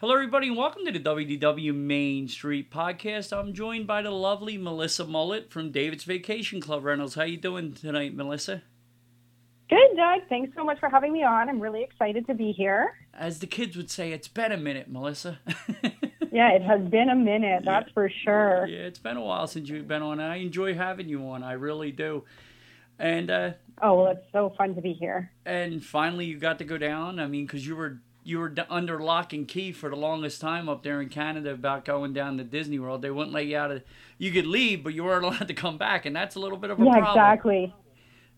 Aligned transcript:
Hello, 0.00 0.14
everybody, 0.14 0.48
and 0.48 0.56
welcome 0.56 0.86
to 0.86 0.92
the 0.92 0.98
WDW 1.00 1.74
Main 1.74 2.26
Street 2.26 2.70
Podcast. 2.70 3.36
I'm 3.36 3.52
joined 3.52 3.86
by 3.86 4.00
the 4.00 4.10
lovely 4.10 4.56
Melissa 4.56 5.04
Mullet 5.04 5.50
from 5.50 5.70
David's 5.72 6.04
Vacation 6.04 6.60
Club 6.60 6.84
Rentals. 6.84 7.14
How 7.16 7.24
you 7.24 7.36
doing 7.36 7.74
tonight, 7.74 8.14
Melissa? 8.14 8.62
Good, 9.68 9.96
Doug. 9.96 10.22
Thanks 10.28 10.54
so 10.56 10.64
much 10.64 10.80
for 10.80 10.88
having 10.88 11.12
me 11.12 11.22
on. 11.22 11.48
I'm 11.50 11.60
really 11.60 11.82
excited 11.82 12.26
to 12.28 12.34
be 12.34 12.52
here. 12.52 12.94
As 13.12 13.40
the 13.40 13.46
kids 13.46 13.76
would 13.76 13.90
say, 13.90 14.12
it's 14.12 14.26
been 14.28 14.52
a 14.52 14.56
minute, 14.56 14.88
Melissa. 14.90 15.38
Yeah, 16.32 16.52
it 16.52 16.62
has 16.62 16.80
been 16.88 17.08
a 17.08 17.16
minute, 17.16 17.64
that's 17.64 17.90
for 17.90 18.08
sure. 18.24 18.64
yeah, 18.68 18.82
it's 18.86 19.00
been 19.00 19.16
a 19.16 19.20
while 19.20 19.48
since 19.48 19.68
you've 19.68 19.88
been 19.88 20.00
on. 20.00 20.20
I 20.20 20.36
enjoy 20.36 20.74
having 20.76 21.08
you 21.08 21.28
on. 21.28 21.42
I 21.42 21.54
really 21.54 21.90
do. 21.90 22.22
And 23.00 23.28
uh, 23.32 23.50
Oh, 23.82 23.94
well, 23.96 24.12
it's 24.12 24.24
so 24.30 24.54
fun 24.56 24.76
to 24.76 24.80
be 24.80 24.92
here. 24.92 25.32
and 25.44 25.84
finally, 25.84 26.26
you 26.26 26.38
got 26.38 26.58
to 26.58 26.64
go 26.64 26.78
down. 26.78 27.18
I 27.18 27.26
mean, 27.26 27.46
because 27.46 27.66
you 27.66 27.74
were 27.74 27.98
you 28.30 28.38
were 28.38 28.54
under 28.70 29.00
lock 29.00 29.32
and 29.32 29.46
key 29.48 29.72
for 29.72 29.90
the 29.90 29.96
longest 29.96 30.40
time 30.40 30.68
up 30.68 30.82
there 30.84 31.00
in 31.02 31.08
Canada 31.08 31.50
about 31.50 31.84
going 31.84 32.12
down 32.12 32.38
to 32.38 32.44
Disney 32.44 32.78
World. 32.78 33.02
They 33.02 33.10
wouldn't 33.10 33.34
let 33.34 33.46
you 33.46 33.56
out 33.58 33.72
of. 33.72 33.82
You 34.18 34.30
could 34.30 34.46
leave, 34.46 34.84
but 34.84 34.94
you 34.94 35.02
weren't 35.04 35.24
allowed 35.26 35.48
to 35.48 35.54
come 35.54 35.76
back, 35.76 36.06
and 36.06 36.14
that's 36.14 36.36
a 36.36 36.38
little 36.38 36.56
bit 36.56 36.70
of 36.70 36.80
a 36.80 36.84
Yeah, 36.84 36.92
problem. 36.92 37.10
exactly. 37.10 37.74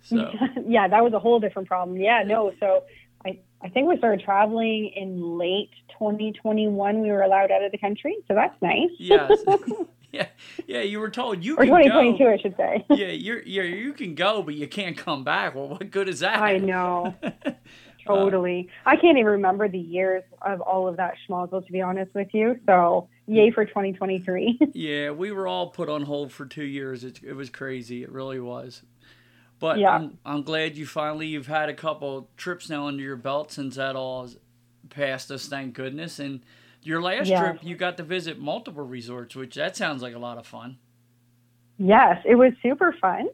So. 0.00 0.32
yeah, 0.66 0.88
that 0.88 1.04
was 1.04 1.12
a 1.12 1.18
whole 1.18 1.38
different 1.38 1.68
problem. 1.68 1.98
Yeah, 1.98 2.22
no, 2.26 2.52
so 2.58 2.84
I, 3.24 3.38
I 3.62 3.68
think 3.68 3.88
we 3.88 3.96
started 3.98 4.24
traveling 4.24 4.92
in 4.96 5.38
late 5.38 5.70
2021. 5.98 7.00
We 7.00 7.08
were 7.10 7.22
allowed 7.22 7.50
out 7.50 7.62
of 7.62 7.70
the 7.70 7.78
country, 7.78 8.16
so 8.26 8.34
that's 8.34 8.60
nice. 8.62 8.90
Yes. 8.98 9.30
yeah. 10.12 10.26
Yeah. 10.66 10.80
You 10.80 11.00
were 11.00 11.10
told 11.10 11.44
you 11.44 11.54
or 11.54 11.64
can 11.64 11.82
2022, 11.84 12.18
go. 12.18 12.30
I 12.30 12.38
should 12.38 12.56
say. 12.56 12.84
Yeah, 12.90 13.08
you're, 13.08 13.42
you're 13.42 13.64
you 13.64 13.92
can 13.92 14.14
go, 14.14 14.42
but 14.42 14.54
you 14.54 14.66
can't 14.66 14.96
come 14.96 15.22
back. 15.22 15.54
Well, 15.54 15.68
what 15.68 15.90
good 15.90 16.08
is 16.08 16.20
that? 16.20 16.40
I 16.40 16.56
know. 16.56 17.14
Totally. 18.06 18.68
I 18.86 18.96
can't 18.96 19.18
even 19.18 19.32
remember 19.32 19.68
the 19.68 19.78
years 19.78 20.22
of 20.42 20.60
all 20.60 20.88
of 20.88 20.96
that 20.96 21.14
schmozzle, 21.28 21.64
to 21.64 21.72
be 21.72 21.80
honest 21.80 22.14
with 22.14 22.28
you. 22.32 22.58
So, 22.66 23.08
yay 23.26 23.50
for 23.50 23.64
2023. 23.64 24.58
yeah, 24.74 25.10
we 25.10 25.32
were 25.32 25.46
all 25.46 25.68
put 25.68 25.88
on 25.88 26.02
hold 26.02 26.32
for 26.32 26.46
two 26.46 26.64
years. 26.64 27.04
It, 27.04 27.20
it 27.22 27.34
was 27.34 27.50
crazy. 27.50 28.02
It 28.02 28.10
really 28.10 28.40
was. 28.40 28.82
But 29.58 29.78
Yeah. 29.78 29.90
I'm, 29.90 30.18
I'm 30.26 30.42
glad 30.42 30.76
you 30.76 30.86
finally 30.86 31.28
you've 31.28 31.46
had 31.46 31.68
a 31.68 31.74
couple 31.74 32.28
trips 32.36 32.68
now 32.68 32.88
under 32.88 33.02
your 33.02 33.16
belt 33.16 33.52
since 33.52 33.76
that 33.76 33.94
all 33.94 34.28
passed 34.90 35.30
us. 35.30 35.46
Thank 35.46 35.74
goodness. 35.74 36.18
And 36.18 36.40
your 36.82 37.00
last 37.00 37.28
trip, 37.28 37.60
you 37.62 37.76
got 37.76 37.96
to 37.98 38.02
visit 38.02 38.40
multiple 38.40 38.84
resorts, 38.84 39.36
which 39.36 39.54
that 39.54 39.76
sounds 39.76 40.02
like 40.02 40.14
a 40.14 40.18
lot 40.18 40.36
of 40.36 40.46
fun. 40.46 40.78
Yes, 41.78 42.20
it 42.24 42.34
was 42.34 42.52
super 42.62 42.94
fun. 43.00 43.28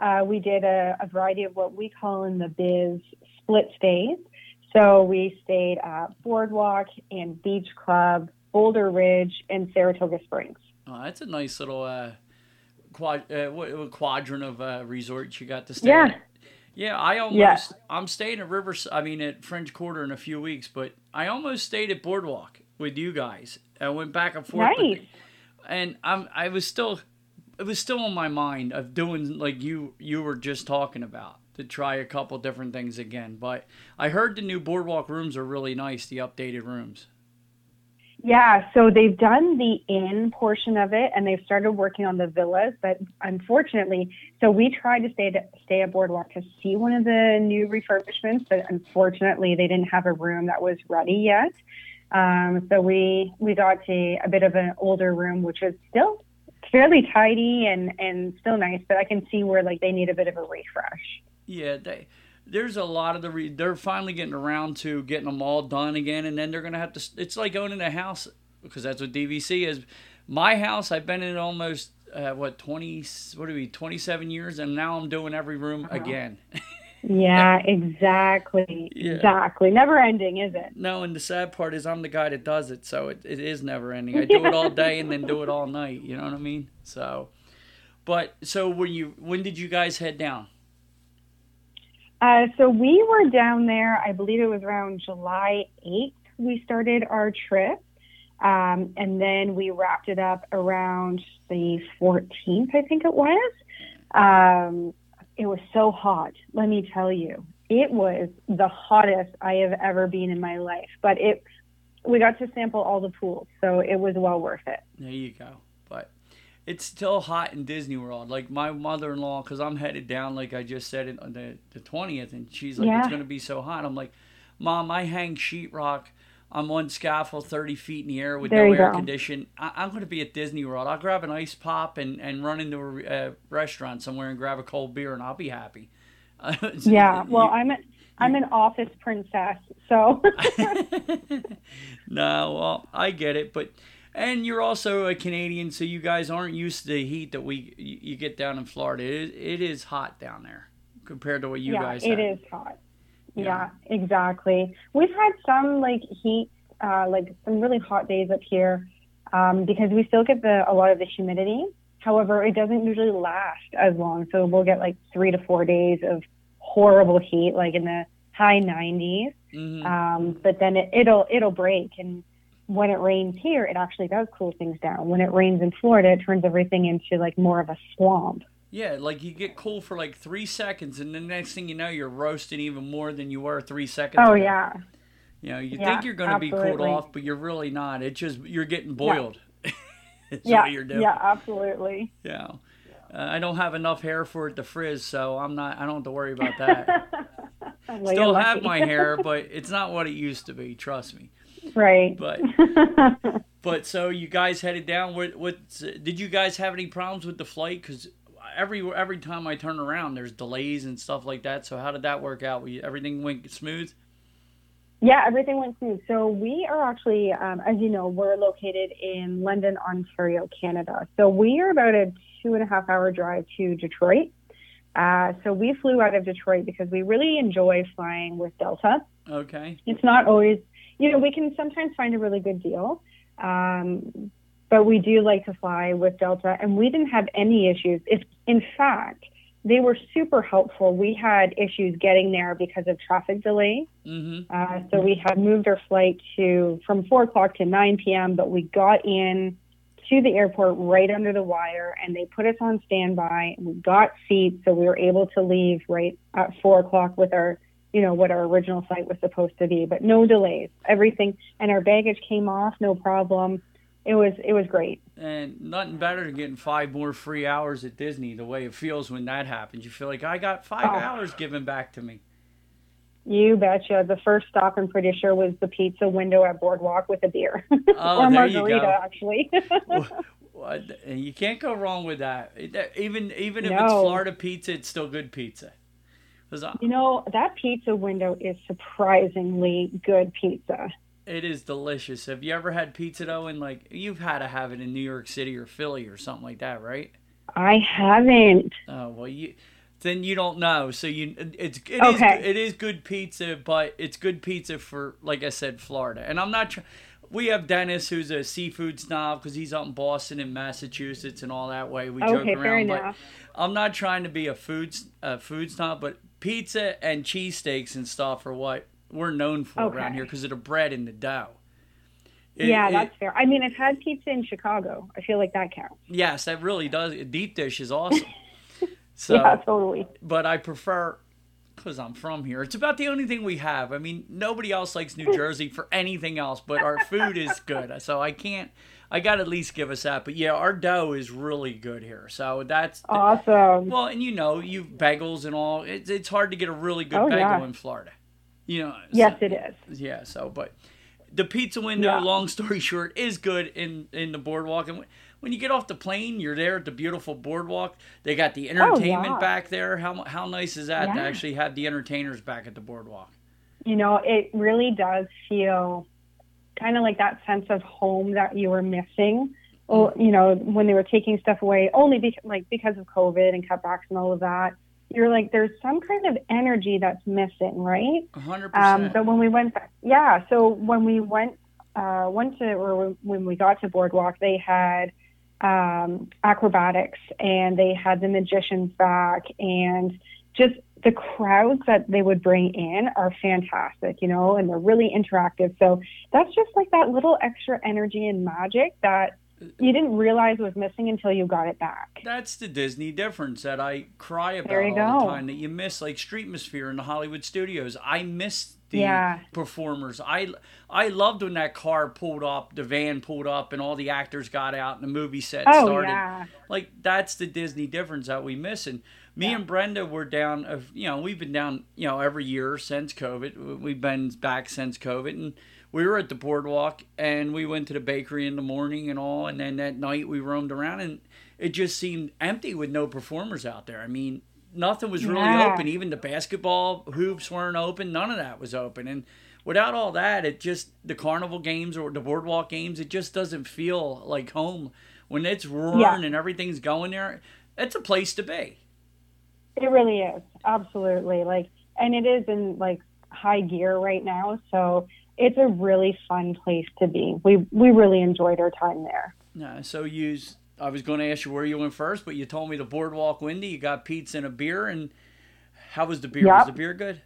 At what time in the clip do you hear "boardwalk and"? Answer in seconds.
6.22-7.40, 354.38-355.04, 426.34-427.54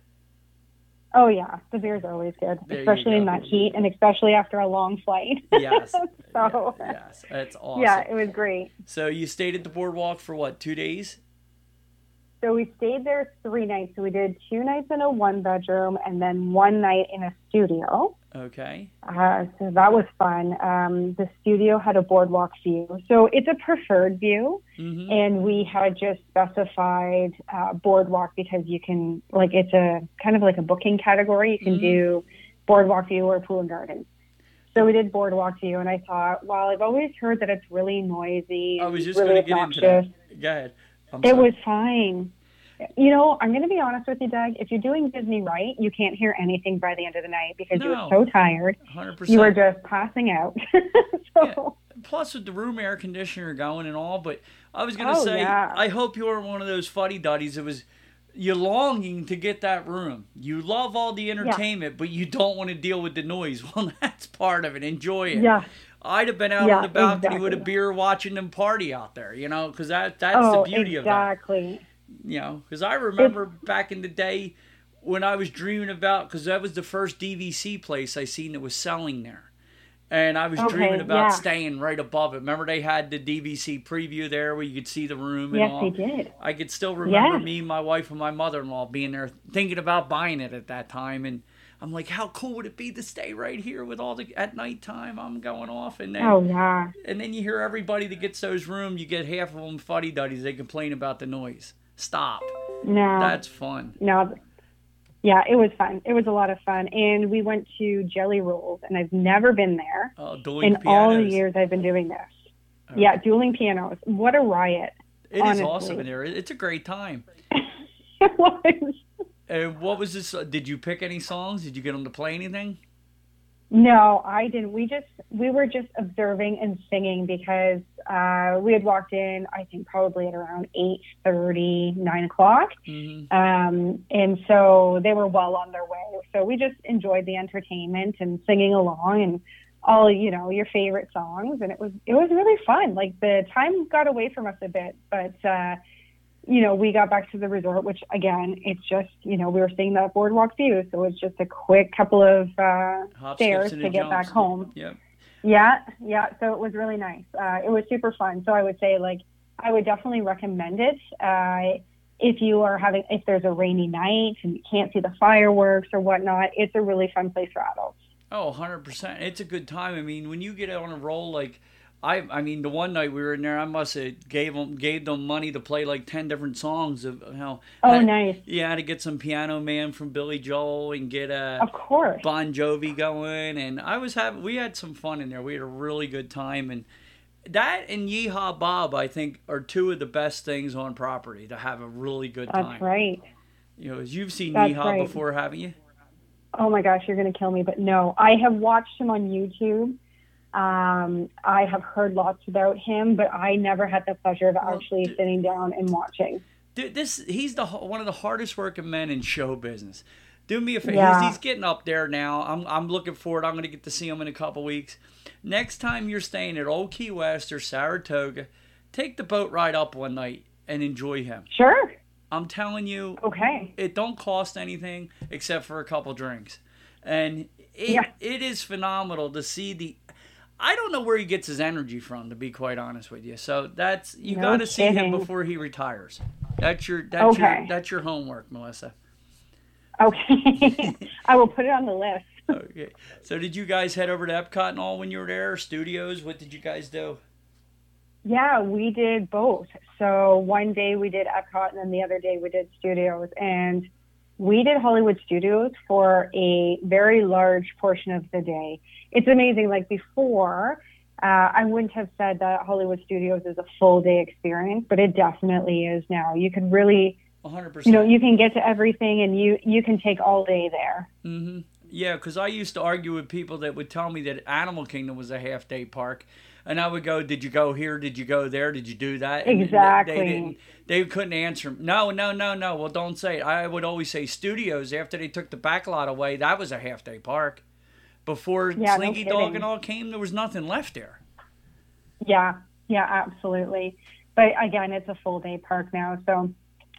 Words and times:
Oh 1.15 1.29
yeah. 1.29 1.59
The 1.73 1.79
beer's 1.79 2.05
always 2.05 2.35
good, 2.39 2.59
There 2.67 2.81
especially 2.81 3.17
in 3.17 3.25
that 3.25 3.43
heat 3.43 3.73
and 3.75 3.87
especially 3.87 4.35
after 4.35 4.59
a 4.59 4.69
long 4.69 5.01
flight. 5.05 5.39
Yes. 5.53 5.93
so 6.33 6.75
yes, 6.79 7.25
that's 7.31 7.57
awesome. 7.57 7.83
yeah, 7.83 8.05
it 8.09 8.15
was 8.15 8.29
great. 8.29 8.71
So 8.85 9.07
you 9.07 9.27
stayed 9.27 9.55
at 9.55 9.65
the 9.65 9.71
boardwalk 9.71 10.21
for 10.21 10.35
what? 10.35 10.61
Two 10.61 10.75
days? 10.75 11.19
So 12.41 12.55
we 12.55 12.73
stayed 12.77 13.05
there 13.05 13.33
three 13.43 13.67
nights. 13.67 13.93
So 13.97 14.03
we 14.03 14.11
did 14.11 14.37
two 14.49 14.63
nights 14.63 14.87
in 14.91 15.01
a 15.01 15.11
one 15.11 15.43
bedroom 15.43 15.99
and 16.07 16.23
then 16.23 16.53
one 16.53 16.81
night 16.81 17.07
in 17.13 17.23
a 17.25 17.35
studio. 17.49 18.17
Okay. 18.35 18.91
Uh, 19.03 19.47
so 19.59 19.71
that 19.73 19.93
was 19.93 20.05
fun. 20.19 20.57
Um, 20.63 21.15
the 21.15 21.29
studio 21.41 21.79
had 21.79 21.97
a 21.97 22.03
boardwalk 22.03 22.53
view. 22.63 22.87
So 23.09 23.29
it's 23.33 23.49
a 23.49 23.55
preferred 23.55 24.21
view. 24.21 24.63
hmm 24.77 25.11
And 25.11 25.43
we 25.43 25.69
had 25.71 25.97
just 25.99 26.21
specified 26.29 27.33
uh, 27.53 27.73
boardwalk 27.73 28.33
because 28.37 28.63
you 28.67 28.79
can, 28.79 29.21
like, 29.33 29.51
it's 29.53 29.73
a 29.73 30.07
kind 30.23 30.37
of 30.37 30.43
like 30.43 30.59
a 30.59 30.63
booking 30.63 30.99
category. 30.99 31.53
You 31.53 31.59
can 31.59 31.79
Mhm. 31.79 31.81
do 31.81 32.25
boardwalk 32.67 33.09
view 33.09 33.25
or 33.25 33.41
pool 33.41 33.61
and 33.61 33.69
gardens. 33.69 34.07
So 34.75 34.85
we 34.85 34.93
did 34.93 35.11
boardwalk 35.11 35.59
view. 35.59 35.81
And 35.81 35.89
I 35.89 35.99
thought, 36.07 36.47
well, 36.47 36.69
I've 36.69 36.83
always 36.83 37.11
heard 37.21 37.41
that 37.41 37.51
it's 37.51 37.65
really 37.69 38.01
noisy. 38.03 38.79
I 38.81 38.87
was 38.87 39.05
just 39.05 39.19
really 39.19 39.43
going 39.43 39.45
to 39.45 39.49
get 39.49 39.59
into 39.59 39.81
that. 39.81 40.41
Go 40.41 40.49
ahead. 40.49 40.73
I'm 41.13 41.21
It 41.25 41.31
sorry. 41.31 41.43
was 41.43 41.55
fine. 41.65 42.33
You 42.97 43.11
know, 43.11 43.37
I'm 43.41 43.51
going 43.51 43.63
to 43.63 43.69
be 43.69 43.81
honest 43.81 44.07
with 44.07 44.19
you, 44.21 44.29
Doug. 44.29 44.53
If 44.61 44.71
you're 44.71 44.81
doing 44.81 45.11
Disney 45.11 45.43
right, 45.43 45.75
you 45.81 45.91
can't 45.91 46.15
hear 46.15 46.37
anything 46.41 46.79
by 46.79 46.95
the 46.95 47.07
end 47.07 47.17
of 47.17 47.23
the 47.25 47.29
night 47.29 47.55
because 47.59 47.81
you 47.83 47.89
No. 47.93 48.09
were 48.09 48.25
so 48.27 48.31
tired. 48.31 48.77
100%. 48.95 49.29
You 49.29 49.41
were 49.41 49.51
just 49.51 49.83
passing 49.83 50.31
out. 50.31 50.57
so, 51.35 51.77
Plus, 52.05 52.35
with 52.35 52.45
the 52.47 52.53
room 52.53 52.79
air 52.79 52.95
conditioner 52.97 53.53
going 53.55 53.87
and 53.87 53.97
all, 53.97 54.19
but 54.21 54.41
I 54.73 54.85
was 54.85 54.97
going 54.97 55.13
to 55.13 55.21
Oh, 55.21 55.25
say, 55.25 55.39
yeah. 55.41 55.73
I 55.77 55.89
hope 55.89 56.17
you 56.17 56.27
were 56.27 56.41
one 56.41 56.61
of 56.63 56.69
those 56.69 56.87
fuddy 56.87 57.19
duddies 57.19 57.57
It 57.59 57.65
was 57.65 57.85
you're 58.35 58.55
longing 58.55 59.25
to 59.27 59.35
get 59.35 59.63
that 59.63 59.89
room. 59.89 60.27
You 60.37 60.61
love 60.61 60.95
all 60.95 61.13
the 61.13 61.29
entertainment, 61.33 61.97
but 61.97 62.11
you 62.11 62.25
don't 62.25 62.57
want 62.57 62.69
to 62.69 62.75
deal 62.77 63.03
with 63.03 63.17
the 63.17 63.23
noise. 63.25 63.65
Well, 63.75 63.91
that's 64.01 64.29
part 64.29 64.65
of 64.65 64.77
it. 64.77 64.85
Enjoy 64.85 65.31
it. 65.31 65.43
yeah. 65.43 65.65
I'd 66.09 66.29
have 66.29 66.39
been 66.39 66.53
out 66.53 66.71
Yeah, 66.71 66.77
on 66.77 66.83
the 66.83 66.89
balcony 66.89 67.39
with 67.39 67.53
a 67.53 67.59
beer 67.59 67.93
watching 67.93 68.35
them 68.35 68.51
party 68.51 68.95
out 68.95 69.15
there, 69.15 69.35
you 69.35 69.49
know, 69.49 69.69
because 69.71 69.89
that 69.89 70.19
that's 70.19 70.49
oh, 70.49 70.51
the 70.51 70.59
beauty 70.59 70.97
of 70.97 71.09
that. 71.09 71.31
exactly. 71.37 71.87
You 72.25 72.41
know, 72.41 72.63
because 72.69 72.83
I 72.83 72.95
remember 72.95 73.47
back 73.47 73.93
in 73.93 74.03
the 74.03 74.09
day 74.09 74.55
when 75.01 75.23
I 75.25 75.37
was 75.37 75.51
dreaming 75.51 75.91
about, 75.91 76.29
because 76.29 76.47
that 76.47 76.63
was 76.63 76.75
the 76.75 76.83
first 76.83 77.19
DVC 77.19 77.79
place 77.79 78.17
I 78.17 78.25
seen 78.25 78.53
that 78.53 78.61
was 78.61 78.75
selling 78.75 79.23
there. 79.23 79.45
And 80.11 80.39
I 80.39 80.47
was 80.49 80.63
Okay, 80.63 80.65
dreaming 80.65 81.01
about 81.01 81.33
yeah. 81.33 81.33
staying 81.33 81.81
right 81.81 82.01
above 82.01 82.35
it. 82.35 82.39
Remember 82.39 82.67
they 82.67 82.81
had 82.81 83.11
the 83.11 83.19
DVC 83.19 83.79
preview 83.79 84.31
there 84.31 84.55
where 84.55 84.65
you 84.65 84.75
could 84.75 84.89
see 84.89 85.07
the 85.07 85.17
room 85.17 85.55
and 85.55 85.63
Yes, 85.63 85.65
all. 85.65 85.81
they 85.81 85.91
did. 85.91 86.33
I 86.41 86.55
could 86.55 86.71
still 86.71 86.97
remember 86.97 87.39
Yes. 87.39 87.41
me, 87.41 87.61
my 87.63 87.81
wife, 87.81 88.11
and 88.11 88.19
my 88.19 88.31
mother-in-law 88.31 88.87
being 88.87 89.13
there, 89.13 89.31
thinking 89.53 89.79
about 89.79 90.09
buying 90.09 90.41
it 90.41 90.53
at 90.55 90.69
that 90.69 90.89
time. 90.89 91.25
And 91.27 91.43
I'm 91.81 91.93
like, 91.93 92.09
how 92.09 92.29
cool 92.29 92.55
would 92.55 92.67
it 92.67 92.77
be 92.77 92.91
to 92.93 93.03
stay 93.03 93.33
right 93.35 93.61
here 93.61 93.85
with 93.85 94.01
all 94.01 94.15
the 94.17 94.35
at 94.37 94.57
nighttime? 94.57 95.19
I'm 95.19 95.41
going 95.41 95.71
off, 95.71 96.01
and 96.01 96.15
then 96.15 96.23
Oh, 96.25 96.43
yeah. 96.43 96.91
and 97.05 97.21
then 97.21 97.33
you 97.33 97.43
hear 97.43 97.61
everybody 97.61 98.07
that 98.09 98.21
gets 98.21 98.41
those 98.41 98.67
rooms. 98.67 99.01
You 99.01 99.07
get 99.07 99.27
half 99.27 99.51
of 99.55 99.61
them 99.63 99.79
fuddy 99.79 100.11
duddies. 100.11 100.43
They 100.43 100.55
complain 100.55 100.93
about 100.93 101.19
the 101.21 101.27
noise. 101.27 101.75
Stop. 101.97 102.43
No. 102.85 103.21
That's 103.21 103.47
fun. 103.47 103.95
no. 104.01 104.35
Yeah, 105.21 105.43
it 105.51 105.57
was 105.57 105.71
fun. 105.77 106.01
It 106.05 106.13
was 106.13 106.29
a 106.29 106.31
lot 106.31 106.49
of 106.49 106.61
fun. 106.61 106.87
And 106.89 107.29
we 107.29 107.43
went 107.43 107.67
to 107.79 108.05
Jelly 108.05 108.41
Rolls, 108.41 108.81
and 108.89 108.97
I've 108.97 109.13
never 109.13 109.53
been 109.53 109.77
there 109.77 110.15
Oh, 110.17 110.37
dueling 110.37 110.75
in 110.75 110.87
all 110.87 111.13
the 111.13 111.25
years 111.25 111.55
I've 111.57 111.71
been 111.71 111.83
doing 111.83 112.07
this. 112.09 112.19
Yeah, 112.97 113.17
dueling 113.17 113.53
pianos. 113.53 113.99
What 114.05 114.37
a 114.37 114.41
riot. 114.41 114.93
It 115.31 115.39
is 115.39 115.43
honestly. 115.43 115.65
awesome 115.65 116.01
in 116.01 116.07
there. 116.07 116.23
It's 116.25 116.51
a 116.53 116.55
great 116.55 116.85
time. 116.85 117.25
It 118.21 118.37
was. 118.39 118.95
And 119.49 119.81
what 119.81 119.99
was 119.99 120.13
this? 120.15 120.35
uh, 120.35 120.45
Did 120.45 120.69
you 120.69 120.79
pick 120.79 121.03
any 121.03 121.21
songs? 121.21 121.65
Did 121.65 121.77
you 121.77 121.83
get 121.83 121.93
them 121.93 122.05
to 122.05 122.11
play 122.11 122.35
anything? 122.35 122.79
No, 123.71 124.23
I 124.25 124.49
didn't. 124.49 124.73
We 124.73 124.87
just 124.87 125.07
we 125.29 125.51
were 125.51 125.67
just 125.67 125.89
observing 125.99 126.59
and 126.63 126.79
singing 126.89 127.27
because 127.27 127.83
uh, 128.09 128.59
we 128.63 128.73
had 128.73 128.83
walked 128.83 129.13
in. 129.13 129.47
I 129.53 129.65
think 129.65 129.87
probably 129.87 130.27
at 130.27 130.35
around 130.35 130.69
eight 130.75 131.03
thirty, 131.23 131.93
nine 131.95 132.25
o'clock, 132.25 132.71
hmm 132.87 133.29
um, 133.31 134.05
and 134.11 134.39
so 134.49 135.01
they 135.03 135.13
were 135.13 135.27
well 135.27 135.55
on 135.55 135.71
their 135.73 135.85
way. 135.85 136.23
So 136.33 136.45
we 136.45 136.57
just 136.57 136.77
enjoyed 136.85 137.27
the 137.27 137.37
entertainment 137.37 138.17
and 138.21 138.41
singing 138.47 138.73
along 138.73 139.23
and 139.23 139.41
all 139.83 140.11
you 140.11 140.31
know 140.31 140.49
your 140.49 140.67
favorite 140.73 141.09
songs, 141.13 141.61
and 141.61 141.71
it 141.71 141.79
was 141.79 141.93
it 142.07 142.15
was 142.15 142.31
really 142.31 142.59
fun. 142.65 142.95
Like 142.95 143.21
the 143.21 143.45
time 143.53 143.87
got 143.89 144.07
away 144.09 144.33
from 144.35 144.47
us 144.47 144.57
a 144.63 144.69
bit, 144.69 144.97
but 145.11 145.45
uh, 145.45 145.77
you 146.49 146.63
know 146.63 146.75
we 146.75 146.93
got 146.93 147.11
back 147.11 147.31
to 147.33 147.39
the 147.39 147.49
resort, 147.49 147.85
which 147.85 148.03
again 148.13 148.57
it's 148.65 148.81
just 148.89 149.11
you 149.23 149.37
know 149.37 149.51
we 149.51 149.61
were 149.61 149.71
seeing 149.77 149.95
that 149.95 150.15
boardwalk 150.15 150.57
view, 150.57 150.87
so 150.91 151.05
it's 151.05 151.21
just 151.21 151.35
a 151.39 151.47
quick 151.47 151.95
couple 151.97 152.23
of. 152.23 152.49
Uh, 152.59 153.07
Hop, 153.19 153.37
Stairs 153.37 153.71
to 153.71 153.89
get 153.91 154.09
back 154.09 154.27
home. 154.27 154.73
Yep. 154.75 154.97
Yeah, 155.43 155.81
yeah. 156.05 156.27
So 156.41 156.53
it 156.53 156.59
was 156.59 156.75
really 156.75 156.97
nice. 156.97 157.25
Uh, 157.39 157.61
it 157.65 157.71
was 157.71 157.85
super 157.89 158.13
fun. 158.13 158.43
So 158.45 158.53
I 158.53 158.63
would 158.63 158.79
say, 158.81 158.99
like, 158.99 159.21
I 159.59 159.73
would 159.73 159.85
definitely 159.85 160.21
recommend 160.21 160.81
it. 160.81 160.99
Uh, 161.21 161.79
if 162.19 162.41
you 162.41 162.63
are 162.63 162.79
having, 162.79 163.05
if 163.11 163.25
there's 163.27 163.45
a 163.45 163.53
rainy 163.53 163.87
night 163.87 164.37
and 164.43 164.57
you 164.57 164.63
can't 164.69 164.93
see 164.93 165.01
the 165.01 165.15
fireworks 165.21 165.89
or 165.93 166.01
whatnot, 166.01 166.51
it's 166.57 166.75
a 166.75 166.83
really 166.83 167.11
fun 167.15 167.31
place 167.31 167.49
for 167.53 167.63
adults. 167.63 167.99
Oh, 168.33 168.55
100%. 168.59 169.21
It's 169.21 169.41
a 169.41 169.45
good 169.45 169.69
time. 169.69 169.95
I 169.95 170.03
mean, 170.03 170.29
when 170.29 170.43
you 170.43 170.53
get 170.53 170.71
on 170.71 170.93
a 170.93 170.97
roll 170.97 171.31
like 171.31 171.61
I 172.03 172.23
I 172.31 172.43
mean, 172.43 172.63
the 172.63 172.69
one 172.69 172.93
night 172.93 173.13
we 173.13 173.21
were 173.21 173.35
in 173.35 173.43
there, 173.43 173.59
I 173.59 173.65
must 173.65 173.95
have 173.95 174.29
gave 174.29 174.55
them 174.55 174.77
gave 174.77 175.05
them 175.05 175.27
money 175.27 175.51
to 175.53 175.59
play 175.61 175.85
like 175.85 176.07
10 176.07 176.29
different 176.29 176.57
songs 176.57 177.05
of 177.05 177.23
how 177.37 177.61
Oh, 177.83 177.95
had- 177.95 178.07
nice. 178.07 178.37
Yeah, 178.45 178.75
to 178.77 178.83
get 178.83 179.03
some 179.03 179.19
Piano 179.19 179.59
Man 179.61 179.93
from 179.93 180.11
Billy 180.11 180.39
Joel 180.39 180.93
and 180.93 181.11
get 181.11 181.31
a 181.31 181.59
Of 181.61 181.73
course. 181.73 182.21
Bon 182.23 182.53
Jovi 182.55 182.97
going, 182.97 183.59
and 183.59 183.81
I 183.81 183.99
was 183.99 184.15
having 184.15 184.43
we 184.43 184.57
had 184.57 184.77
some 184.77 184.95
fun 184.95 185.21
in 185.21 185.29
there. 185.31 185.43
We 185.43 185.55
had 185.55 185.63
a 185.63 185.67
really 185.67 186.07
good 186.07 186.31
time, 186.31 186.71
and 186.71 186.85
that 187.51 187.87
and 187.89 188.09
Yeehaw 188.09 188.59
Bob, 188.59 188.95
I 188.95 189.09
think, 189.09 189.41
are 189.49 189.61
two 189.61 189.91
of 189.91 189.99
the 189.99 190.07
best 190.07 190.45
things 190.45 190.77
on 190.77 190.95
property 190.95 191.49
to 191.49 191.57
have 191.57 191.81
a 191.81 191.89
really 191.89 192.29
good 192.29 192.49
That's 192.53 192.59
time. 192.67 192.83
right. 192.83 193.21
You 193.77 193.95
know, 193.95 194.01
as 194.01 194.15
you've 194.15 194.33
seen 194.33 194.53
That's 194.53 194.73
Yeehaw 194.73 194.85
right. 194.85 195.03
before, 195.07 195.33
haven't 195.33 195.59
you? 195.61 195.75
Oh 196.55 196.71
my 196.71 196.83
gosh, 196.83 197.03
you're 197.07 197.17
going 197.17 197.33
to 197.33 197.37
kill 197.39 197.51
me. 197.51 197.63
But 197.63 197.79
no, 197.79 198.15
I 198.19 198.35
have 198.37 198.55
watched 198.55 199.01
him 199.01 199.11
on 199.11 199.29
YouTube. 199.31 199.95
Um, 200.63 201.31
I 201.45 201.65
have 201.67 201.83
heard 201.83 202.15
lots 202.15 202.43
about 202.49 202.77
him, 202.77 203.15
but 203.15 203.33
I 203.33 203.55
never 203.55 203.87
had 203.87 204.05
the 204.07 204.15
pleasure 204.17 204.49
of 204.49 204.57
Well, 204.57 204.75
actually 204.75 205.05
d- 205.05 205.15
sitting 205.17 205.41
down 205.43 205.73
and 205.73 205.89
watching. 205.91 206.43
Dude, 206.75 206.95
this 206.95 207.23
he's 207.29 207.55
the 207.55 207.67
one 207.67 208.01
of 208.01 208.07
the 208.07 208.13
hardest 208.13 208.57
working 208.59 208.91
men 208.91 209.09
in 209.11 209.21
show 209.23 209.55
business. 209.55 210.03
Do 210.49 210.61
me 210.61 210.75
a 210.77 210.81
favor. 210.81 210.97
Yeah. 210.97 211.21
He's, 211.21 211.29
he's 211.31 211.39
getting 211.39 211.63
up 211.65 211.85
there 211.85 212.09
now. 212.09 212.43
I'm 212.43 212.67
I'm 212.67 212.89
looking 212.89 213.15
forward. 213.15 213.45
I'm 213.45 213.53
going 213.55 213.63
to 213.63 213.69
get 213.69 213.85
to 213.85 213.91
see 213.91 214.09
him 214.09 214.21
in 214.21 214.27
a 214.29 214.33
couple 214.33 214.65
weeks. 214.65 214.97
Next 215.45 215.79
time 215.79 216.09
you're 216.09 216.21
staying 216.21 216.59
at 216.59 216.67
Old 216.67 216.91
Key 216.91 217.11
West 217.13 217.53
or 217.53 217.61
Saratoga, 217.61 218.47
take 218.93 219.17
the 219.17 219.23
boat 219.25 219.53
ride 219.53 219.77
up 219.77 219.95
one 219.95 220.15
night 220.15 220.45
and 220.67 220.83
enjoy 220.83 221.23
him. 221.23 221.45
Sure. 221.51 221.93
I'm 222.33 222.47
telling 222.47 222.87
you, 222.87 223.17
Okay. 223.23 223.73
it 223.77 223.95
don't 223.95 224.19
cost 224.19 224.57
anything 224.57 225.11
except 225.31 225.65
for 225.65 225.79
a 225.81 225.85
couple 225.85 226.13
drinks, 226.15 226.59
and 227.03 227.49
it, 227.75 227.91
Yeah. 227.91 228.07
it 228.21 228.43
is 228.43 228.63
phenomenal 228.65 229.31
to 229.31 229.43
see 229.43 229.73
the. 229.73 229.97
I 230.61 230.75
don't 230.75 230.91
know 230.93 231.01
where 231.03 231.17
he 231.17 231.25
gets 231.25 231.47
his 231.47 231.61
energy 231.61 232.01
from, 232.01 232.31
to 232.31 232.37
be 232.37 232.51
quite 232.51 232.79
honest 232.79 233.11
with 233.11 233.25
you. 233.25 233.37
So 233.37 233.69
that's 233.69 234.17
you 234.19 234.37
No 234.37 234.43
got 234.43 234.57
to 234.59 234.67
see 234.67 234.87
him 234.87 235.11
before 235.11 235.45
he 235.45 235.57
retires. 235.57 236.21
That's 236.59 236.89
your 236.89 237.03
that's 237.03 237.37
Okay. 237.37 237.59
your 237.59 237.67
that's 237.69 237.91
your 237.91 238.01
homework, 238.01 238.51
Melissa. 238.51 238.93
Okay. 240.01 240.95
I 241.27 241.37
will 241.37 241.49
put 241.49 241.65
it 241.65 241.71
on 241.71 241.87
the 241.87 241.93
list. 241.95 242.25
Okay. 242.51 242.89
So 243.23 243.39
did 243.39 243.55
you 243.55 243.67
guys 243.67 243.95
head 243.95 244.09
over 244.09 244.27
to 244.27 244.33
Epcot 244.33 244.71
and 244.71 244.79
all 244.79 244.99
when 244.99 245.11
you 245.11 245.19
were 245.19 245.27
there? 245.27 245.55
Studios? 245.59 246.23
What 246.23 246.39
did 246.39 246.55
you 246.55 246.59
guys 246.61 246.89
do? 246.89 247.19
Yeah, 248.25 248.63
we 248.63 248.91
did 248.91 249.29
both. 249.29 249.67
So 249.99 250.39
one 250.39 250.73
day 250.73 250.97
we 250.97 251.11
did 251.11 251.27
Epcot, 251.27 251.71
and 251.71 251.79
then 251.79 251.91
the 251.91 252.03
other 252.03 252.19
day 252.19 252.39
we 252.43 252.49
did 252.49 252.71
Studios, 252.79 253.29
and 253.39 253.87
we 254.39 254.63
did 254.63 254.79
Hollywood 254.81 255.21
Studios 255.27 255.73
for 255.87 256.31
a 256.35 256.79
very 256.85 257.23
large 257.23 257.75
portion 257.79 258.13
of 258.13 258.25
the 258.33 258.41
day. 258.41 258.81
It's 259.13 259.29
amazing. 259.29 259.69
Like 259.69 259.89
before, 259.89 260.83
uh, 261.23 261.51
I 261.55 261.65
wouldn't 261.65 261.93
have 261.93 262.09
said 262.17 262.39
that 262.41 262.63
Hollywood 262.63 263.01
Studios 263.05 263.43
is 263.45 263.59
a 263.59 263.65
full 263.79 264.01
day 264.01 264.21
experience, 264.21 264.87
but 264.89 264.99
it 264.99 265.17
definitely 265.17 265.87
is 265.87 266.05
now. 266.09 266.35
You 266.35 266.51
can 266.51 266.71
really, 266.71 267.19
100%. 267.45 267.87
you 267.87 267.93
know, 267.93 268.03
you 268.03 268.21
can 268.21 268.37
get 268.37 268.55
to 268.55 268.67
everything, 268.67 269.23
and 269.23 269.39
you 269.39 269.59
you 269.65 269.83
can 269.83 270.01
take 270.01 270.21
all 270.21 270.45
day 270.45 270.69
there. 270.71 271.09
Mm-hmm. 271.25 271.61
Yeah, 271.91 272.15
because 272.15 272.37
I 272.37 272.49
used 272.49 272.75
to 272.75 272.83
argue 272.83 273.15
with 273.15 273.29
people 273.29 273.59
that 273.59 273.75
would 273.75 273.91
tell 273.91 274.11
me 274.11 274.23
that 274.23 274.49
Animal 274.49 274.85
Kingdom 274.87 275.17
was 275.17 275.31
a 275.31 275.41
half 275.41 275.67
day 275.67 275.85
park, 275.85 276.25
and 276.65 276.81
I 276.81 276.87
would 276.87 277.03
go, 277.03 277.23
"Did 277.23 277.43
you 277.43 277.51
go 277.51 277.73
here? 277.73 277.99
Did 277.99 278.19
you 278.19 278.25
go 278.25 278.49
there? 278.49 278.71
Did 278.71 278.87
you 278.87 278.95
do 278.95 279.19
that?" 279.19 279.47
And 279.47 279.63
Exactly. 279.63 280.19
They, 280.19 280.27
didn't. 280.27 280.57
They 280.87 281.05
couldn't 281.05 281.33
answer. 281.33 281.75
No, 281.79 282.11
no, 282.11 282.33
no, 282.33 282.55
no. 282.55 282.77
Well, 282.77 282.89
don't 282.91 283.19
say. 283.19 283.39
It. 283.39 283.43
I 283.43 283.67
would 283.67 283.85
always 283.85 284.11
say 284.11 284.27
Studios. 284.27 284.93
After 284.93 285.17
they 285.17 285.29
took 285.29 285.51
the 285.51 285.57
back 285.57 285.87
lot 285.87 286.09
away, 286.09 286.37
that 286.37 286.59
was 286.59 286.71
a 286.71 286.79
half 286.79 287.03
day 287.03 287.19
park. 287.19 287.63
Before 288.29 288.71
Yeah, 288.71 288.77
no 288.77 288.97
Slinky 288.97 289.25
Dog 289.25 289.55
and 289.55 289.65
all 289.65 289.79
came, 289.79 290.11
there 290.11 290.19
was 290.19 290.35
nothing 290.35 290.69
left 290.69 290.93
there. 290.93 291.19
Yeah, 292.27 292.57
yeah, 292.87 293.07
absolutely. 293.09 293.97
But 294.37 294.53
again, 294.63 294.93
it's 294.93 295.09
a 295.09 295.15
full 295.25 295.41
day 295.41 295.57
park 295.57 295.87
now. 295.95 296.19
So 296.27 296.53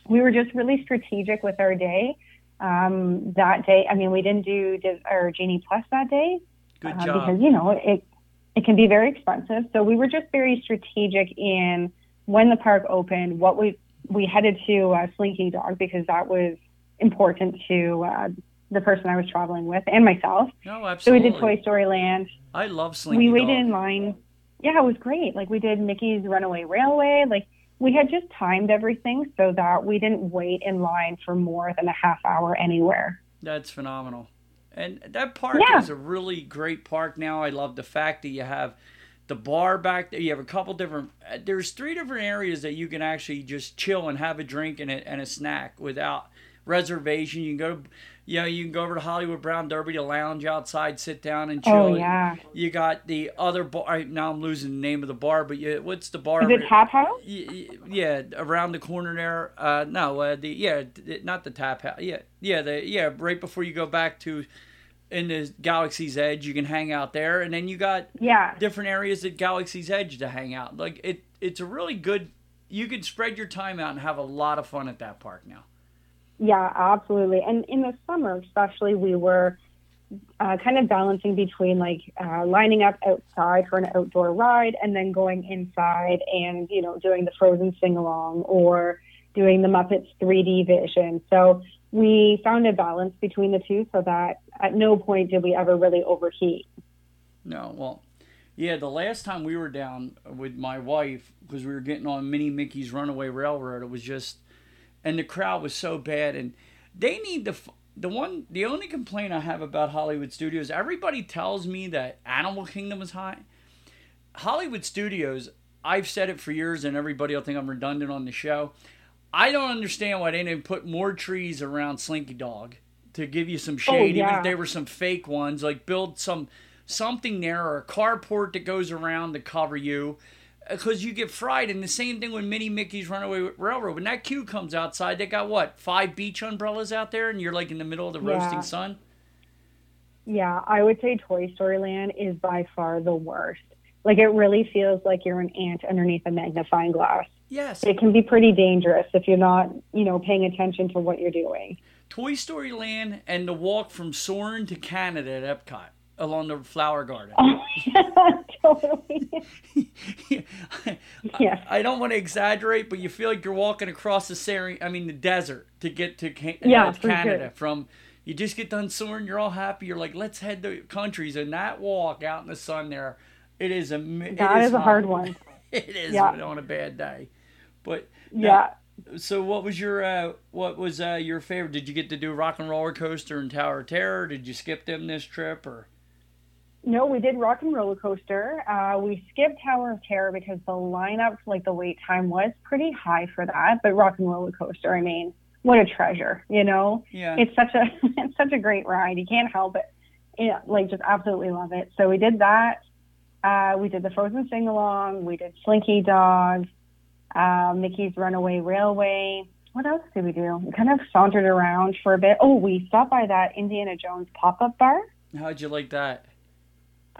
we 0.08 0.22
were 0.22 0.32
just 0.32 0.56
really 0.56 0.82
strategic 0.84 1.44
with 1.44 1.60
our 1.60 1.76
day. 1.76 2.18
Um, 2.60 3.34
that 3.34 3.68
day, 3.68 3.86
I 3.88 3.94
mean, 3.94 4.10
we 4.10 4.24
didn't 4.24 4.44
do 4.44 4.80
our 5.06 5.30
Genie 5.30 5.64
Plus 5.68 5.84
that 5.92 6.10
day 6.10 6.40
Good 6.80 6.94
uh, 6.94 7.06
job. 7.06 7.28
because, 7.28 7.40
you 7.40 7.52
know, 7.52 7.70
it, 7.70 8.04
it 8.56 8.66
can 8.66 8.76
be 8.76 8.88
very 8.88 9.12
expensive. 9.12 9.66
So 9.72 9.84
we 9.84 9.96
were 9.96 10.08
just 10.08 10.26
very 10.32 10.60
strategic 10.64 11.38
in 11.38 11.92
when 12.26 12.50
the 12.50 12.58
park 12.58 12.86
opened, 12.90 13.40
what 13.40 13.56
we, 13.56 13.78
we 14.08 14.26
headed 14.26 14.60
to 14.66 14.94
uh, 14.94 15.08
Slinky 15.16 15.52
Dog 15.52 15.78
because 15.78 16.08
that 16.08 16.28
was 16.28 16.58
important 16.98 17.62
to 17.68 18.04
uh, 18.04 18.30
the 18.72 18.82
person 18.82 19.08
I 19.08 19.16
was 19.16 19.28
traveling 19.30 19.66
with 19.66 19.84
and 19.88 20.06
myself. 20.06 20.50
no, 20.66 20.96
So 21.00 21.12
we 21.12 21.20
did 21.20 21.36
Toy 21.38 21.60
Story 21.62 21.86
Land 21.86 22.28
I 22.54 22.68
love 22.68 22.96
Slinky 22.98 23.28
we 23.28 23.32
waited 23.34 23.48
Dog. 23.48 23.58
in 23.66 23.70
line. 23.72 24.16
Yeah, 24.62 24.80
it 24.80 24.84
was 24.84 24.98
great. 24.98 25.36
Like 25.36 25.50
we 25.50 25.60
did 25.60 25.80
Mickey's 25.80 26.24
Runaway 26.26 26.64
Railway. 26.66 27.26
Like 27.28 27.48
we 27.80 27.94
had 27.94 28.10
just 28.10 28.26
timed 28.38 28.70
everything 28.72 29.32
so 29.38 29.54
that 29.56 29.86
we 29.86 30.00
didn't 30.00 30.32
wait 30.32 30.62
in 30.66 30.82
line 30.82 31.18
for 31.24 31.36
more 31.36 31.74
than 31.78 31.88
a 31.88 31.94
half 31.94 32.20
hour 32.26 32.56
anywhere. 32.58 33.22
That's 33.42 33.70
phenomenal. 33.70 34.28
And 34.74 35.00
that 35.08 35.34
park 35.36 35.62
Yeah. 35.68 35.80
is 35.80 35.90
a 35.90 35.96
really 35.96 36.42
great 36.42 36.86
park 36.86 37.18
now. 37.18 37.42
I 37.44 37.50
love 37.50 37.76
the 37.76 37.84
fact 37.84 38.22
that 38.24 38.30
you 38.30 38.44
have 38.44 38.76
the 39.28 39.36
bar 39.36 39.78
back 39.78 40.12
there. 40.12 40.20
You 40.20 40.30
have 40.32 40.40
a 40.40 40.44
couple 40.44 40.74
different, 40.74 41.12
uh, 41.32 41.38
there's 41.44 41.72
three 41.72 41.94
different 41.94 42.24
areas 42.24 42.62
that 42.64 42.74
you 42.74 42.88
can 42.88 43.02
actually 43.02 43.44
just 43.44 43.78
chill 43.78 44.10
and 44.10 44.18
have 44.18 44.40
a 44.40 44.44
drink 44.44 44.80
and 44.80 44.90
a, 44.92 45.08
and 45.08 45.22
a 45.22 45.26
snack 45.26 45.80
without 45.80 46.28
reservation. 46.66 47.42
You 47.44 47.52
can 47.52 47.58
go 47.58 47.76
to, 47.78 47.84
you 48.30 48.40
know, 48.40 48.46
you 48.46 48.64
can 48.64 48.72
go 48.72 48.84
over 48.84 48.94
to 48.94 49.02
Hollywood 49.02 49.42
Brown 49.42 49.70
Derby 49.70 49.94
to 49.94 50.04
lounge 50.04 50.46
outside, 50.46 51.00
sit 51.00 51.20
down 51.20 51.50
and 51.50 51.64
chill. 51.64 51.74
Oh 51.74 51.96
yeah. 51.96 52.36
You 52.54 52.70
got 52.70 53.08
the 53.08 53.32
other 53.40 53.64
bar. 53.64 54.04
Now 54.04 54.30
I'm 54.30 54.40
losing 54.40 54.70
the 54.70 54.88
name 54.88 55.02
of 55.02 55.08
the 55.08 55.16
bar, 55.16 55.44
but 55.44 55.58
you, 55.58 55.82
what's 55.82 56.10
the 56.10 56.20
bar? 56.20 56.44
Is 56.44 56.62
it 56.62 56.68
Tap 56.68 56.90
House? 56.90 57.20
Yeah, 57.26 58.22
around 58.38 58.74
the 58.74 58.78
corner 58.80 59.16
there. 59.16 59.52
Uh, 59.58 59.86
no, 59.90 60.20
uh, 60.20 60.36
the 60.36 60.48
yeah, 60.48 60.84
not 61.24 61.44
the 61.44 61.50
tap 61.50 61.82
house. 61.82 62.02
Yeah, 62.02 62.20
yeah, 62.40 62.62
the 62.62 62.86
yeah, 62.86 63.10
right 63.18 63.42
before 63.42 63.64
you 63.64 63.74
go 63.74 63.88
back 63.88 64.20
to 64.20 64.46
in 65.10 65.30
the 65.30 65.52
Galaxy's 65.60 66.16
Edge, 66.16 66.46
you 66.46 66.54
can 66.54 66.66
hang 66.66 66.92
out 66.92 67.14
there, 67.14 67.42
and 67.42 67.52
then 67.52 67.68
you 67.68 67.78
got 67.78 68.10
Yeah. 68.20 68.54
different 68.60 68.92
areas 68.92 69.26
at 69.26 69.38
Galaxy's 69.38 69.90
Edge 69.90 70.20
to 70.20 70.28
hang 70.28 70.54
out. 70.54 70.78
Like 70.78 71.02
it, 71.04 71.24
it's 71.42 71.60
a 71.60 71.66
really 71.66 71.96
good. 71.96 72.30
You 72.68 72.86
can 72.86 73.02
spread 73.02 73.40
your 73.40 73.48
time 73.48 73.80
out 73.80 73.90
and 73.90 74.00
have 74.02 74.20
a 74.20 74.22
lot 74.22 74.60
of 74.60 74.68
fun 74.68 74.88
at 74.88 75.00
that 75.00 75.20
park 75.20 75.48
now. 75.48 75.64
Yeah, 76.40 76.72
absolutely. 76.74 77.42
And 77.46 77.66
in 77.66 77.82
the 77.82 77.94
summer, 78.08 78.38
especially, 78.38 78.96
we 78.96 79.16
were 79.16 79.58
uh, 80.40 80.58
kind 80.58 80.78
of 80.78 80.88
balancing 80.88 81.36
between 81.36 81.78
like 81.78 82.02
uh, 82.20 82.46
lining 82.46 82.82
up 82.82 82.98
outside 83.06 83.68
for 83.70 83.78
an 83.78 83.92
outdoor 83.94 84.34
ride 84.34 84.76
and 84.82 84.96
then 84.96 85.12
going 85.12 85.44
inside 85.44 86.20
and, 86.34 86.68
you 86.72 86.82
know, 86.82 86.98
doing 86.98 87.26
the 87.26 87.32
Frozen 87.38 87.76
sing 87.82 87.98
along 87.98 88.42
or 88.44 89.02
doing 89.36 89.62
the 89.62 89.68
Muppets 89.68 90.08
3D 90.22 90.66
vision. 90.66 91.22
So 91.30 91.62
we 91.92 92.40
found 92.44 92.66
a 92.68 92.74
balance 92.74 93.14
between 93.20 93.52
the 93.52 93.60
two 93.60 93.86
so 93.92 94.02
that 94.02 94.40
at 94.60 94.74
no 94.74 94.96
point 94.96 95.32
did 95.32 95.44
we 95.44 95.54
ever 95.54 95.76
really 95.76 96.04
overheat. 96.04 96.66
No, 97.44 97.74
well, 97.76 98.02
yeah, 98.56 98.78
the 98.78 98.90
last 98.90 99.26
time 99.26 99.44
we 99.44 99.56
were 99.56 99.70
down 99.70 100.18
with 100.26 100.56
my 100.56 100.80
wife 100.80 101.32
because 101.46 101.66
we 101.66 101.74
were 101.74 101.80
getting 101.82 102.08
on 102.08 102.30
Mini 102.30 102.50
Mickey's 102.50 102.92
Runaway 102.92 103.30
Railroad, 103.30 103.84
it 103.84 103.90
was 103.90 104.02
just, 104.04 104.38
and 105.04 105.18
the 105.18 105.24
crowd 105.24 105.62
was 105.62 105.74
so 105.74 105.98
bad, 105.98 106.36
and 106.36 106.54
they 106.98 107.20
need 107.20 107.46
the 107.46 107.56
the 107.96 108.10
one 108.10 108.46
the 108.50 108.66
only 108.66 108.88
complaint 108.88 109.34
I 109.34 109.42
have 109.42 109.62
about 109.62 109.90
Hollywood 109.90 110.32
Studios. 110.32 110.72
Everybody 110.72 111.24
tells 111.24 111.68
me 111.68 111.88
that 111.88 112.20
Animal 112.26 112.66
Kingdom 112.66 113.02
is 113.02 113.12
high. 113.12 113.40
Hollywood 114.36 114.86
Studios, 114.86 115.50
I've 115.84 116.08
said 116.08 116.30
it 116.30 116.40
for 116.40 116.52
years, 116.52 116.86
and 116.86 116.96
everybody 116.96 117.36
will 117.36 117.42
think 117.42 117.58
I'm 117.58 117.70
redundant 117.70 118.12
on 118.12 118.26
the 118.26 118.32
show. 118.32 118.72
I 119.34 119.52
don't 119.52 119.70
understand 119.70 120.22
why 120.22 120.32
they 120.32 120.44
didn't 120.44 120.64
put 120.64 120.88
more 120.88 121.14
trees 121.14 121.62
around 121.62 122.00
Slinky 122.00 122.34
Dog 122.34 122.76
to 123.14 123.28
give 123.28 123.50
you 123.50 123.58
some 123.58 123.76
oh, 123.76 123.78
shade, 123.78 124.16
even 124.16 124.18
yeah. 124.18 124.38
if 124.38 124.44
they 124.44 124.56
were 124.56 124.66
some 124.66 124.86
fake 124.86 125.28
ones. 125.28 125.62
Like 125.62 125.86
build 125.86 126.20
some 126.20 126.48
something 126.86 127.40
there 127.42 127.66
or 127.66 127.78
a 127.78 127.84
carport 127.84 128.54
that 128.54 128.66
goes 128.66 128.92
around 128.92 129.34
to 129.34 129.40
cover 129.40 129.78
you, 129.78 130.18
Uh, 130.70 130.76
because 130.76 131.04
you 131.04 131.14
get 131.14 131.32
fried. 131.32 131.70
And 131.70 131.84
the 131.84 131.88
same 131.88 132.20
thing 132.20 132.32
with 132.32 132.46
Mini 132.46 132.70
Mickey's 132.70 133.10
Runaway 133.10 133.52
Railroad. 133.58 133.96
When 133.96 134.04
that 134.06 134.24
queue 134.24 134.46
comes 134.46 134.76
outside, 134.76 135.18
they 135.18 135.26
got 135.26 135.50
what 135.50 135.80
five 135.80 136.16
beach 136.16 136.42
umbrellas 136.42 136.94
out 136.94 137.12
there, 137.12 137.30
and 137.30 137.42
you're 137.42 137.54
like 137.54 137.72
in 137.72 137.78
the 137.78 137.84
middle 137.84 138.08
of 138.08 138.14
the 138.14 138.22
roasting 138.22 138.62
sun. 138.62 138.98
Yeah, 140.26 140.62
I 140.68 140.84
would 140.84 141.02
say 141.02 141.18
Toy 141.18 141.52
Story 141.56 141.80
Land 141.80 142.14
is 142.18 142.36
by 142.36 142.68
far 142.76 143.02
the 143.02 143.16
worst. 143.16 143.62
Like 144.04 144.18
it 144.18 144.28
really 144.28 144.70
feels 144.72 145.02
like 145.04 145.26
you're 145.26 145.42
an 145.42 145.50
ant 145.56 145.84
underneath 145.84 146.22
a 146.26 146.32
magnifying 146.32 146.92
glass. 146.92 147.26
Yes, 147.50 147.84
it 147.84 147.98
can 147.98 148.12
be 148.12 148.22
pretty 148.22 148.52
dangerous 148.52 149.08
if 149.14 149.28
you're 149.28 149.38
not, 149.38 149.72
you 149.92 150.04
know, 150.04 150.20
paying 150.20 150.46
attention 150.46 150.90
to 150.90 151.00
what 151.00 151.20
you're 151.20 151.32
doing. 151.32 151.78
Toy 152.10 152.36
Story 152.36 152.72
Land 152.72 153.22
and 153.28 153.48
the 153.48 153.54
walk 153.54 153.92
from 153.92 154.14
Soarin' 154.14 154.66
to 154.68 154.76
Canada 154.76 155.32
at 155.32 155.66
Epcot 155.66 155.90
along 156.20 156.48
the 156.50 156.60
Flower 156.60 157.04
Garden. 157.04 157.34
Oh, 157.38 157.60
yeah, 157.86 158.32
totally. 158.62 159.30
Yeah. 161.40 161.64
I, 161.70 161.80
I 161.80 161.82
don't 161.82 162.00
want 162.00 162.12
to 162.14 162.18
exaggerate, 162.18 162.90
but 162.90 163.00
you 163.00 163.10
feel 163.10 163.30
like 163.30 163.44
you're 163.44 163.54
walking 163.54 163.90
across 163.90 164.28
the 164.28 164.36
Seri- 164.36 164.82
I 164.82 164.90
mean 164.90 165.08
the 165.08 165.14
desert 165.14 165.68
to 165.82 165.90
get 165.90 166.18
to 166.20 166.30
Ca- 166.30 166.60
Yeah, 166.64 166.88
uh, 166.88 166.94
Canada. 166.94 167.44
sure. 167.46 167.52
From 167.56 167.88
you 168.26 168.34
just 168.34 168.56
get 168.56 168.70
done 168.70 168.90
soaring, 168.90 169.26
you're 169.26 169.40
all 169.40 169.50
happy. 169.52 169.86
You're 169.88 169.98
like, 169.98 170.16
let's 170.16 170.40
head 170.40 170.62
to 170.64 170.82
countries, 170.84 171.36
and 171.36 171.52
that 171.54 171.80
walk 171.82 172.24
out 172.24 172.44
in 172.44 172.48
the 172.50 172.56
sun 172.56 172.90
there, 172.90 173.18
it 173.60 173.72
is 173.72 173.92
a 173.92 173.98
That 173.98 174.58
it 174.62 174.64
is 174.66 174.74
a 174.74 174.80
hard 174.80 175.06
one. 175.06 175.36
it 175.72 175.90
is 175.96 176.14
Yeah. 176.14 176.42
on 176.42 176.58
a 176.58 176.62
bad 176.64 176.98
day, 176.98 177.30
but 177.84 178.08
Yeah. 178.32 178.72
so 179.18 179.44
what 179.44 179.64
was 179.64 179.80
your 179.80 180.04
uh, 180.04 180.34
what 180.52 180.78
was 180.78 181.02
uh, 181.02 181.16
your 181.22 181.42
favorite? 181.42 181.72
Did 181.74 181.88
you 181.88 181.94
get 181.94 182.10
to 182.10 182.18
do 182.18 182.32
Rock 182.32 182.60
and 182.60 182.70
Roller 182.70 182.94
Coaster 182.94 183.40
and 183.40 183.50
Tower 183.52 183.80
of 183.82 183.88
Terror? 183.88 184.28
Did 184.28 184.48
you 184.48 184.54
skip 184.54 184.86
them 184.86 185.08
this 185.08 185.24
trip 185.26 185.66
or? 185.68 185.88
No, 186.84 187.06
we 187.06 187.20
did 187.20 187.38
Rock 187.38 187.62
and 187.62 187.74
Roller 187.74 187.96
Coaster. 187.96 188.64
Uh, 188.68 188.98
we 189.00 189.26
skipped 189.32 189.62
Tower 189.64 189.92
of 189.92 190.04
Terror 190.04 190.32
because 190.32 190.60
the 190.66 190.72
lineup, 190.72 191.38
like 191.46 191.66
the 191.66 191.74
wait 191.74 191.98
time, 192.08 192.30
was 192.30 192.52
pretty 192.64 192.92
high 192.92 193.28
for 193.36 193.46
that. 193.46 193.80
But 193.84 193.94
Rock 193.94 194.16
and 194.18 194.30
Roller 194.30 194.52
Coaster, 194.52 194.96
I 194.96 195.02
mean, 195.02 195.34
what 195.62 195.78
a 195.78 195.86
treasure, 195.86 196.46
you 196.50 196.64
know? 196.64 197.04
Yeah. 197.12 197.36
It's 197.38 197.54
such 197.56 197.74
a 197.76 197.84
it's 198.18 198.38
such 198.38 198.54
a 198.54 198.60
great 198.60 198.86
ride. 198.88 199.18
You 199.18 199.26
can't 199.26 199.52
help 199.52 199.76
it. 199.76 199.86
Yeah, 200.38 200.62
like 200.66 200.90
just 200.90 201.02
absolutely 201.06 201.52
love 201.52 201.74
it. 201.74 201.92
So 201.98 202.10
we 202.10 202.18
did 202.18 202.40
that. 202.40 202.82
Uh, 203.44 203.78
we 203.78 203.90
did 203.90 204.04
the 204.04 204.10
Frozen 204.10 204.48
sing 204.50 204.68
along. 204.68 205.26
We 205.26 205.38
did 205.38 205.54
Slinky 205.66 206.02
Dog, 206.02 206.68
uh, 207.36 207.74
Mickey's 207.76 208.16
Runaway 208.16 208.60
Railway. 208.62 209.44
What 209.74 209.86
else 209.86 210.02
did 210.14 210.26
we 210.26 210.32
do? 210.32 210.58
We 210.64 210.72
kind 210.72 210.92
of 210.92 211.00
sauntered 211.12 211.46
around 211.46 211.98
for 212.04 212.14
a 212.14 212.18
bit. 212.18 212.38
Oh, 212.40 212.56
we 212.56 212.86
stopped 212.88 213.12
by 213.12 213.28
that 213.28 213.58
Indiana 213.58 213.96
Jones 213.98 214.28
pop 214.34 214.62
up 214.62 214.78
bar. 214.78 215.00
How'd 215.38 215.62
you 215.62 215.68
like 215.68 215.90
that? 215.92 216.26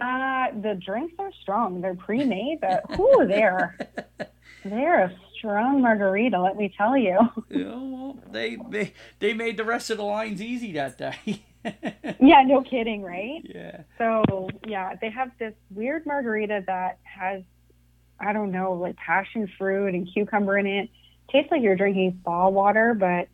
Uh, 0.00 0.46
the 0.62 0.74
drinks 0.84 1.14
are 1.18 1.30
strong. 1.42 1.80
They're 1.80 1.94
pre-made, 1.94 2.58
but 2.60 2.98
whoo, 2.98 3.26
they're 3.26 3.76
they're 4.64 5.04
a 5.04 5.14
strong 5.36 5.82
margarita. 5.82 6.40
Let 6.40 6.56
me 6.56 6.72
tell 6.76 6.96
you. 6.96 7.18
Yeah, 7.50 7.74
well, 7.74 8.18
they, 8.30 8.56
they 8.70 8.92
they 9.18 9.34
made 9.34 9.56
the 9.56 9.64
rest 9.64 9.90
of 9.90 9.98
the 9.98 10.04
lines 10.04 10.40
easy 10.40 10.72
that 10.72 10.96
day. 10.96 11.42
yeah, 12.20 12.42
no 12.46 12.62
kidding, 12.62 13.02
right? 13.02 13.42
yeah. 13.44 13.82
So 13.98 14.48
yeah, 14.66 14.94
they 15.00 15.10
have 15.10 15.30
this 15.38 15.52
weird 15.70 16.06
margarita 16.06 16.64
that 16.66 16.98
has, 17.02 17.42
I 18.18 18.32
don't 18.32 18.52
know, 18.52 18.72
like 18.74 18.96
passion 18.96 19.50
fruit 19.58 19.94
and 19.94 20.08
cucumber 20.12 20.56
in 20.56 20.66
it. 20.66 20.88
Tastes 21.30 21.50
like 21.50 21.62
you're 21.62 21.76
drinking 21.76 22.18
spa 22.22 22.48
water, 22.48 22.94
but 22.94 23.28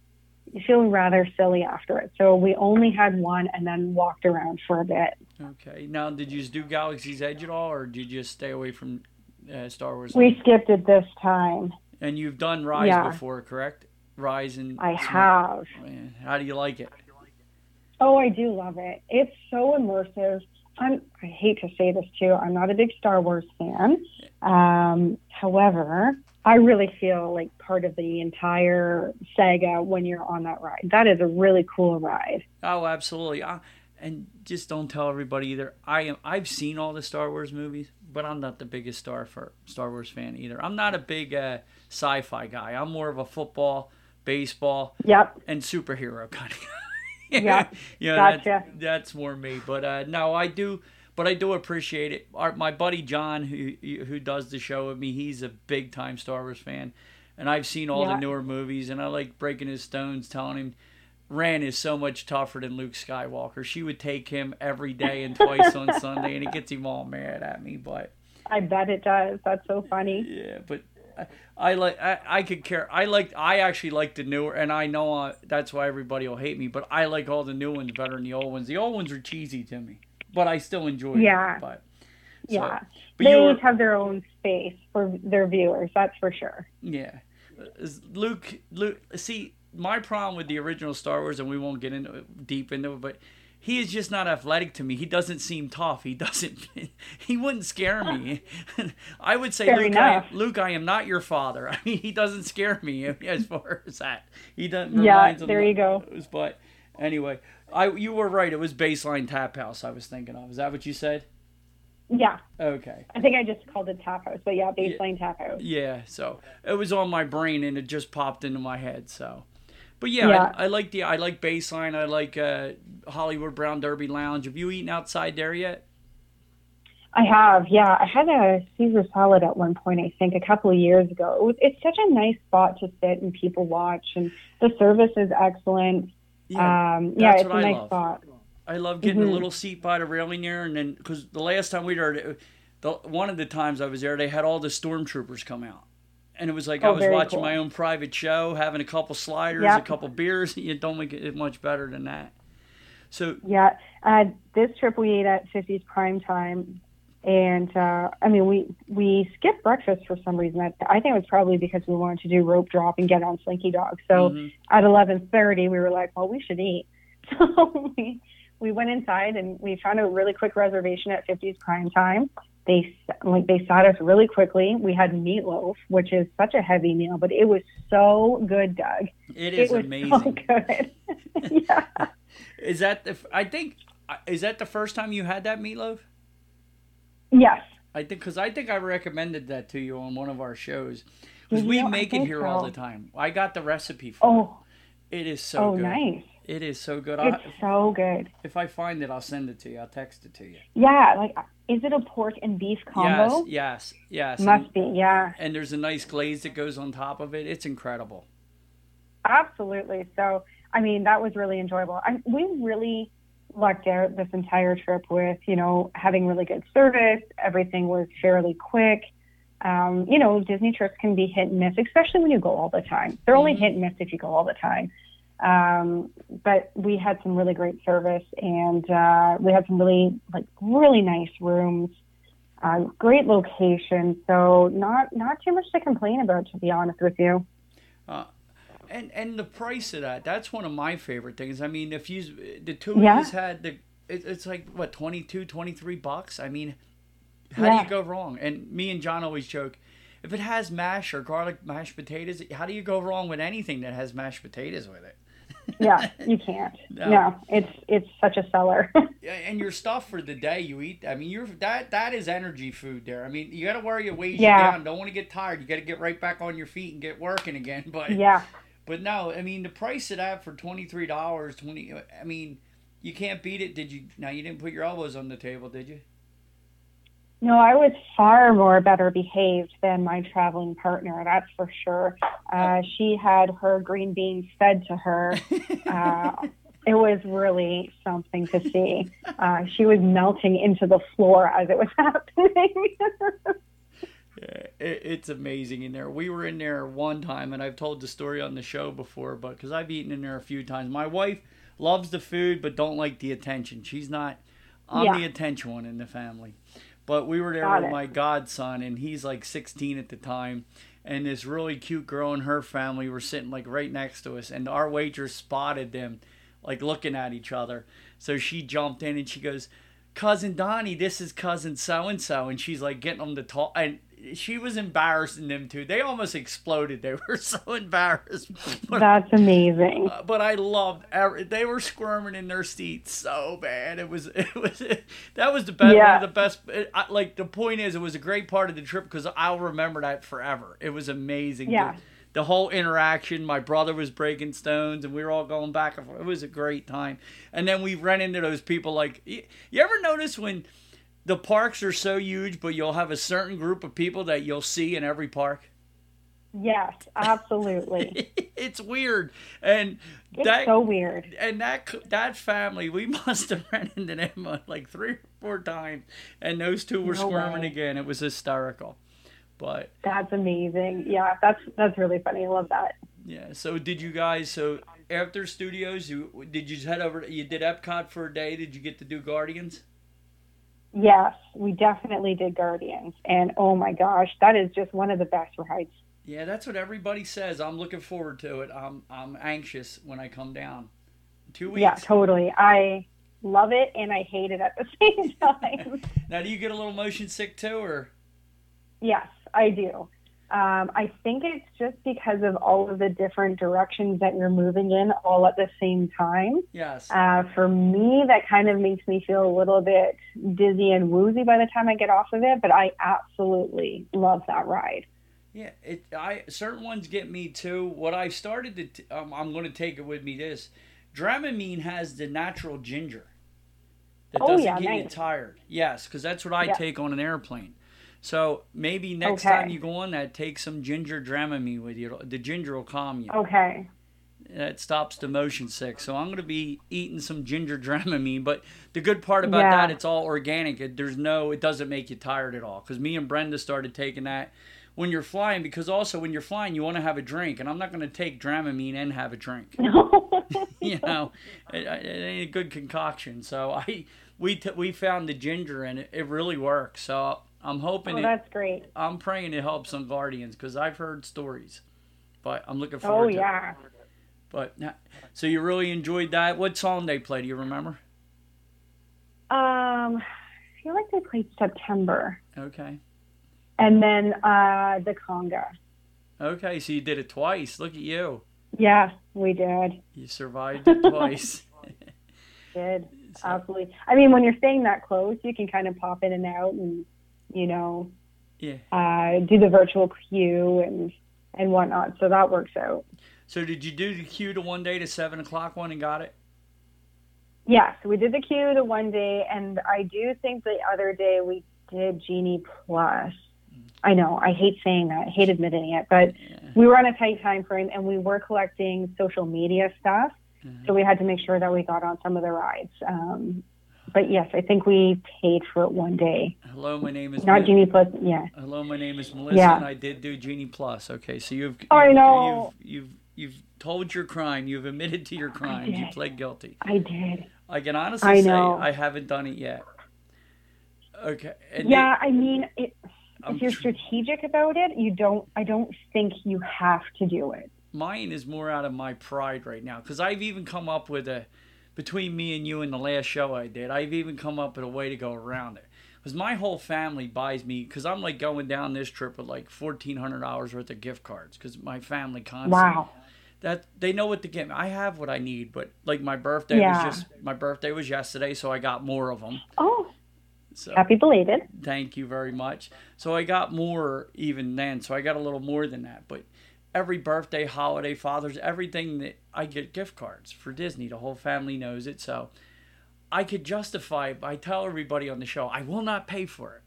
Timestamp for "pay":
576.28-576.46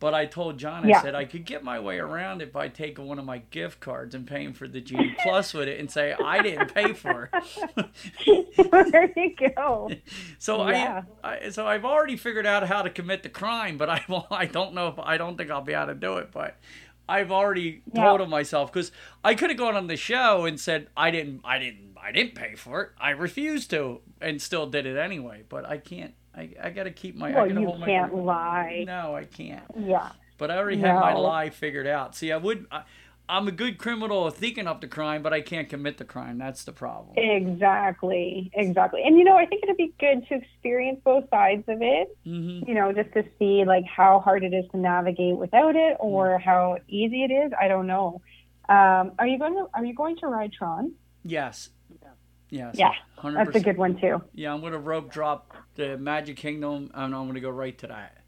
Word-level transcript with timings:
But 0.00 0.14
I 0.14 0.26
told 0.26 0.58
John, 0.58 0.84
I 0.84 0.90
Yeah. 0.90 1.00
said 1.00 1.14
I 1.16 1.24
could 1.24 1.44
get 1.44 1.64
my 1.64 1.80
way 1.80 1.98
around 1.98 2.40
it 2.42 2.52
by 2.52 2.68
taking 2.68 3.06
one 3.06 3.18
of 3.18 3.24
my 3.24 3.38
gift 3.50 3.80
cards 3.80 4.14
and 4.14 4.26
paying 4.26 4.52
for 4.52 4.68
the 4.68 4.80
Genie 4.80 5.10
Plus 5.10 5.52
with 5.54 5.68
it 5.68 5.80
and 5.80 5.90
say 5.90 6.12
I 6.12 6.42
didn't 6.42 6.68
pay 6.68 6.92
for 6.92 7.32
it. 7.76 7.86
there 8.92 9.12
you 9.16 9.34
go. 9.56 9.96
So 10.38 10.60
Yeah. 10.60 11.02
I, 11.24 11.24
I, 11.24 11.48
so 11.50 11.66
I've 11.66 11.84
already 11.84 12.16
figured 12.16 12.46
out 12.46 12.66
how 12.66 12.82
to 12.82 12.90
commit 12.90 13.22
the 13.22 13.28
crime, 13.28 13.76
but 13.78 13.88
I 13.90 14.04
I 14.30 14.46
don't 14.46 14.74
know 14.74 14.88
if 14.88 14.98
I 14.98 15.16
don't 15.16 15.36
think 15.36 15.50
I'll 15.50 15.62
be 15.62 15.72
able 15.74 15.86
to 15.88 15.94
do 15.94 16.18
it. 16.18 16.30
But 16.32 16.56
I've 17.08 17.32
already 17.32 17.82
Yeah. 17.92 18.02
told 18.02 18.20
him 18.20 18.30
myself 18.30 18.72
because 18.72 18.92
I 19.24 19.34
could 19.34 19.50
have 19.50 19.58
gone 19.58 19.76
on 19.76 19.86
the 19.86 19.96
show 19.96 20.44
and 20.44 20.60
said 20.60 20.88
I 20.96 21.10
didn't 21.10 21.40
I 21.44 21.58
didn't 21.58 21.87
I 22.02 22.12
didn't 22.12 22.34
pay 22.34 22.54
for 22.54 22.82
it. 22.82 22.90
I 23.00 23.10
refused 23.10 23.70
to 23.70 24.00
and 24.20 24.40
still 24.40 24.66
did 24.66 24.86
it 24.86 24.96
anyway. 24.96 25.44
But 25.48 25.66
I 25.66 25.78
can't 25.78 26.14
I, 26.38 26.50
I 26.62 26.70
got 26.70 26.84
to 26.84 26.92
keep 26.92 27.16
my. 27.16 27.30
Well, 27.30 27.44
I 27.44 27.48
gotta 27.48 27.60
you 27.60 27.66
hold 27.66 27.84
can't 27.84 28.14
my, 28.14 28.20
lie. 28.20 28.84
No, 28.86 29.14
I 29.16 29.24
can't. 29.24 29.64
Yeah. 29.76 30.10
But 30.38 30.52
I 30.52 30.58
already 30.58 30.78
have 30.78 31.00
my 31.00 31.14
lie 31.14 31.50
figured 31.50 31.86
out. 31.86 32.14
See, 32.14 32.30
I 32.30 32.36
would. 32.36 32.66
I, 32.70 32.84
I'm 33.30 33.46
a 33.46 33.52
good 33.52 33.76
criminal 33.76 34.26
of 34.26 34.34
thinking 34.36 34.66
up 34.66 34.80
the 34.80 34.86
crime, 34.86 35.22
but 35.22 35.34
I 35.34 35.42
can't 35.42 35.68
commit 35.68 35.98
the 35.98 36.04
crime. 36.04 36.38
That's 36.38 36.64
the 36.64 36.72
problem. 36.72 37.18
Exactly, 37.18 38.50
exactly. 38.54 39.02
And 39.04 39.18
you 39.18 39.24
know, 39.24 39.36
I 39.36 39.44
think 39.44 39.64
it'd 39.64 39.76
be 39.76 39.92
good 39.98 40.26
to 40.28 40.36
experience 40.36 41.00
both 41.04 41.28
sides 41.28 41.64
of 41.68 41.82
it. 41.82 42.16
hmm 42.24 42.60
You 42.66 42.74
know, 42.74 42.92
just 42.92 43.12
to 43.14 43.24
see 43.38 43.64
like 43.66 43.84
how 43.84 44.20
hard 44.20 44.44
it 44.44 44.54
is 44.54 44.64
to 44.70 44.78
navigate 44.78 45.36
without 45.36 45.74
it, 45.74 45.96
or 45.98 46.38
how 46.38 46.78
easy 46.88 47.24
it 47.24 47.32
is. 47.32 47.52
I 47.60 47.66
don't 47.66 47.88
know. 47.88 48.22
Um, 48.68 49.12
are 49.18 49.26
you 49.26 49.38
going 49.38 49.54
to 49.54 49.66
Are 49.74 49.84
you 49.84 49.94
going 49.94 50.16
to 50.18 50.28
ride 50.28 50.52
Tron? 50.52 50.92
Yes. 51.24 51.70
Yes. 52.50 52.76
Yeah, 52.78 52.92
100%. 53.18 53.34
That's 53.34 53.56
a 53.56 53.60
good 53.60 53.76
one 53.78 54.00
too. 54.00 54.22
Yeah, 54.34 54.52
I'm 54.54 54.60
gonna 54.60 54.78
rope 54.78 55.10
drop 55.10 55.54
the 55.74 55.96
Magic 55.98 56.36
Kingdom, 56.36 56.90
and 56.94 57.14
I'm 57.14 57.26
gonna 57.26 57.40
go 57.40 57.50
right 57.50 57.76
to 57.78 57.86
that. 57.88 58.18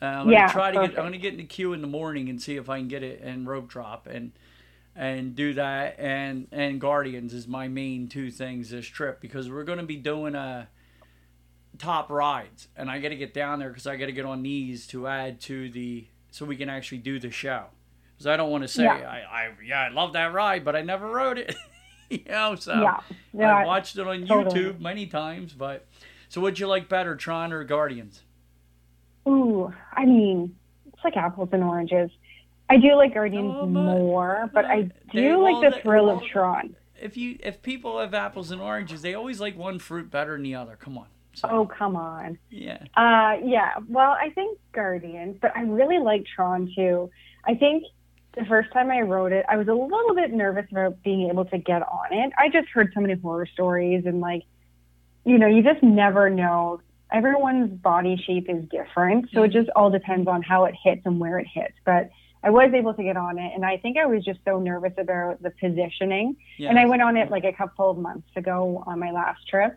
Uh, 0.00 0.04
I'm 0.06 0.26
gonna 0.26 0.32
Yeah, 0.32 0.46
try 0.46 0.70
to 0.70 0.78
get. 0.78 0.98
I'm 0.98 1.06
gonna 1.06 1.18
get 1.18 1.32
in 1.32 1.38
the 1.38 1.44
queue 1.44 1.72
in 1.72 1.80
the 1.80 1.88
morning 1.88 2.28
and 2.28 2.40
see 2.40 2.56
if 2.56 2.68
I 2.68 2.78
can 2.78 2.88
get 2.88 3.02
it 3.02 3.20
and 3.22 3.46
rope 3.48 3.68
drop 3.68 4.06
and 4.06 4.32
and 4.94 5.34
do 5.36 5.54
that 5.54 5.96
and 5.98 6.48
and 6.52 6.80
Guardians 6.80 7.32
is 7.32 7.46
my 7.46 7.68
main 7.68 8.08
two 8.08 8.30
things 8.30 8.70
this 8.70 8.86
trip 8.86 9.20
because 9.20 9.48
we're 9.50 9.64
gonna 9.64 9.84
be 9.84 9.96
doing 9.96 10.34
a 10.34 10.68
top 11.78 12.10
rides 12.10 12.68
and 12.76 12.90
I 12.90 12.98
got 12.98 13.10
to 13.10 13.16
get 13.16 13.32
down 13.32 13.60
there 13.60 13.68
because 13.68 13.86
I 13.86 13.96
got 13.96 14.06
to 14.06 14.12
get 14.12 14.24
on 14.24 14.42
knees 14.42 14.86
to 14.88 15.06
add 15.06 15.40
to 15.42 15.70
the 15.70 16.06
so 16.30 16.44
we 16.44 16.56
can 16.56 16.68
actually 16.68 16.98
do 16.98 17.20
the 17.20 17.30
show 17.30 17.66
because 18.14 18.26
I 18.26 18.36
don't 18.36 18.50
want 18.50 18.62
to 18.64 18.68
say 18.68 18.84
Yeah. 18.84 19.08
I, 19.08 19.18
I 19.44 19.48
yeah 19.64 19.80
I 19.82 19.88
love 19.88 20.12
that 20.14 20.32
ride 20.32 20.64
but 20.64 20.74
I 20.74 20.82
never 20.82 21.06
rode 21.08 21.38
it 21.38 21.54
you 22.24 22.24
know 22.28 22.54
so 22.54 22.72
yeah, 23.32 23.54
I 23.56 23.64
watched 23.66 23.96
it 23.98 24.06
on 24.06 24.26
totally. 24.26 24.60
YouTube 24.60 24.80
many 24.80 25.06
times, 25.06 25.52
but 25.52 25.86
so 26.28 26.40
what'd 26.40 26.58
you 26.58 26.66
like 26.66 26.88
better, 26.88 27.16
Tron 27.16 27.52
or 27.52 27.64
Guardians? 27.64 28.22
Ooh, 29.26 29.72
I 29.92 30.04
mean, 30.04 30.56
it's 30.86 31.02
like 31.04 31.16
apples 31.16 31.50
and 31.52 31.62
oranges. 31.62 32.10
I 32.70 32.76
do 32.78 32.94
like 32.96 33.14
Guardians 33.14 33.52
No, 33.52 33.60
but- 33.62 33.68
more, 33.68 34.50
but 34.52 34.64
I 34.64 34.90
do 35.12 35.42
like 35.42 35.62
the 35.70 35.76
they- 35.76 35.82
thrill 35.82 36.10
of 36.10 36.22
Tron. 36.24 36.74
If 37.00 37.16
you 37.16 37.38
if 37.44 37.62
people 37.62 38.00
have 38.00 38.12
apples 38.12 38.50
and 38.50 38.60
oranges, 38.60 39.02
they 39.02 39.14
always 39.14 39.40
like 39.40 39.56
one 39.56 39.78
fruit 39.78 40.10
better 40.10 40.32
than 40.32 40.42
the 40.42 40.56
other. 40.56 40.76
Come 40.76 40.98
on. 40.98 41.06
So, 41.34 41.48
Oh, 41.48 41.66
come 41.66 41.94
on. 41.94 42.36
yeah. 42.50 42.82
Uh, 42.96 43.36
yeah. 43.44 43.74
Well, 43.88 44.10
I 44.10 44.30
think 44.30 44.58
Guardians, 44.72 45.36
but 45.40 45.56
I 45.56 45.60
really 45.62 46.00
like 46.00 46.24
Tron 46.34 46.72
too. 46.74 47.08
I 47.46 47.54
think 47.54 47.84
the 48.36 48.44
first 48.44 48.72
time 48.72 48.90
I 48.90 49.00
wrote 49.00 49.32
it, 49.32 49.44
I 49.48 49.56
was 49.56 49.68
a 49.68 49.74
little 49.74 50.14
bit 50.14 50.32
nervous 50.32 50.66
about 50.70 51.02
being 51.02 51.28
able 51.28 51.44
to 51.46 51.58
get 51.58 51.82
on 51.82 52.12
it. 52.12 52.32
I 52.38 52.48
just 52.48 52.68
heard 52.68 52.92
so 52.94 53.00
many 53.00 53.14
horror 53.14 53.46
stories 53.46 54.04
and 54.06 54.20
like, 54.20 54.42
you 55.24 55.38
know, 55.38 55.46
you 55.46 55.62
just 55.62 55.82
never 55.82 56.30
know. 56.30 56.80
Everyone's 57.10 57.70
body 57.70 58.16
shape 58.16 58.48
is 58.48 58.64
different, 58.68 59.30
so 59.32 59.42
it 59.42 59.48
mm-hmm. 59.48 59.58
just 59.58 59.70
all 59.74 59.90
depends 59.90 60.28
on 60.28 60.42
how 60.42 60.66
it 60.66 60.74
hits 60.82 61.02
and 61.04 61.18
where 61.18 61.38
it 61.38 61.46
hits. 61.52 61.74
But 61.84 62.10
I 62.42 62.50
was 62.50 62.72
able 62.74 62.94
to 62.94 63.02
get 63.02 63.16
on 63.16 63.38
it, 63.38 63.52
and 63.54 63.64
I 63.64 63.78
think 63.78 63.96
I 63.96 64.06
was 64.06 64.24
just 64.24 64.40
so 64.44 64.58
nervous 64.60 64.92
about 64.96 65.42
the 65.42 65.50
positioning. 65.50 66.36
Yeah. 66.56 66.68
And 66.70 66.78
I 66.78 66.84
went 66.84 67.02
on 67.02 67.16
it 67.16 67.30
like 67.30 67.44
a 67.44 67.52
couple 67.52 67.90
of 67.90 67.98
months 67.98 68.28
ago 68.36 68.84
on 68.86 68.98
my 68.98 69.10
last 69.10 69.46
trip. 69.48 69.76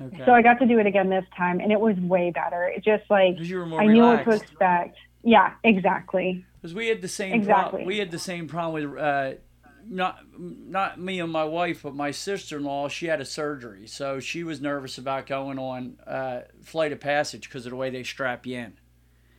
okay. 0.00 0.22
So 0.24 0.32
I 0.32 0.42
got 0.42 0.58
to 0.60 0.66
do 0.66 0.78
it 0.78 0.86
again 0.86 1.08
this 1.08 1.24
time, 1.36 1.60
and 1.60 1.72
it 1.72 1.80
was 1.80 1.96
way 1.96 2.30
better. 2.30 2.64
It 2.64 2.84
just 2.84 3.04
like 3.10 3.34
because 3.34 3.50
you 3.50 3.58
were 3.58 3.66
more 3.66 3.80
I 3.80 3.86
knew 3.86 4.02
what 4.02 4.24
to 4.24 4.30
expect. 4.30 4.96
Yeah, 5.24 5.54
exactly. 5.64 6.44
Because 6.66 6.74
we 6.74 6.88
had 6.88 7.00
the 7.02 7.08
same 7.08 7.34
Exactly. 7.34 7.62
problem. 7.70 7.86
We 7.86 7.98
had 7.98 8.10
the 8.10 8.18
same 8.18 8.48
problem 8.48 8.90
with 8.90 9.00
uh, 9.00 9.32
not 9.88 10.18
not 10.36 10.98
me 11.00 11.20
and 11.20 11.30
my 11.30 11.44
wife, 11.44 11.82
but 11.84 11.94
my 11.94 12.10
sister 12.10 12.56
in 12.56 12.64
law. 12.64 12.88
She 12.88 13.06
had 13.06 13.20
a 13.20 13.24
surgery, 13.24 13.86
so 13.86 14.18
she 14.18 14.42
was 14.42 14.60
nervous 14.60 14.98
about 14.98 15.26
going 15.26 15.58
on 15.60 15.96
uh, 16.06 16.40
Flight 16.62 16.90
of 16.92 16.98
Passage 17.00 17.48
because 17.48 17.66
of 17.66 17.70
the 17.70 17.76
way 17.76 17.90
they 17.90 18.02
strap 18.02 18.46
you 18.46 18.58
in. 18.58 18.72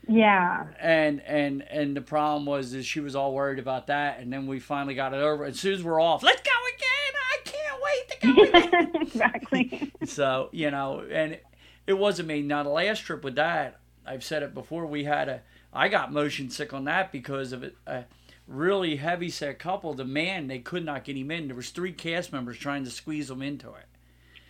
Yeah. 0.08 0.68
and 0.80 1.22
and 1.24 1.64
and 1.64 1.98
the 1.98 2.02
problem 2.02 2.46
was 2.46 2.74
is 2.74 2.86
she 2.86 3.02
was 3.02 3.14
all 3.14 3.34
worried 3.34 3.60
about 3.60 3.88
that 3.88 4.20
and 4.22 4.32
then 4.32 4.48
we 4.48 4.62
finally 4.62 4.96
got 4.96 5.14
it 5.14 5.18
over 5.20 5.44
as 5.44 5.60
soon 5.60 5.74
as 5.74 5.84
we're 5.84 6.00
off 6.02 6.24
let's 6.24 6.42
go 6.42 6.50
again 6.78 7.14
i 7.34 7.38
can't 7.44 7.82
wait 7.84 8.10
to 8.10 8.62
go 8.62 8.88
again 8.88 8.92
exactly. 9.02 9.92
so 10.06 10.48
you 10.54 10.72
know 10.72 11.04
and 11.12 11.34
it, 11.34 11.46
it 11.88 11.94
wasn't 11.98 12.26
me 12.26 12.42
now 12.42 12.64
the 12.64 12.70
last 12.70 13.00
trip 13.00 13.22
with 13.22 13.36
that 13.36 13.82
i've 14.06 14.24
said 14.24 14.44
it 14.44 14.54
before 14.54 14.86
we 14.86 15.04
had 15.04 15.28
a 15.28 15.42
i 15.78 15.88
got 15.88 16.12
motion 16.12 16.50
sick 16.50 16.74
on 16.74 16.84
that 16.86 17.12
because 17.12 17.52
of 17.54 17.64
a 17.86 18.06
really 18.48 18.96
heavy 18.98 19.30
set 19.30 19.60
couple 19.60 19.94
the 19.94 20.06
man 20.06 20.48
they 20.48 20.60
could 20.60 20.84
not 20.86 21.04
get 21.04 21.16
him 21.18 21.32
in 21.32 21.48
there 21.48 21.56
was 21.56 21.70
three 21.70 21.92
cast 21.92 22.32
members 22.34 22.58
trying 22.58 22.84
to 22.84 22.90
squeeze 22.90 23.30
him 23.30 23.42
into 23.42 23.68
it 23.70 23.86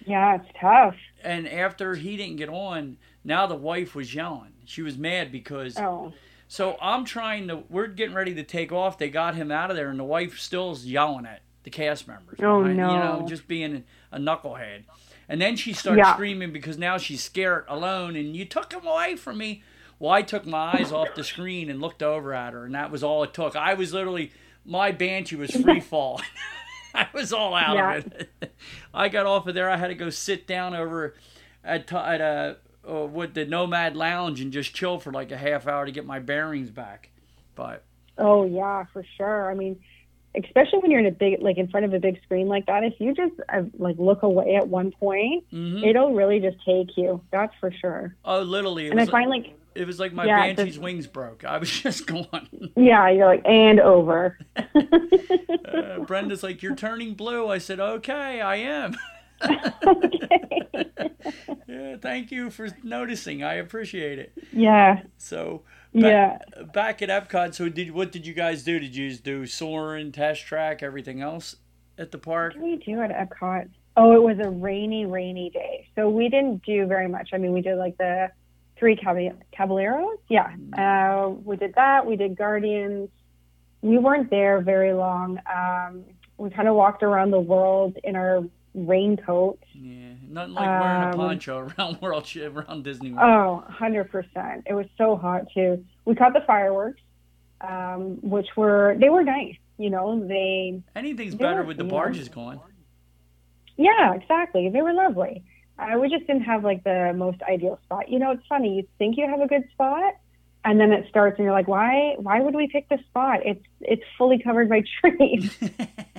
Yeah, 0.06 0.36
it's 0.36 0.50
tough. 0.60 0.96
and 1.24 1.48
after 1.48 1.96
he 1.96 2.16
didn't 2.18 2.36
get 2.38 2.50
on 2.50 2.98
now 3.24 3.48
the 3.48 3.56
wife 3.56 3.96
was 3.96 4.14
yelling 4.16 4.54
she 4.66 4.82
was 4.82 4.98
mad 4.98 5.32
because 5.32 5.78
Oh. 5.78 6.14
so 6.48 6.78
I'm 6.82 7.06
trying 7.06 7.48
to. 7.48 7.64
We're 7.70 7.88
getting 7.88 8.14
ready 8.16 8.34
to 8.36 8.44
take 8.44 8.72
off. 8.74 8.98
They 8.98 9.10
got 9.10 9.34
him 9.36 9.50
out 9.52 9.70
of 9.70 9.78
there, 9.78 9.90
and 9.90 9.98
the 9.98 10.04
wife 10.04 10.38
still's 10.40 10.84
yelling 10.86 11.26
at 11.26 11.42
the 11.64 11.70
cast 11.70 12.06
members. 12.08 12.40
Oh, 12.42 12.64
no! 12.64 12.70
You 12.70 12.76
know, 13.00 13.20
no. 13.22 13.26
just 13.28 13.48
being 13.48 13.86
a 14.12 14.20
knucklehead. 14.20 14.84
And 15.30 15.40
then 15.42 15.56
she 15.56 15.72
starts 15.72 16.00
Yeah. 16.00 16.14
screaming 16.14 16.52
because 16.52 16.78
now 16.78 16.98
she's 16.98 17.24
scared 17.24 17.64
alone, 17.70 18.16
and 18.18 18.36
you 18.36 18.44
took 18.44 18.74
him 18.74 18.86
away 18.86 19.16
from 19.16 19.38
me. 19.38 19.64
Well, 20.00 20.12
I 20.12 20.22
took 20.22 20.46
my 20.46 20.76
eyes 20.76 20.92
off 20.92 21.10
the 21.16 21.24
screen 21.24 21.70
and 21.70 21.82
looked 21.82 22.04
over 22.04 22.34
at 22.34 22.54
her, 22.54 22.66
and 22.66 22.76
that 22.76 22.92
was 22.92 23.04
all 23.04 23.24
it 23.24 23.34
took. 23.34 23.56
I 23.56 23.74
was 23.74 23.94
literally 23.94 24.32
my 24.66 24.92
banshee 24.92 25.36
was 25.38 25.52
free 25.52 25.80
fall. 25.80 26.22
I 26.94 27.08
was 27.14 27.32
all 27.34 27.54
out 27.56 27.76
Yeah. 27.76 27.94
of 27.96 28.08
it. 28.14 28.54
I 28.94 29.10
got 29.10 29.26
off 29.26 29.48
of 29.48 29.56
there. 29.56 29.70
I 29.70 29.78
had 29.78 29.88
to 29.88 29.96
go 29.96 30.10
sit 30.10 30.46
down 30.48 30.76
over 30.76 31.16
at, 31.64 31.92
at 31.94 32.22
a 32.22 32.58
uh, 32.90 33.06
with 33.06 33.34
the 33.34 33.46
Nomad 33.46 33.96
Lounge 33.98 34.40
and 34.42 34.52
just 34.54 34.74
chill 34.74 35.00
for 35.00 35.12
like 35.12 35.32
a 35.32 35.38
half 35.38 35.68
hour 35.68 35.86
to 35.86 35.92
get 35.92 36.06
my 36.06 36.20
bearings 36.20 36.70
back. 36.70 37.10
But 37.56 37.84
Oh 38.18 38.46
yeah, 38.46 38.86
for 38.94 39.04
sure. 39.18 39.52
I 39.52 39.54
mean, 39.56 39.80
especially 40.36 40.80
when 40.80 40.92
you're 40.92 41.00
in 41.00 41.06
a 41.06 41.12
big, 41.12 41.42
like 41.42 41.58
in 41.58 41.68
front 41.68 41.86
of 41.86 41.94
a 41.94 42.00
big 42.00 42.22
screen 42.24 42.48
like 42.48 42.66
that, 42.68 42.84
if 42.84 42.94
you 43.00 43.14
just 43.14 43.34
uh, 43.50 43.64
like 43.78 43.98
look 44.00 44.24
away 44.24 44.56
at 44.56 44.68
one 44.68 44.92
point, 44.92 45.44
mhm. 45.52 45.86
it'll 45.86 46.14
really 46.14 46.40
just 46.40 46.58
take 46.66 46.96
you. 46.98 47.22
That's 47.32 47.54
for 47.60 47.72
sure. 47.72 48.16
oh, 48.26 48.42
literally, 48.42 48.88
it 48.88 48.92
And 48.92 49.00
I 49.02 49.06
find 49.06 49.30
like, 49.30 49.56
it 49.78 49.86
was 49.88 50.00
like 50.00 50.14
my 50.14 50.26
Yeah, 50.26 50.54
Banshee's 50.54 50.80
wings 50.80 51.08
broke. 51.08 51.46
I 51.46 51.58
was 51.58 51.70
just 51.82 52.08
going. 52.08 52.72
yeah, 52.76 53.10
you're 53.10 53.26
like, 53.28 53.44
and 53.46 53.80
over. 53.80 54.38
Uh, 55.68 56.00
Brenda's 56.06 56.44
like, 56.44 56.64
"You're 56.64 56.76
turning 56.76 57.14
blue." 57.14 57.50
I 57.50 57.58
said, 57.58 57.80
"Okay, 57.80 58.40
I 58.42 58.56
am." 58.56 58.96
okay. 59.86 60.62
yeah, 61.68 61.98
thank 62.02 62.32
you 62.32 62.50
for 62.50 62.70
noticing. 62.84 63.44
I 63.44 63.56
appreciate 63.56 64.18
it. 64.20 64.32
Yeah, 64.54 65.02
So, 65.18 65.64
ba- 65.94 66.00
yeah. 66.56 66.64
back 66.74 67.02
at 67.02 67.10
Epcot. 67.10 67.54
So, 67.54 67.70
did 67.70 67.92
what 67.92 68.12
did 68.12 68.26
you 68.26 68.34
guys 68.34 68.64
do? 68.64 68.80
Did 68.80 68.96
you 68.96 69.10
just 69.10 69.24
do 69.24 69.46
Soarin', 69.46 70.12
test 70.12 70.46
track, 70.46 70.82
everything 70.82 71.22
else 71.22 71.58
at 71.98 72.12
the 72.12 72.18
park? 72.18 72.54
What 72.56 72.62
did 72.66 72.88
we 72.88 72.94
do 72.94 73.02
at 73.02 73.12
Epcot? 73.12 73.70
Oh, 73.98 74.14
it 74.14 74.22
was 74.22 74.38
a 74.40 74.50
rainy, 74.50 75.06
rainy 75.06 75.50
day. 75.50 75.88
So 75.96 76.10
we 76.10 76.30
didn't 76.30 76.64
do 76.66 76.86
very 76.86 77.08
much. 77.08 77.32
I 77.34 77.38
mean, 77.38 77.52
we 77.52 77.62
did 77.62 77.78
like 77.78 77.98
the 77.98 78.30
three 78.80 78.96
Caballeros. 78.96 80.18
Yeah. 80.30 80.54
Uh, 80.78 81.30
we 81.30 81.56
did 81.58 81.74
that. 81.76 82.06
We 82.06 82.16
did 82.16 82.38
Guardians. 82.38 83.10
We 83.82 83.98
weren't 83.98 84.30
there 84.30 84.62
very 84.62 84.94
long. 84.94 85.40
Um, 85.54 86.04
we 86.38 86.50
kind 86.50 86.68
of 86.68 86.76
walked 86.76 87.04
around 87.04 87.32
the 87.32 87.40
world 87.40 87.98
in 88.04 88.16
our 88.16 88.44
raincoat. 88.76 89.60
Yeah, 89.74 90.14
nothing 90.30 90.54
like 90.54 90.82
wearing 90.82 91.04
a 91.04 91.08
Um, 91.08 91.14
poncho 91.14 91.58
around 91.80 92.02
World 92.02 92.26
around 92.36 92.84
Disney 92.84 93.12
World. 93.12 93.64
Oh, 93.70 93.74
100%. 93.80 94.64
It 94.66 94.74
was 94.74 94.86
so 94.98 95.16
hot 95.16 95.46
too. 95.54 95.84
We 96.06 96.16
caught 96.16 96.34
the 96.34 96.42
fireworks, 96.46 97.02
um, 97.62 98.18
which 98.22 98.48
were, 98.56 98.96
they 99.00 99.10
were 99.10 99.24
nice. 99.24 99.56
You 99.80 99.90
know, 99.92 100.26
they, 100.28 100.82
Anything's 100.96 101.34
they 101.36 101.44
better 101.44 101.62
were- 101.62 101.68
with 101.68 101.78
the 101.78 101.86
yeah. 101.86 101.90
barges 101.92 102.30
going. 102.30 102.60
Yeah, 103.78 104.14
exactly. 104.16 104.70
They 104.70 104.82
were 104.82 104.94
lovely. 104.94 105.44
We 106.00 106.10
just 106.10 106.28
didn't 106.28 106.44
have 106.44 106.64
like 106.64 106.84
the 106.84 107.14
most 107.16 107.42
ideal 107.44 107.80
spot. 107.84 108.10
You 108.10 108.20
know, 108.20 108.32
it's 108.32 108.46
funny. 108.48 108.78
You 108.78 108.88
think 108.98 109.18
you 109.18 109.28
have 109.28 109.42
a 109.42 109.48
good 109.48 109.64
spot, 109.72 110.16
and 110.66 110.80
then 110.80 110.92
it 110.92 111.08
starts, 111.10 111.38
and 111.38 111.46
you're 111.46 111.54
like, 111.54 111.68
why? 111.68 112.16
Why 112.18 112.40
would 112.40 112.56
we 112.56 112.68
pick 112.68 112.90
this 112.90 113.02
spot? 113.10 113.42
It's 113.46 113.64
it's 113.82 114.04
fully 114.18 114.40
covered 114.40 114.70
by 114.70 114.84
trees. 115.02 115.56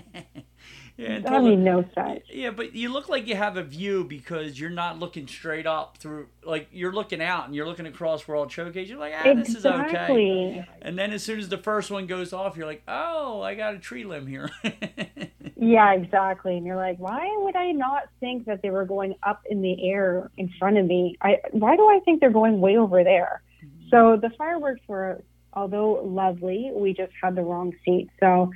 yeah, 0.98 1.12
until 1.12 1.42
made 1.42 1.60
no 1.60 1.84
sense. 1.94 2.20
yeah, 2.28 2.50
but 2.50 2.74
you 2.74 2.92
look 2.92 3.08
like 3.08 3.26
you 3.26 3.36
have 3.36 3.56
a 3.56 3.62
view 3.62 4.04
because 4.04 4.58
you're 4.58 4.68
not 4.68 4.98
looking 4.98 5.26
straight 5.26 5.66
up 5.66 5.96
through. 5.98 6.28
Like 6.44 6.68
you're 6.72 6.92
looking 6.92 7.22
out 7.22 7.46
and 7.46 7.54
you're 7.54 7.66
looking 7.66 7.86
across 7.86 8.28
World 8.28 8.52
Showcase. 8.52 8.88
You're 8.88 8.98
like, 8.98 9.14
ah, 9.16 9.32
this 9.34 9.54
is 9.54 9.64
okay. 9.64 9.84
Exactly. 9.84 10.66
And 10.82 10.98
then 10.98 11.12
as 11.12 11.22
soon 11.22 11.38
as 11.38 11.48
the 11.48 11.58
first 11.58 11.90
one 11.90 12.06
goes 12.06 12.32
off, 12.32 12.56
you're 12.56 12.66
like, 12.66 12.82
oh, 12.86 13.40
I 13.40 13.54
got 13.54 13.74
a 13.74 13.78
tree 13.78 14.04
limb 14.04 14.26
here. 14.26 14.50
Yeah, 15.60 15.92
exactly. 15.92 16.56
And 16.56 16.64
you're 16.64 16.76
like, 16.76 16.98
why 16.98 17.28
would 17.38 17.56
I 17.56 17.72
not 17.72 18.04
think 18.20 18.46
that 18.46 18.62
they 18.62 18.70
were 18.70 18.84
going 18.84 19.16
up 19.24 19.42
in 19.50 19.60
the 19.60 19.90
air 19.90 20.30
in 20.36 20.48
front 20.56 20.78
of 20.78 20.86
me? 20.86 21.16
I 21.20 21.38
why 21.50 21.74
do 21.76 21.82
I 21.82 21.98
think 22.04 22.20
they're 22.20 22.30
going 22.30 22.60
way 22.60 22.76
over 22.76 23.02
there? 23.02 23.42
So 23.90 24.16
the 24.16 24.30
fireworks 24.38 24.82
were, 24.86 25.22
although 25.52 26.00
lovely, 26.04 26.70
we 26.72 26.94
just 26.94 27.12
had 27.20 27.34
the 27.34 27.42
wrong 27.42 27.72
seat. 27.84 28.08
So, 28.20 28.52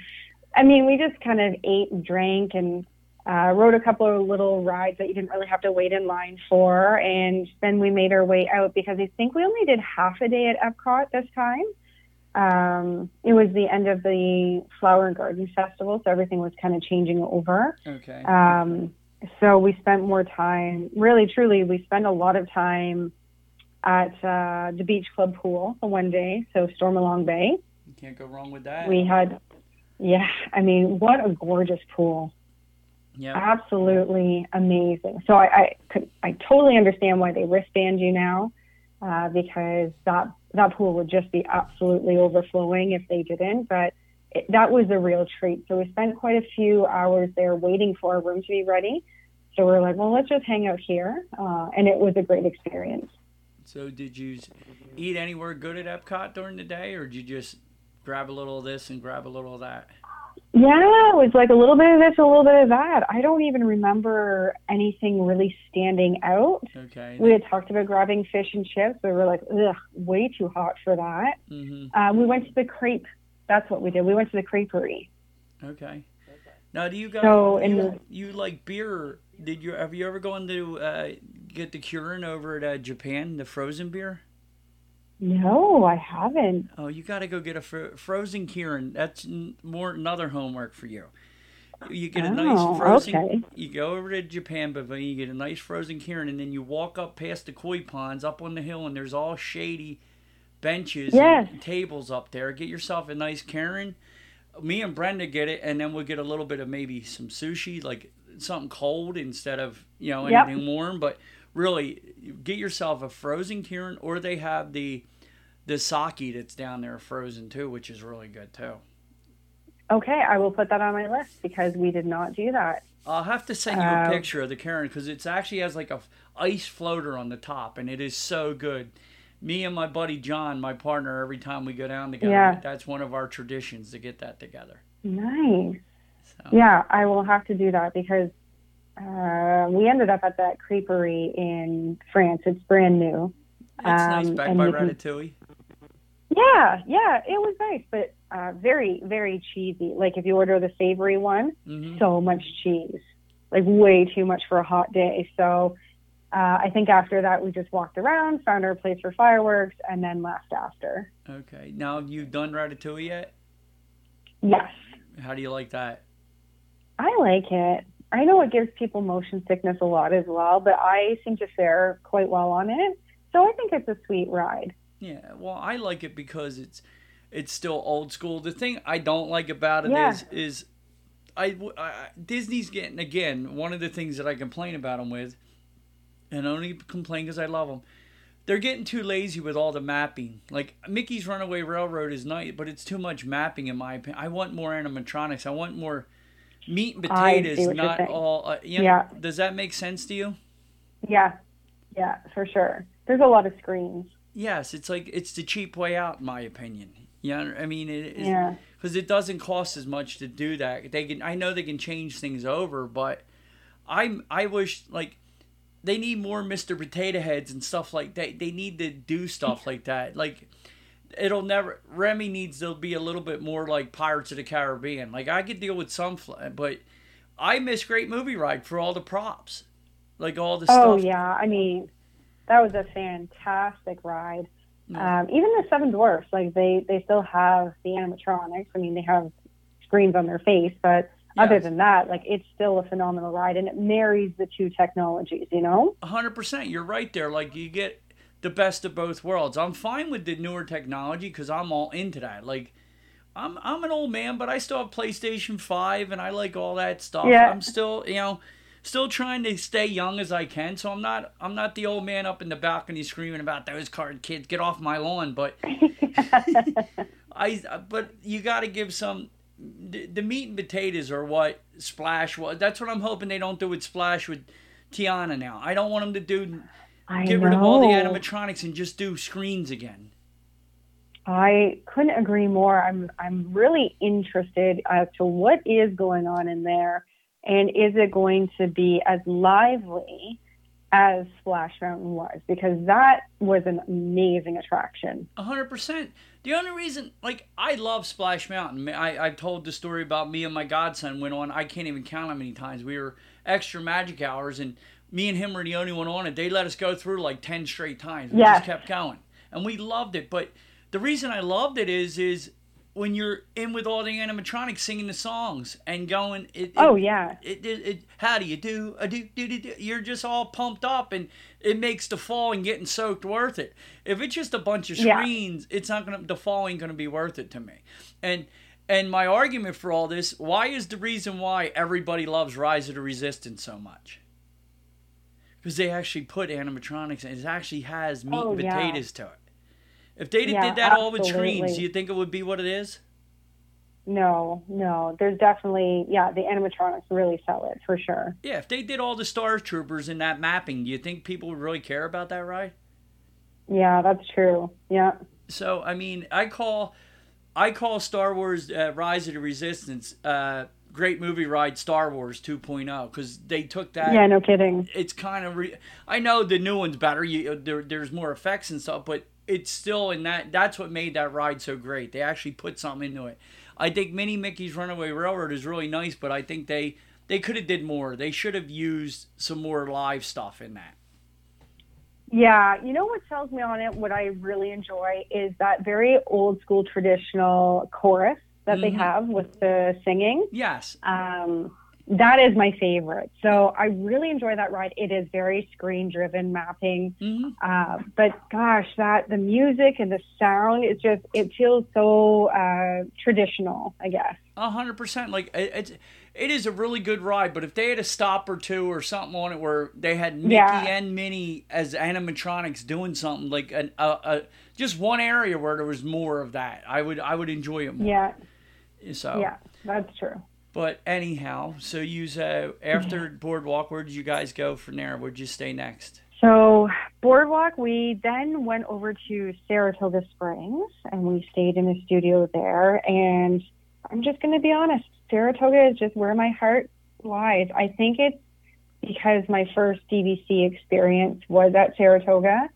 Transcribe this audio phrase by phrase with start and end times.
[0.55, 2.87] I mean, we just kind of ate and drank, and
[3.27, 6.07] uh, rode a couple of little rides that you didn't really have to wait in
[6.07, 9.79] line for, and then we made our way out because I think we only did
[9.81, 11.65] half a day at Epcot this time.
[12.35, 16.75] Um, it was the end of the Flower and Garden Festival, so everything was kind
[16.75, 17.77] of changing over.
[17.87, 18.23] Okay.
[18.25, 18.95] Um,
[19.39, 23.13] so we spent more time, really, truly, we spent a lot of time
[23.85, 27.57] at uh, the Beach Club pool one day, so Stormalong Bay.
[27.87, 28.89] You can't go wrong with that.
[28.89, 29.41] We had,
[30.03, 32.33] yeah, I mean, what a gorgeous pool.
[33.17, 33.37] yeah.
[33.37, 35.23] Absolutely amazing.
[35.27, 38.53] So I, I could, I totally understand why they wristband you now,
[39.01, 43.69] uh, because that that pool would just be absolutely overflowing if they didn't.
[43.69, 43.95] But
[44.33, 45.65] it, that was a real treat.
[45.69, 49.05] So we spent quite a few hours there waiting for our room to be ready.
[49.57, 52.23] So we are like, well, let's just hang out here, uh, and it was a
[52.23, 53.11] great experience.
[53.65, 54.41] So did you
[54.97, 57.59] eat anywhere good at Epcot during the day, or did you just
[58.05, 59.89] grab a little of this and grab a little of that?
[60.55, 60.69] Yeah,
[61.11, 63.05] it was like a little bit of this, a little bit of that.
[63.09, 66.61] I don't even remember anything really standing out.
[66.77, 67.17] Okay.
[67.19, 70.49] We had talked about grabbing fish and chips, but we were like, ugh, way too
[70.49, 71.35] hot for that.
[71.49, 73.07] hmm Uh, we went to the crepe.
[73.49, 74.03] That's what we did.
[74.03, 75.09] We went to the creperie.
[75.65, 76.05] Okay.
[76.75, 79.19] Now, do you guys So, you, the- you like beer?
[79.43, 81.09] Did you have you ever gone to uh,
[81.49, 84.21] get the Kirin over at uh, Japan, the frozen beer?
[85.23, 86.69] No, I haven't.
[86.77, 88.93] Oh, you got to go get a fro- frozen Kirin.
[88.93, 91.05] That's n- more another homework for you.
[91.89, 93.15] You get a Oh, nice frozen.
[93.17, 93.41] okay.
[93.55, 96.61] You go over to Japan Pavilion, you get a nice frozen Kirin, and then you
[96.61, 100.01] walk up past the koi ponds up on the hill, and there's all shady
[100.61, 101.49] benches Yes.
[101.51, 102.51] and tables up there.
[102.53, 103.95] Get yourself a nice Kirin.
[104.61, 107.29] Me and Brenda get it, and then we'll get a little bit of maybe some
[107.29, 110.49] sushi, like something cold instead of you know Yep.
[110.49, 110.99] anything warm.
[111.01, 111.17] But
[111.55, 112.01] really,
[112.43, 115.05] get yourself a frozen Kirin, or they have the
[115.67, 118.75] the sake that's down there frozen too, which is really good too.
[119.91, 122.83] Okay, I will put that on my list because we did not do that.
[123.07, 125.75] I'll have to send you a Uh, picture of the Kirin because it actually has
[125.77, 126.01] like a
[126.37, 128.91] ice floater on the top, and it is so good.
[129.41, 132.61] Me and my buddy John, my partner, every time we go down together, Yeah.
[132.63, 134.81] that's one of our traditions to get that together.
[135.03, 135.79] Nice.
[136.25, 138.31] So, Yeah, I will have to do that because
[138.97, 142.43] uh, we ended up at that creperie in France.
[142.47, 143.33] It's brand new.
[143.79, 145.33] it's nice Um, back by you can- Ratatouille.
[146.35, 149.93] Yeah, yeah, it was nice, but uh, very, very cheesy.
[149.95, 153.01] Like if you order the savory one, hmm so much cheese,
[153.51, 155.31] like way too much for a hot day.
[155.37, 155.77] So
[156.33, 160.03] uh, I think after that, we just walked around, found our place for fireworks, and
[160.03, 161.13] then left after.
[161.29, 163.35] Okay, now have you done Ratatouille yet?
[164.41, 164.71] Yes,
[165.21, 166.03] How do you like that?
[166.99, 167.85] I like it.
[168.11, 171.47] I know it gives people motion sickness a lot as well, but I seem to
[171.57, 172.99] fare quite well on it.
[173.33, 174.75] So I think it's a sweet ride.
[175.03, 176.81] Yeah, well, I like it because it's
[177.33, 178.39] it's still old school.
[178.39, 180.39] The thing I don't like about it is Yeah.
[180.39, 180.65] is
[181.37, 185.35] I, I- Disney's getting again one of the things that I complain about them with,
[186.31, 187.83] and I only complain because I love them.
[188.47, 190.41] They're getting too lazy with all the mapping.
[190.51, 194.23] Like Mickey's Runaway Railroad is nice, but it's too much mapping in my opinion.
[194.23, 195.47] I want more animatronics.
[195.47, 196.07] I want more
[196.69, 198.47] meat and potatoes, not all.
[198.47, 199.09] Uh, you know, Yeah.
[199.19, 200.37] Does that make sense to you?
[201.09, 201.33] Yeah,
[201.97, 202.87] yeah, for sure.
[203.07, 204.07] There's a lot of screens.
[204.35, 206.91] Yes, it's like it's the cheap way out, in my opinion.
[207.21, 208.55] Yeah, I mean, it is Yeah.
[208.77, 210.91] because it doesn't cost as much to do that.
[210.91, 213.23] They can, I know they can change things over, but
[213.87, 215.19] I'm, I wish like
[215.85, 216.77] they need more Mr.
[216.77, 218.39] Potato Heads and stuff like that.
[218.39, 220.17] They need to do stuff like that.
[220.17, 220.49] Like
[221.17, 221.81] it'll never.
[221.89, 225.13] Remy needs to be a little bit more like Pirates of the Caribbean.
[225.13, 226.19] Like I could deal with some,
[226.57, 226.79] but
[227.39, 229.65] I miss Great Movie Ride for all the props,
[230.19, 230.87] like all the Oh stuff.
[230.87, 231.89] Oh yeah, I mean,
[232.49, 234.49] that was a fantastic ride.
[234.89, 235.21] Yeah.
[235.21, 238.67] Um, even the Seven Dwarfs, like they they still have the animatronics.
[238.75, 239.31] I mean, they have
[239.85, 243.69] screens on their face, but other than that, like it's still a phenomenal ride, and
[243.69, 245.47] it marries the two technologies.
[245.51, 245.97] You know?
[246.03, 246.69] hundred percent.
[246.69, 247.31] You're right there.
[247.31, 248.03] Like you get
[248.43, 249.57] the best of both worlds.
[249.57, 252.45] I'm fine with the newer technology because I'm all into that.
[252.45, 252.75] Like
[253.35, 256.75] I'm I'm an old man, but I still have PlayStation Five and I like all
[256.75, 257.27] that stuff.
[257.27, 257.51] Yeah.
[257.51, 258.41] I'm still you know
[258.83, 260.77] still trying to stay young as I can.
[260.77, 263.89] So I'm not I'm not the old man up in the balcony screaming about those
[263.89, 264.47] card kids.
[264.47, 265.35] Get off my lawn.
[265.35, 265.59] But
[267.33, 269.31] I but you got to give some.
[269.65, 272.59] The, the meat and potatoes are what Splash was.
[272.59, 274.45] That's what I'm hoping they don't do with Splash with
[274.91, 275.61] Tiana now.
[275.63, 276.63] I don't want them to do
[277.07, 277.45] I get know.
[277.45, 280.11] rid of all the animatronics and just do screens again.
[281.27, 282.83] I couldn't agree more.
[282.83, 287.05] I'm I'm really interested as to what is going on in there,
[287.45, 290.39] and is it going to be as lively
[290.95, 295.27] as Splash Mountain was because that was an amazing attraction.
[295.39, 296.11] Hundred percent.
[296.43, 298.89] The only reason, like, I love Splash Mountain.
[298.91, 301.51] I I've told the story about me and my godson went on.
[301.51, 303.17] I can't even count how many times we were
[303.47, 304.77] extra magic hours, and
[305.11, 306.37] me and him were the only one on it.
[306.37, 308.33] They let us go through like ten straight times.
[308.33, 308.59] We Yes.
[308.59, 309.19] just kept going,
[309.51, 310.29] and we loved it.
[310.29, 310.51] But
[310.91, 312.51] the reason I loved it is is
[312.95, 316.49] when you're in with all the animatronics singing the songs and going.
[316.55, 317.37] It, it, Oh yeah.
[317.43, 321.13] it, it, how do you do do, do do do you're just all pumped up
[321.13, 321.29] and
[321.61, 323.75] it makes the fall and getting soaked worth it
[324.05, 325.21] if it's just a bunch of Yeah.
[325.21, 327.75] screens it's not gonna the fall ain't gonna be worth it to me
[328.23, 328.47] and
[328.89, 332.95] and my argument for all this why is the reason why everybody loves rise of
[332.95, 334.21] the resistance so much
[335.61, 338.79] because they actually put animatronics and it actually has meat Oh, and yeah.
[338.79, 339.42] potatoes to it
[340.17, 342.43] if they did, Yeah, did that all with screens do you think it would be
[342.43, 343.01] what it is
[344.07, 345.17] No, no.
[345.19, 348.37] There's definitely yeah, the animatronics really sell it for sure.
[348.43, 351.49] Yeah, if they did all the Star Troopers in that mapping, do you think people
[351.51, 352.73] would really care about that ride?
[353.69, 354.71] Yeah, that's true.
[354.91, 355.13] Yeah.
[355.49, 356.95] So, I mean, I call,
[357.55, 362.41] I call Star Wars uh, Rise of the Resistance, uh, great movie ride Star Wars
[362.41, 364.13] 2.0 because they took that.
[364.15, 364.89] Yeah, no kidding.
[364.95, 365.77] It's kind of, re-
[366.09, 367.25] I know the new one's better.
[367.25, 370.53] You, there, there's more effects and stuff, but it's still in that.
[370.53, 372.13] That's what made that ride so great.
[372.13, 373.39] They actually put something into it.
[373.77, 376.97] I think Mini Mickey's Runaway Railroad is really nice, but I think they
[377.29, 378.17] they could have did more.
[378.17, 380.95] They should have used some more live stuff in that.
[382.31, 386.19] Yeah, you know what sells me on it, what I really enjoy is that very
[386.27, 388.97] old school traditional chorus that they Mhm.
[388.97, 390.47] have with the singing.
[390.51, 390.97] Yes.
[391.03, 391.77] Um,
[392.09, 393.31] that is my favorite.
[393.43, 394.93] So I really enjoy that ride.
[394.97, 397.15] It is very screen driven mapping.
[397.21, 402.47] hmm Uh, but gosh, that the music and the sound, it's just, it feels so
[402.51, 404.37] uh, traditional, I guess.
[404.57, 405.31] A hundred percent.
[405.31, 405.93] Like it, it's
[406.35, 409.01] it is a really good ride, but if they had a stop or two or
[409.01, 410.85] something on it where they had Mickey Yeah.
[410.87, 414.43] and Minnie as animatronics doing something like an a, a
[414.77, 417.95] just one area where there was more of that, I would I would enjoy it
[417.97, 418.09] more.
[418.09, 418.33] Yeah,
[419.15, 420.43] So yeah, that's true.
[420.73, 425.17] But anyhow, so you uh, after Boardwalk, where did you guys go from there?
[425.19, 426.23] Where'd you stay next?
[426.41, 426.89] So
[427.21, 432.97] Boardwalk, we then went over to Saratoga Springs and we stayed in a studio there.
[433.09, 433.63] And
[434.11, 436.91] I'm just going to be honest, Saratoga is just where my heart
[437.23, 437.69] lies.
[437.75, 438.39] I think it's
[439.01, 442.69] because my first DVC experience was at Saratoga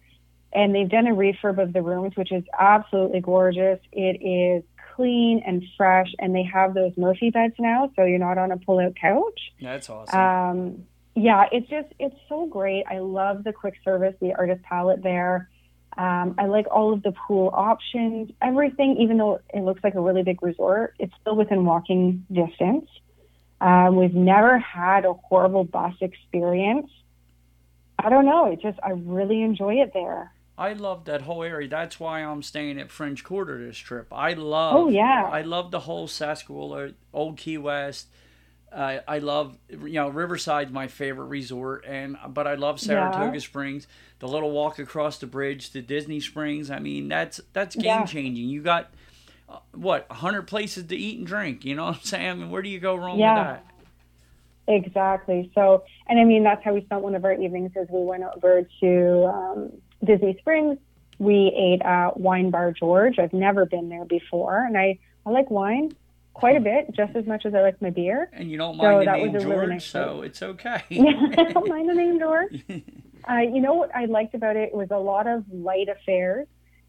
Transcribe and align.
and 0.53 0.75
they've 0.75 0.89
done 0.89 1.07
a 1.07 1.15
refurb 1.15 1.61
of 1.61 1.73
the 1.73 1.83
rooms, 1.83 2.17
which 2.17 2.33
is 2.33 2.45
absolutely 2.59 3.21
gorgeous. 3.21 3.81
It 3.93 4.23
is 4.23 4.65
clean 4.97 5.43
and 5.47 5.63
fresh 5.77 6.09
and 6.19 6.35
they 6.35 6.43
have 6.43 6.75
those 6.75 6.93
Murphy 6.97 7.31
beds 7.31 7.55
now, 7.59 7.93
so 7.95 8.05
you're 8.05 8.19
not 8.19 8.39
on 8.39 8.51
a 8.51 8.57
pull-out 8.57 8.97
couch. 8.97 9.41
That's 9.61 9.91
awesome. 9.91 10.19
Um, 10.19 10.85
yeah, 11.15 11.45
it's 11.53 11.69
just 11.69 11.89
it's 11.99 12.17
so 12.29 12.47
great. 12.47 12.85
I 12.91 12.99
love 12.99 13.45
the 13.45 13.53
quick 13.53 13.75
service, 13.85 14.15
the 14.21 14.35
artist 14.35 14.63
palette 14.63 15.03
there. 15.03 15.49
Um, 15.97 16.35
I 16.39 16.45
like 16.47 16.67
all 16.71 16.93
of 16.93 17.03
the 17.03 17.13
pool 17.13 17.51
options, 17.55 18.31
everything. 18.43 18.99
Even 19.01 19.17
though 19.17 19.41
it 19.53 19.63
looks 19.63 19.83
like 19.83 19.95
a 19.95 20.01
really 20.01 20.23
big 20.23 20.43
resort, 20.43 20.95
it's 20.99 21.13
still 21.21 21.37
within 21.37 21.65
walking 21.65 22.27
distance. 22.31 22.87
Um, 23.61 23.97
we've 23.97 24.15
never 24.15 24.59
had 24.59 25.07
a 25.07 25.15
horrible 25.15 25.65
bus 25.65 25.95
experience. 26.03 26.91
I 27.99 28.11
don't 28.11 28.27
know. 28.27 28.47
It 28.53 28.61
just 28.61 28.79
I 28.83 28.91
really 28.91 29.43
enjoy 29.43 29.77
it 29.77 29.93
there. 29.95 30.33
I 30.59 30.73
love 30.73 31.05
that 31.05 31.23
whole 31.23 31.43
area. 31.43 31.69
That's 31.69 32.01
why 32.01 32.21
I'm 32.21 32.43
staying 32.43 32.81
at 32.81 32.91
French 32.91 33.23
Quarter 33.25 33.65
this 33.67 33.77
trip. 33.77 34.13
I 34.13 34.33
love. 34.33 34.75
Oh, 34.77 34.89
yeah. 34.89 35.29
I 35.31 35.43
love 35.43 35.71
the 35.71 35.81
whole 35.81 36.09
Saskatchewan, 36.09 36.95
Old 37.13 37.37
Key 37.37 37.59
West. 37.59 38.09
Uh, 38.73 38.99
I 39.07 39.19
love 39.19 39.59
you 39.71 39.93
know 39.95 40.09
Riverside's 40.09 40.73
my 40.73 40.87
favorite 40.89 41.27
resort, 41.27 41.85
and 41.87 42.17
but 42.29 42.47
I 42.47 42.55
love 42.55 42.81
Saratoga 42.81 43.35
Yeah. 43.35 43.41
Springs. 43.41 43.87
The 44.19 44.29
little 44.29 44.51
walk 44.51 44.79
across 44.79 45.19
the 45.19 45.27
bridge 45.27 45.71
to 45.71 45.83
Disney 45.83 46.21
Springs. 46.21 46.71
I 46.71 46.79
mean 46.79 47.09
that's 47.09 47.41
that's 47.53 47.77
game 47.77 47.85
Yeah. 47.85 48.05
changing. 48.07 48.49
You 48.49 48.63
got 48.63 48.91
uh, 49.49 49.59
what 49.73 50.07
hundred 50.11 50.43
places 50.43 50.85
to 50.85 50.97
eat 50.97 51.19
and 51.19 51.27
drink. 51.27 51.65
You 51.65 51.75
know 51.77 51.85
what 51.87 51.97
I'm 51.97 52.03
saying? 52.03 52.31
I 52.31 52.35
mean, 52.35 52.51
where 52.51 52.61
do 52.63 52.69
you 52.69 52.81
go 52.81 52.97
wrong 52.97 53.19
Yeah. 53.19 53.35
with 53.35 53.45
that? 53.47 53.67
Exactly. 54.69 55.51
So, 55.55 55.85
and 56.09 56.19
I 56.19 56.25
mean, 56.25 56.43
that's 56.43 56.63
how 56.65 56.75
we 56.75 56.83
spent 56.85 57.03
one 57.03 57.15
of 57.15 57.25
our 57.25 57.33
evenings 57.35 57.71
as 57.81 57.87
we 57.89 58.03
went 58.03 58.25
over 58.25 58.67
to 58.81 59.25
um, 59.33 59.73
Disney 60.07 60.37
Springs. 60.39 60.79
We 61.19 61.53
ate 61.57 61.83
at 61.83 62.19
Wine 62.19 62.51
Bar 62.51 62.73
George. 62.73 63.19
I've 63.19 63.33
never 63.33 63.65
been 63.65 63.89
there 63.89 64.05
before, 64.05 64.65
and 64.65 64.77
I, 64.77 64.99
I 65.25 65.31
like 65.31 65.51
wine 65.51 65.97
quite 66.35 66.57
a 66.57 66.61
bit, 66.61 66.95
just 66.95 67.17
as 67.17 67.27
much 67.27 67.47
as 67.47 67.55
I 67.55 67.63
like 67.63 67.81
my 67.81 67.89
beer. 67.89 68.29
And 68.35 68.51
you 68.51 68.59
don't 68.59 68.77
So 68.77 68.83
mind 68.83 69.01
the 69.01 69.05
that 69.07 69.19
name 69.19 69.33
really 69.33 69.45
George, 69.45 69.69
nice 69.71 69.85
so 69.87 70.23
it's 70.23 70.43
okay. 70.43 70.83
yeah, 70.91 71.13
I 71.39 71.53
don't 71.53 71.69
mind 71.69 71.89
the 71.89 71.95
name 71.95 72.19
George. 72.19 72.63
Uh, 73.29 73.39
you 73.39 73.61
know 73.61 73.75
what 73.75 73.93
I 73.93 74.05
liked 74.05 74.37
about 74.37 74.55
it 74.55 74.73
was 74.73 74.87
a 74.93 74.99
lot 74.99 75.27
of 75.27 75.43
light 75.51 75.89
affairs. 75.89 76.47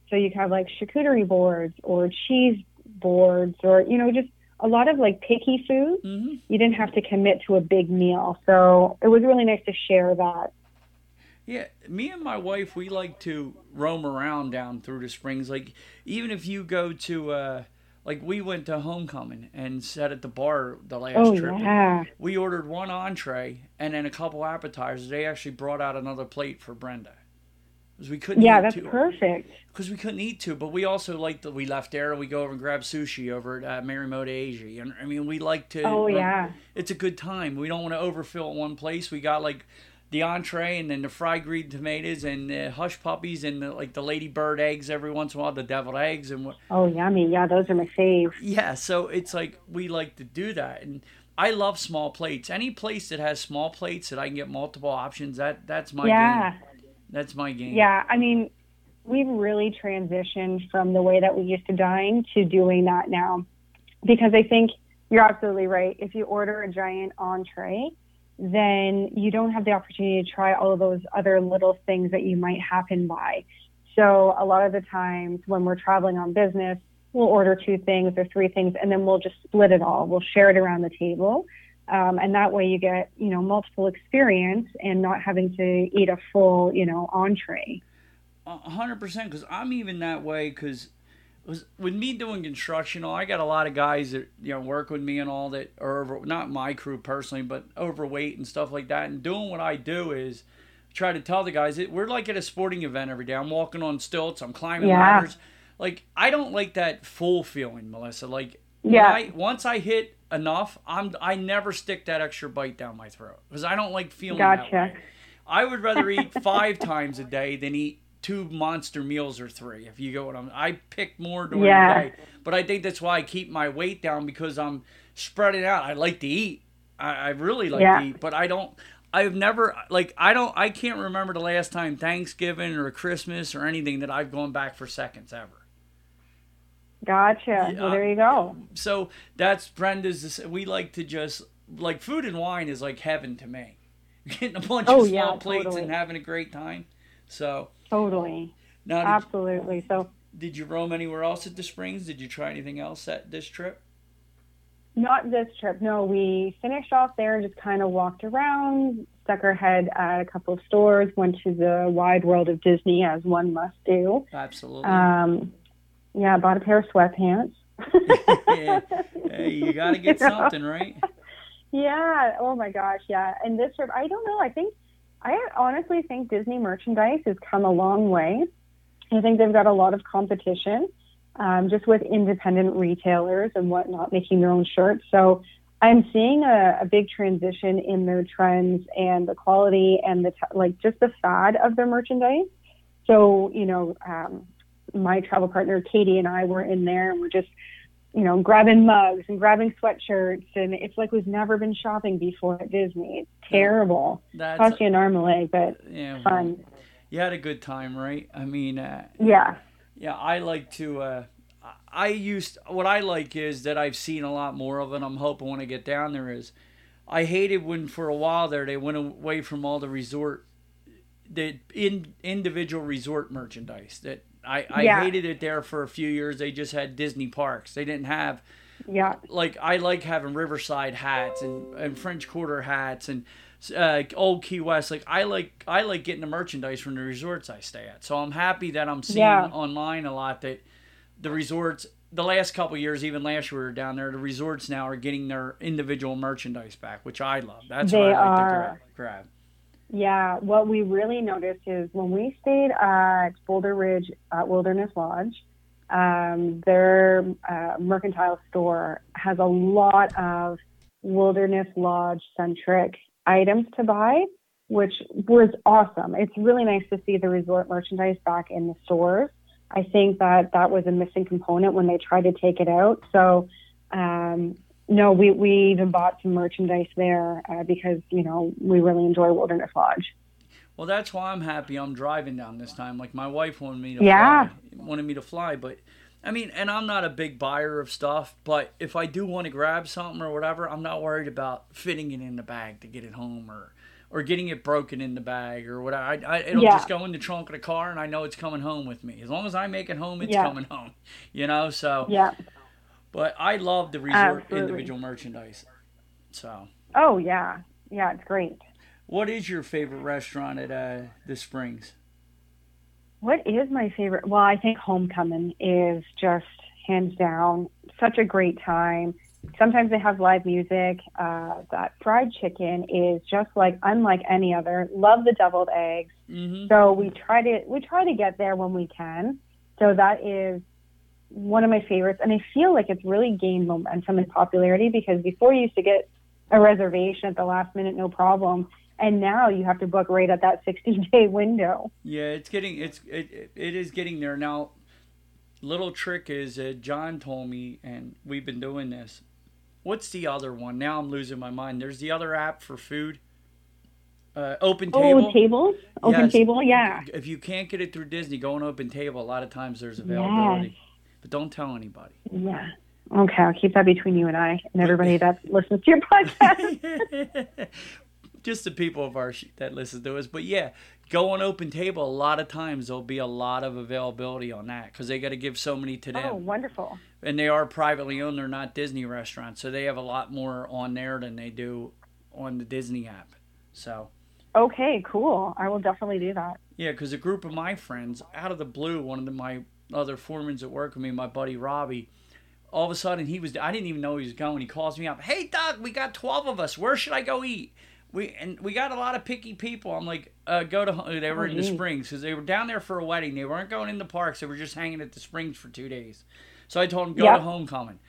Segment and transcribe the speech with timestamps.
[0.10, 4.28] So you have like charcuterie boards or cheese boards or, you know, just
[4.60, 5.98] a lot of like picky food.
[6.04, 8.38] hmm You didn't have to commit to a big meal.
[8.46, 10.52] So it was really nice to share that.
[11.48, 15.50] Yeah, me and my wife, we like to roam around down through the springs.
[15.50, 15.74] Like,
[16.06, 17.64] even if you go to, uh,
[18.04, 21.56] like, we went to homecoming and sat at the bar the last Oh, trip.
[21.58, 22.04] yeah.
[22.20, 25.08] We ordered one entree and then a couple appetizers.
[25.10, 27.14] They actually brought out another plate for Brenda.
[27.98, 28.84] Because we couldn't Yeah, eat that's two.
[28.84, 29.50] perfect.
[29.70, 32.28] Because we couldn't eat two, but we also like that we left there and we
[32.28, 34.82] go over and grab sushi over at uh, Morimoto Asia.
[34.82, 35.84] And I mean, we like to.
[35.84, 36.52] Oh, yeah.
[36.76, 37.56] It's a good time.
[37.56, 39.12] We don't want to overfill at one place.
[39.12, 39.66] We got like
[40.10, 43.94] the entree and then the fried green tomatoes and the hush puppies and the, like
[43.94, 46.56] the ladybird eggs every once in a while, the deviled eggs and what.
[46.72, 47.30] Oh, yummy.
[47.30, 48.32] Yeah, those are my fave.
[48.42, 51.02] Yeah, so it's like we like to do that, and
[51.38, 52.50] I love small plates.
[52.50, 56.08] Any place that has small plates that I can get multiple options, that that's my
[56.08, 56.52] yeah.
[56.52, 56.62] game.
[57.10, 57.74] That's my game.
[57.74, 58.50] Yeah, I mean,
[59.04, 63.46] we've really transitioned from the way that we used to dine to doing that now.
[64.06, 64.72] Because I think
[65.10, 65.96] you're absolutely right.
[66.00, 67.92] If you order a giant entree,
[68.40, 72.24] then you don't have the opportunity to try all of those other little things that
[72.24, 73.44] you might happen by.
[73.96, 76.78] So a lot of the times when we're traveling on business,
[77.14, 80.06] we'll order two things or three things, and then we'll just split it all.
[80.06, 81.46] We'll share it around the table.
[81.88, 86.10] Um, and that way you get, you know, multiple experience and not having to eat
[86.10, 87.82] a full, you know, entree.
[88.46, 90.50] A hundred percent, because I'm even that way.
[90.50, 90.90] Because
[91.48, 95.02] with me doing construction, I got a lot of guys that you know work with
[95.02, 98.90] me and all that are over, not my crew personally, but overweight and stuff like
[98.90, 99.10] that.
[99.10, 100.44] And doing what I do is
[100.94, 103.34] try to tell the guys that we're like at a sporting event every day.
[103.34, 105.00] I'm walking on stilts, I'm climbing yeah.
[105.00, 105.38] ladders.
[105.80, 108.30] Like I don't like that full feeling, Mellissa.
[108.30, 109.08] Like yeah.
[109.08, 113.40] I, once I hit enough, I'm I never stick that extra bite down my throat
[113.48, 114.68] because I don't like feeling gotcha.
[114.72, 115.00] that way.
[115.48, 119.88] I would rather eat five times a day than eat two monster meals or three.
[119.88, 122.04] If you go what I'm, I pick more during yeah.
[122.04, 124.84] the day, but I think that's why I keep my weight down because I'm
[125.16, 125.86] spreading out.
[125.86, 126.62] I like to eat.
[127.00, 128.00] I, I really like yeah.
[128.02, 128.72] to eat, but I don't.
[129.14, 133.66] I've never like I don't I can't remember the last time Thanksgiving or Christmas or
[133.66, 135.66] anything that I've gone back for seconds ever.
[137.06, 137.74] Gotcha.
[137.80, 138.58] Well, there you go.
[138.74, 139.08] So
[139.38, 140.42] that's Brenda's.
[140.46, 141.44] We like to just
[141.78, 143.78] like food and wine is like heaven to me.
[144.28, 145.84] Getting a bunch oh, of small yeah, plates totally.
[145.84, 146.88] and having a great time.
[147.30, 148.54] So totally.
[148.86, 149.86] Now, absolutely.
[149.88, 152.06] So did you roam anywhere else at the Springs?
[152.06, 153.82] Did you try anything else at this trip?
[154.96, 155.82] Not this trip.
[155.82, 160.22] No, we finished off there and just kind of walked around, stuck our head at
[160.22, 164.26] a couple of stores, went to the wide world of Disney as one must do.
[164.34, 164.86] Absolutely.
[164.86, 165.54] Um,
[166.16, 167.54] yeah, bought a pair of sweatpants.
[168.48, 168.80] yeah.
[169.30, 170.70] Hey, you got to get you something, know?
[170.70, 170.96] right?
[171.72, 172.38] Yeah.
[172.40, 173.02] Oh my gosh.
[173.08, 173.36] Yeah.
[173.44, 174.40] And this trip, I don't know.
[174.40, 174.74] I think,
[175.22, 178.46] I honestly think Disney merchandise has come a long way.
[179.12, 180.90] I think they've got a lot of competition,
[181.38, 185.04] um, just with independent retailers and whatnot making their own shirts.
[185.12, 185.44] So
[185.82, 190.38] I'm seeing a, a big transition in their trends and the quality and the t-
[190.54, 192.48] like, just the fad of their merchandise.
[193.06, 194.48] So you know, um,
[194.94, 197.50] my travel partner Katie and I were in there and we're just,
[198.18, 202.60] you know, grabbing mugs and grabbing sweatshirts and it's like we've never been shopping before
[202.60, 203.20] at Disney.
[203.20, 204.24] It's terrible.
[204.34, 206.66] That's Cost you an arm and leg, but yeah, fun.
[207.12, 208.28] You had a good time, right?
[208.34, 209.58] I mean, uh, yeah,
[209.96, 210.16] yeah.
[210.16, 211.00] I like to.
[211.00, 211.24] Uh,
[211.88, 215.04] I used what I like is that I've seen a lot more of it.
[215.04, 216.52] I'm hoping when I get down there is.
[217.08, 220.48] I hated when for a while there they went away from all the resort,
[221.30, 225.04] the in individual resort merchandise that I, I yeah.
[225.04, 226.38] hated it there for a few years.
[226.38, 227.74] They just had Disney parks.
[227.74, 228.42] They didn't have
[228.88, 229.16] yeah.
[229.28, 233.26] Like I like having Riverside hats and, and French Quarter hats and
[233.76, 234.92] uh, Old Key West.
[234.92, 238.04] Like I like I like getting the merchandise from the resorts I stay at.
[238.04, 239.48] So I'm happy that I'm seeing yeah.
[239.48, 240.64] online a lot that
[241.20, 244.70] the resorts the last couple years, even last year we were down there, the resorts
[244.70, 247.64] now are getting their individual merchandise back, which I love.
[247.68, 248.50] That's they what I like are.
[248.50, 248.78] to grab.
[248.96, 249.26] grab.
[249.90, 255.34] Yeah, what we really noticed is when we stayed at Boulder Ridge uh, Wilderness Lodge,
[255.90, 260.58] um, their uh, mercantile store has a lot of
[261.02, 264.26] Wilderness Lodge centric items to buy,
[264.68, 266.16] which was awesome.
[266.16, 269.30] It's really nice to see the resort merchandise back in the stores.
[269.72, 273.04] I think that that was a missing component when they tried to take it out.
[273.14, 273.48] So
[273.92, 274.58] um,
[274.88, 279.32] no, we, we even bought some merchandise there uh, because, you know, we really enjoy
[279.34, 280.16] Wilderness Lodge.
[280.78, 282.98] Well, that's why I'm happy I'm driving down this time.
[282.98, 284.48] Like my wife wanted me to yeah.
[284.48, 285.80] fly, wanted me to fly, but
[286.24, 289.46] I mean, and I'm not a big buyer of stuff, but if I do want
[289.46, 292.88] to grab something or whatever, I'm not worried about fitting it in the bag to
[292.88, 293.74] get it home or
[294.10, 296.04] or getting it broken in the bag or whatever.
[296.04, 296.72] I, I, it'll yeah.
[296.72, 299.04] just go in the trunk of the car and I know it's coming home with
[299.04, 299.22] me.
[299.22, 300.44] As long as I make it home, it's yeah.
[300.44, 300.92] coming home.
[301.34, 302.32] You know, so yeah.
[303.18, 304.60] But I love the resort Absolutely.
[304.60, 305.66] individual merchandise.
[306.30, 306.68] So.
[306.94, 308.60] Oh yeah, yeah, it's great.
[309.08, 311.94] What is your favorite restaurant at uh, the Springs?
[313.20, 314.28] What is my favorite?
[314.28, 316.46] Well, I think Homecoming is just
[316.86, 319.16] hands down such a great time.
[319.58, 321.00] Sometimes they have live music.
[321.20, 324.90] Uh, that fried chicken is just like unlike any other.
[324.94, 326.14] Love the deviled eggs.
[326.30, 326.68] Mm-hmm.
[326.68, 329.40] So we try to we try to get there when we can.
[329.80, 330.62] So that is
[331.30, 335.22] one of my favorites, and I feel like it's really gained momentum and popularity because
[335.22, 336.10] before you used to get
[336.52, 338.68] a reservation at the last minute, no problem,
[339.00, 341.92] and now you have to book right at that 60 day window.
[342.04, 344.72] Yeah, it's getting it's it, it is getting there now.
[345.62, 349.22] Little trick is uh, John told me, and we've been doing this.
[349.82, 350.78] What's the other one?
[350.78, 351.82] Now I'm losing my mind.
[351.82, 353.20] There's the other app for food.
[354.36, 355.26] Uh, open oh, table.
[355.26, 355.76] Oh, tables.
[356.04, 356.32] Open yes.
[356.32, 356.62] table.
[356.62, 357.02] Yeah.
[357.12, 359.20] If you can't get it through Disney, go on Open Table.
[359.20, 360.78] A lot of times there's availability.
[360.78, 360.87] Yes
[361.28, 362.16] but don't tell anybody.
[362.32, 362.70] Yeah.
[363.16, 367.68] Okay, I'll keep that between you and I and everybody that listens to your podcast.
[368.44, 370.28] just the people of our sh- that listen to us.
[370.28, 370.72] But yeah,
[371.10, 372.04] go on open table.
[372.04, 375.30] A lot of times there'll be a lot of availability on that because they got
[375.30, 376.24] to give so many to them.
[376.26, 376.98] Oh, wonderful.
[377.24, 378.38] And they are privately owned.
[378.38, 381.94] They're not Disney restaurants, so they have a lot more on there than they do
[382.34, 383.36] on the Disney app.
[383.74, 384.10] So.
[384.56, 385.54] Okay, cool.
[385.58, 386.60] I will definitely do that.
[386.78, 389.62] Yeah, because a group of my friends, out of the blue, one of the, my
[389.94, 392.10] other foremans at work with me, my buddy Robbie,
[392.72, 394.60] all of a sudden he was, I didn't even know he was going.
[394.62, 396.78] He calls me up, hey, Doug, we got 12 of us.
[396.78, 397.74] Where should I go eat?
[398.12, 399.94] We And we got a lot of picky people.
[399.94, 401.20] I'm like, uh, go to, home.
[401.20, 401.64] they were in the.
[401.64, 403.36] Springs because they were down there for a wedding.
[403.36, 404.40] They weren't going in the parks.
[404.40, 406.24] They were just hanging at the Springs for two days.
[406.70, 407.38] So I told him, go Yep.
[407.38, 408.00] to homecoming.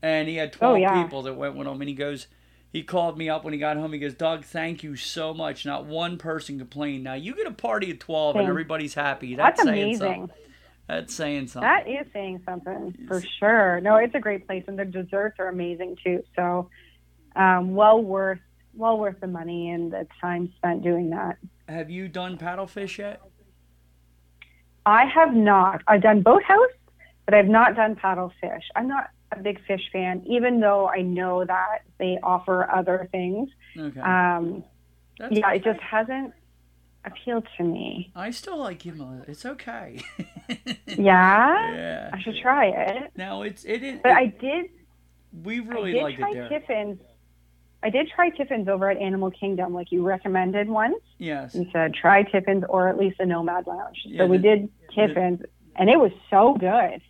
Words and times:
And 0.00 0.26
he 0.28 0.36
had 0.36 0.52
12 0.54 0.72
Oh, 0.72 0.76
yeah. 0.76 1.02
people 1.02 1.22
that 1.22 1.34
went 1.34 1.54
with 1.54 1.66
him. 1.68 1.80
And 1.80 1.88
he 1.88 1.94
goes, 1.94 2.26
he 2.70 2.82
called 2.82 3.18
me 3.18 3.28
up 3.28 3.44
when 3.44 3.52
he 3.52 3.58
got 3.58 3.76
home. 3.76 3.92
He 3.92 3.98
goes, 3.98 4.14
Doug, 4.14 4.44
thank 4.44 4.82
you 4.82 4.96
so 4.96 5.34
much. 5.34 5.66
Not 5.66 5.84
one 5.84 6.16
person 6.16 6.58
complained. 6.58 7.04
Now 7.04 7.14
you 7.14 7.34
get 7.36 7.46
a 7.46 7.52
party 7.52 7.90
of 7.90 7.98
12 7.98 8.36
and 8.36 8.48
everybody's 8.48 8.94
happy. 8.94 9.34
That's, 9.34 9.58
That's 9.58 9.68
amazing. 9.68 9.98
something. 9.98 10.30
That's 10.88 11.14
saying 11.14 11.46
something. 11.48 11.68
That 11.68 11.88
is 11.88 12.06
saying 12.12 12.42
something 12.44 12.96
for 13.06 13.22
sure. 13.38 13.80
No, 13.80 13.96
it's 13.96 14.14
a 14.14 14.20
great 14.20 14.46
place, 14.46 14.64
and 14.66 14.78
the 14.78 14.84
desserts 14.84 15.36
are 15.38 15.48
amazing 15.48 15.96
too. 16.04 16.22
So, 16.36 16.68
um, 17.36 17.74
well 17.74 18.02
worth 18.02 18.40
well 18.74 18.98
worth 18.98 19.20
the 19.20 19.26
money 19.26 19.70
and 19.70 19.92
the 19.92 20.06
time 20.20 20.52
spent 20.56 20.82
doing 20.82 21.10
that. 21.10 21.38
Have 21.68 21.90
you 21.90 22.08
done 22.08 22.36
paddlefish 22.38 22.98
yet? 22.98 23.20
I 24.84 25.04
have 25.06 25.34
not. 25.34 25.82
I've 25.86 26.02
done 26.02 26.22
boathouse, 26.22 26.70
but 27.24 27.34
I've 27.34 27.48
not 27.48 27.76
done 27.76 27.94
paddlefish. 27.94 28.62
I'm 28.74 28.88
not 28.88 29.10
a 29.30 29.40
big 29.40 29.64
fish 29.66 29.82
fan, 29.92 30.22
even 30.26 30.60
though 30.60 30.88
I 30.88 31.02
know 31.02 31.44
that 31.44 31.82
they 31.98 32.18
offer 32.22 32.68
other 32.70 33.08
things. 33.12 33.48
Okay. 33.78 34.00
Um, 34.00 34.64
That's 35.18 35.34
yeah, 35.36 35.52
it 35.52 35.64
just 35.64 35.80
hasn't 35.80 36.34
appealed 37.04 37.46
to 37.56 37.64
me. 37.64 38.10
I 38.14 38.30
still 38.30 38.58
like 38.58 38.82
him. 38.82 39.00
a- 39.00 39.30
It's 39.30 39.44
okay. 39.46 40.00
Yeah, 40.86 41.72
yeah. 41.74 42.10
I 42.12 42.20
should 42.20 42.36
try 42.42 42.66
it. 42.66 43.12
No, 43.16 43.42
it's 43.42 43.64
it 43.64 43.82
is. 43.82 44.00
But 44.02 44.12
I 44.12 44.26
did 44.26 44.66
we 45.42 45.60
I 45.60 45.64
really 45.64 45.92
did 45.92 46.02
like 46.02 46.16
try 46.18 46.30
it 46.30 46.34
there. 46.34 46.48
Tiffin's. 46.60 47.00
I 47.82 47.90
did 47.90 48.08
try 48.14 48.30
Tiffin's 48.30 48.68
over 48.68 48.90
at 48.90 48.98
Animal 48.98 49.30
Kingdom, 49.30 49.72
like 49.74 49.90
you 49.90 50.02
recommended 50.04 50.68
once. 50.68 51.00
Yes. 51.18 51.54
You 51.54 51.66
said 51.72 51.94
try 51.94 52.22
Tiffin's 52.24 52.64
or 52.68 52.88
at 52.88 52.98
least 52.98 53.18
the 53.18 53.26
Nomad 53.26 53.66
Lounge. 53.66 53.98
Yeah, 54.04 54.18
so 54.22 54.26
we 54.26 54.36
the- 54.36 54.42
did 54.42 54.68
Tiffin's, 54.94 55.40
and 55.76 55.88
it 55.88 55.98
was 55.98 56.12
so 56.30 56.54
good. 56.54 57.00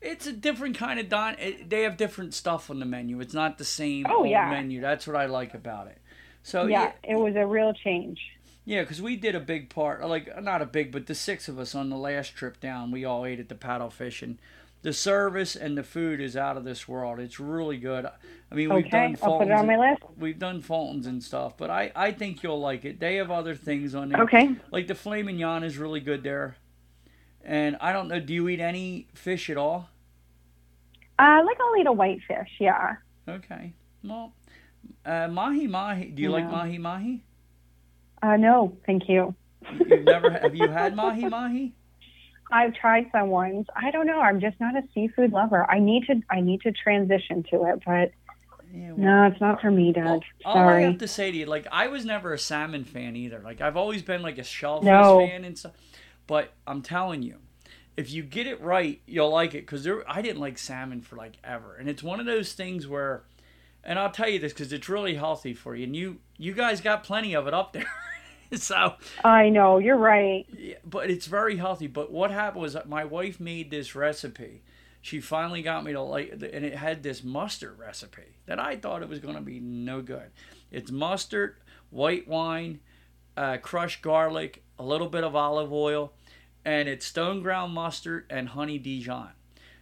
It's 0.00 0.26
a 0.26 0.32
different 0.32 0.76
kind 0.78 1.00
of 1.00 1.08
don. 1.08 1.34
It, 1.40 1.68
they 1.68 1.82
have 1.82 1.96
different 1.96 2.32
stuff 2.34 2.70
on 2.70 2.78
the 2.78 2.86
menu. 2.86 3.18
It's 3.20 3.34
not 3.34 3.58
the 3.58 3.64
same 3.64 4.06
Oh, 4.08 4.24
yeah. 4.24 4.48
menu. 4.50 4.80
That's 4.80 5.06
what 5.06 5.16
I 5.16 5.26
like 5.26 5.54
about 5.54 5.88
it. 5.88 5.98
So 6.42 6.66
yeah, 6.66 6.92
yeah, 7.02 7.14
it 7.14 7.18
was 7.18 7.34
a 7.34 7.44
real 7.44 7.72
change. 7.72 8.20
Yeah, 8.66 8.82
because 8.82 9.00
we 9.00 9.16
did 9.16 9.34
a 9.34 9.40
big 9.40 9.70
part, 9.70 10.06
like 10.06 10.42
not 10.42 10.60
a 10.60 10.66
big, 10.66 10.92
but 10.92 11.06
the 11.06 11.14
six 11.14 11.48
of 11.48 11.58
us 11.58 11.74
on 11.74 11.88
the 11.88 11.96
last 11.96 12.34
trip 12.36 12.60
down, 12.60 12.90
we 12.90 13.04
all 13.06 13.24
ate 13.24 13.40
at 13.40 13.48
the 13.48 13.54
paddlefish, 13.54 14.22
and 14.22 14.38
the 14.82 14.92
service 14.92 15.56
and 15.56 15.78
the 15.78 15.82
food 15.84 16.20
is 16.20 16.36
out 16.36 16.56
of 16.58 16.64
this 16.64 16.86
world. 16.88 17.20
It's 17.20 17.40
really 17.40 17.78
good. 17.78 18.06
I 18.06 18.54
mean, 18.54 18.72
we've 18.72 18.86
Okay, 18.86 18.90
done 18.90 19.16
I'll 19.22 19.38
put 19.38 19.48
it 19.48 19.52
on 19.52 19.66
my 19.66 19.76
list. 19.78 20.02
we've 20.18 20.38
done 20.38 20.62
Fultons 20.62 21.06
and 21.06 21.22
stuff, 21.22 21.56
but 21.56 21.70
I, 21.70 21.92
I 21.96 22.12
think 22.12 22.42
you'll 22.42 22.60
like 22.60 22.84
it. 22.84 23.00
They 23.00 23.16
have 23.16 23.30
other 23.30 23.54
things 23.54 23.94
on 23.94 24.10
there. 24.10 24.22
Okay. 24.22 24.56
Like 24.70 24.86
the 24.88 24.94
filet 24.94 25.22
mignon 25.22 25.64
is 25.64 25.78
really 25.78 26.00
good 26.00 26.22
there. 26.22 26.56
And 27.44 27.76
I 27.80 27.92
don't 27.92 28.08
know, 28.08 28.20
do 28.20 28.34
you 28.34 28.48
eat 28.48 28.60
any 28.60 29.08
fish 29.14 29.48
at 29.50 29.56
all? 29.56 29.88
Uh, 31.18 31.42
like 31.44 31.58
I'll 31.60 31.76
eat 31.80 31.86
a 31.86 31.92
whitefish. 31.92 32.50
Yeah. 32.60 32.96
Okay. 33.28 33.72
Well, 34.04 34.32
uh, 35.04 35.28
mahi 35.28 35.66
mahi. 35.66 36.06
Do 36.10 36.22
you 36.22 36.30
like 36.30 36.50
mahi 36.50 36.78
mahi? 36.78 37.24
Uh, 38.22 38.36
no, 38.36 38.76
thank 38.86 39.08
you. 39.08 39.34
You've 39.86 40.04
never 40.04 40.30
have 40.30 40.54
you 40.54 40.68
had 40.68 40.94
mahi 40.94 41.26
mahi? 41.26 41.74
I've 42.50 42.74
tried 42.74 43.06
some 43.12 43.28
ones. 43.28 43.66
I 43.74 43.90
don't 43.90 44.06
know. 44.06 44.20
I'm 44.20 44.40
just 44.40 44.58
not 44.60 44.76
a 44.76 44.82
seafood 44.94 45.32
lover. 45.32 45.68
I 45.68 45.80
need 45.80 46.06
to. 46.06 46.20
I 46.30 46.40
need 46.40 46.60
to 46.62 46.72
transition 46.72 47.42
to 47.50 47.64
it, 47.64 47.82
but 47.84 48.12
Yeah, 48.72 48.92
well, 48.92 48.98
no, 48.98 49.24
it's 49.24 49.40
not 49.40 49.60
for 49.60 49.70
me, 49.70 49.92
Doug. 49.92 50.06
all, 50.06 50.22
all 50.44 50.56
I 50.56 50.62
Sorry. 50.62 50.84
have 50.84 50.98
to 50.98 51.08
say 51.08 51.30
to 51.32 51.36
you, 51.36 51.46
like 51.46 51.66
I 51.72 51.88
was 51.88 52.04
never 52.04 52.32
a 52.32 52.38
salmon 52.38 52.84
fan 52.84 53.16
either. 53.16 53.40
Like 53.40 53.60
I've 53.60 53.76
always 53.76 54.02
been 54.02 54.22
like 54.22 54.38
a 54.38 54.44
shellfish 54.44 54.88
No. 54.88 55.18
fan 55.18 55.44
and 55.44 55.58
stuff. 55.58 55.72
But 56.28 56.52
I'm 56.66 56.82
telling 56.82 57.22
you, 57.22 57.36
if 57.96 58.10
you 58.12 58.22
get 58.22 58.46
it 58.46 58.60
right, 58.60 59.00
you'll 59.06 59.30
like 59.30 59.54
it. 59.54 59.66
Cause 59.66 59.84
there, 59.84 60.08
I 60.10 60.22
didn't 60.22 60.40
like 60.40 60.58
salmon 60.58 61.00
for 61.00 61.16
like 61.16 61.34
ever, 61.42 61.74
and 61.76 61.88
it's 61.88 62.02
one 62.02 62.20
of 62.20 62.26
those 62.26 62.52
things 62.52 62.86
where, 62.86 63.22
and 63.86 64.00
I'll 64.00 64.10
tell 64.10 64.28
you 64.28 64.40
this 64.40 64.52
because 64.52 64.72
it's 64.72 64.88
really 64.88 65.14
healthy 65.14 65.54
for 65.54 65.74
you, 65.74 65.84
and 65.84 65.96
you 65.96 66.18
you 66.36 66.52
guys 66.52 66.80
got 66.82 67.04
plenty 67.04 67.34
of 67.34 67.46
it 67.46 67.54
up 67.54 67.72
there. 67.72 67.86
so 68.52 68.94
I 69.24 69.48
know. 69.48 69.78
You're 69.78 69.96
right. 69.96 70.44
Yeah, 70.52 70.74
but 70.84 71.08
it's 71.08 71.26
very 71.26 71.56
healthy. 71.56 71.86
But 71.86 72.12
what 72.12 72.30
happened 72.30 72.62
was 72.62 72.76
my 72.86 73.04
wife 73.04 73.40
made 73.40 73.70
this 73.70 73.94
recipe. 73.94 74.62
She 75.00 75.20
finally 75.20 75.62
got 75.62 75.84
me 75.84 75.92
to 75.92 76.00
like, 76.02 76.32
and 76.32 76.42
it 76.42 76.74
had 76.74 77.04
this 77.04 77.22
mustard 77.22 77.78
recipe 77.78 78.38
that 78.46 78.58
I 78.58 78.74
thought 78.74 79.02
it 79.02 79.08
was 79.08 79.20
going 79.20 79.36
to 79.36 79.40
be 79.40 79.60
no 79.60 80.02
good. 80.02 80.30
It's 80.72 80.90
mustard, 80.90 81.54
white 81.90 82.26
wine, 82.26 82.80
uh, 83.36 83.58
crushed 83.58 84.02
garlic, 84.02 84.64
a 84.80 84.82
little 84.82 85.08
bit 85.08 85.22
of 85.22 85.36
olive 85.36 85.72
oil, 85.72 86.12
and 86.64 86.88
it's 86.88 87.06
stone 87.06 87.40
ground 87.40 87.72
mustard 87.72 88.26
and 88.30 88.48
honey 88.48 88.78
Dijon. 88.78 89.30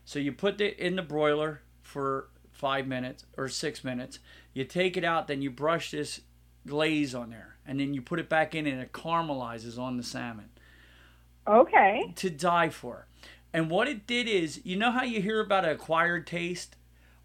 So 0.04 0.18
you 0.18 0.32
put 0.32 0.60
it 0.60 0.78
in 0.78 0.96
the 0.96 1.02
broiler 1.02 1.62
for 1.80 2.28
five 2.54 2.86
minutes 2.86 3.26
or 3.36 3.48
six 3.48 3.84
minutes. 3.84 4.18
You 4.54 4.64
take 4.64 4.96
it 4.96 5.04
out, 5.04 5.28
then 5.28 5.42
you 5.42 5.50
brush 5.50 5.90
this 5.90 6.20
glaze 6.66 7.14
on 7.14 7.30
there, 7.30 7.56
and 7.66 7.78
then 7.78 7.92
you 7.92 8.00
put 8.00 8.18
it 8.18 8.28
back 8.28 8.54
in, 8.54 8.66
and 8.66 8.80
it 8.80 8.92
caramelizes 8.92 9.78
on 9.78 9.96
the 9.98 10.02
salmon 10.02 10.48
Okay. 11.46 12.12
to 12.16 12.30
die 12.30 12.70
for. 12.70 13.06
And 13.52 13.70
what 13.70 13.86
it 13.88 14.06
did 14.06 14.26
is, 14.26 14.60
you 14.64 14.76
know 14.76 14.90
how 14.90 15.02
you 15.02 15.20
hear 15.20 15.40
about 15.40 15.64
an 15.64 15.70
acquired 15.70 16.26
taste? 16.26 16.76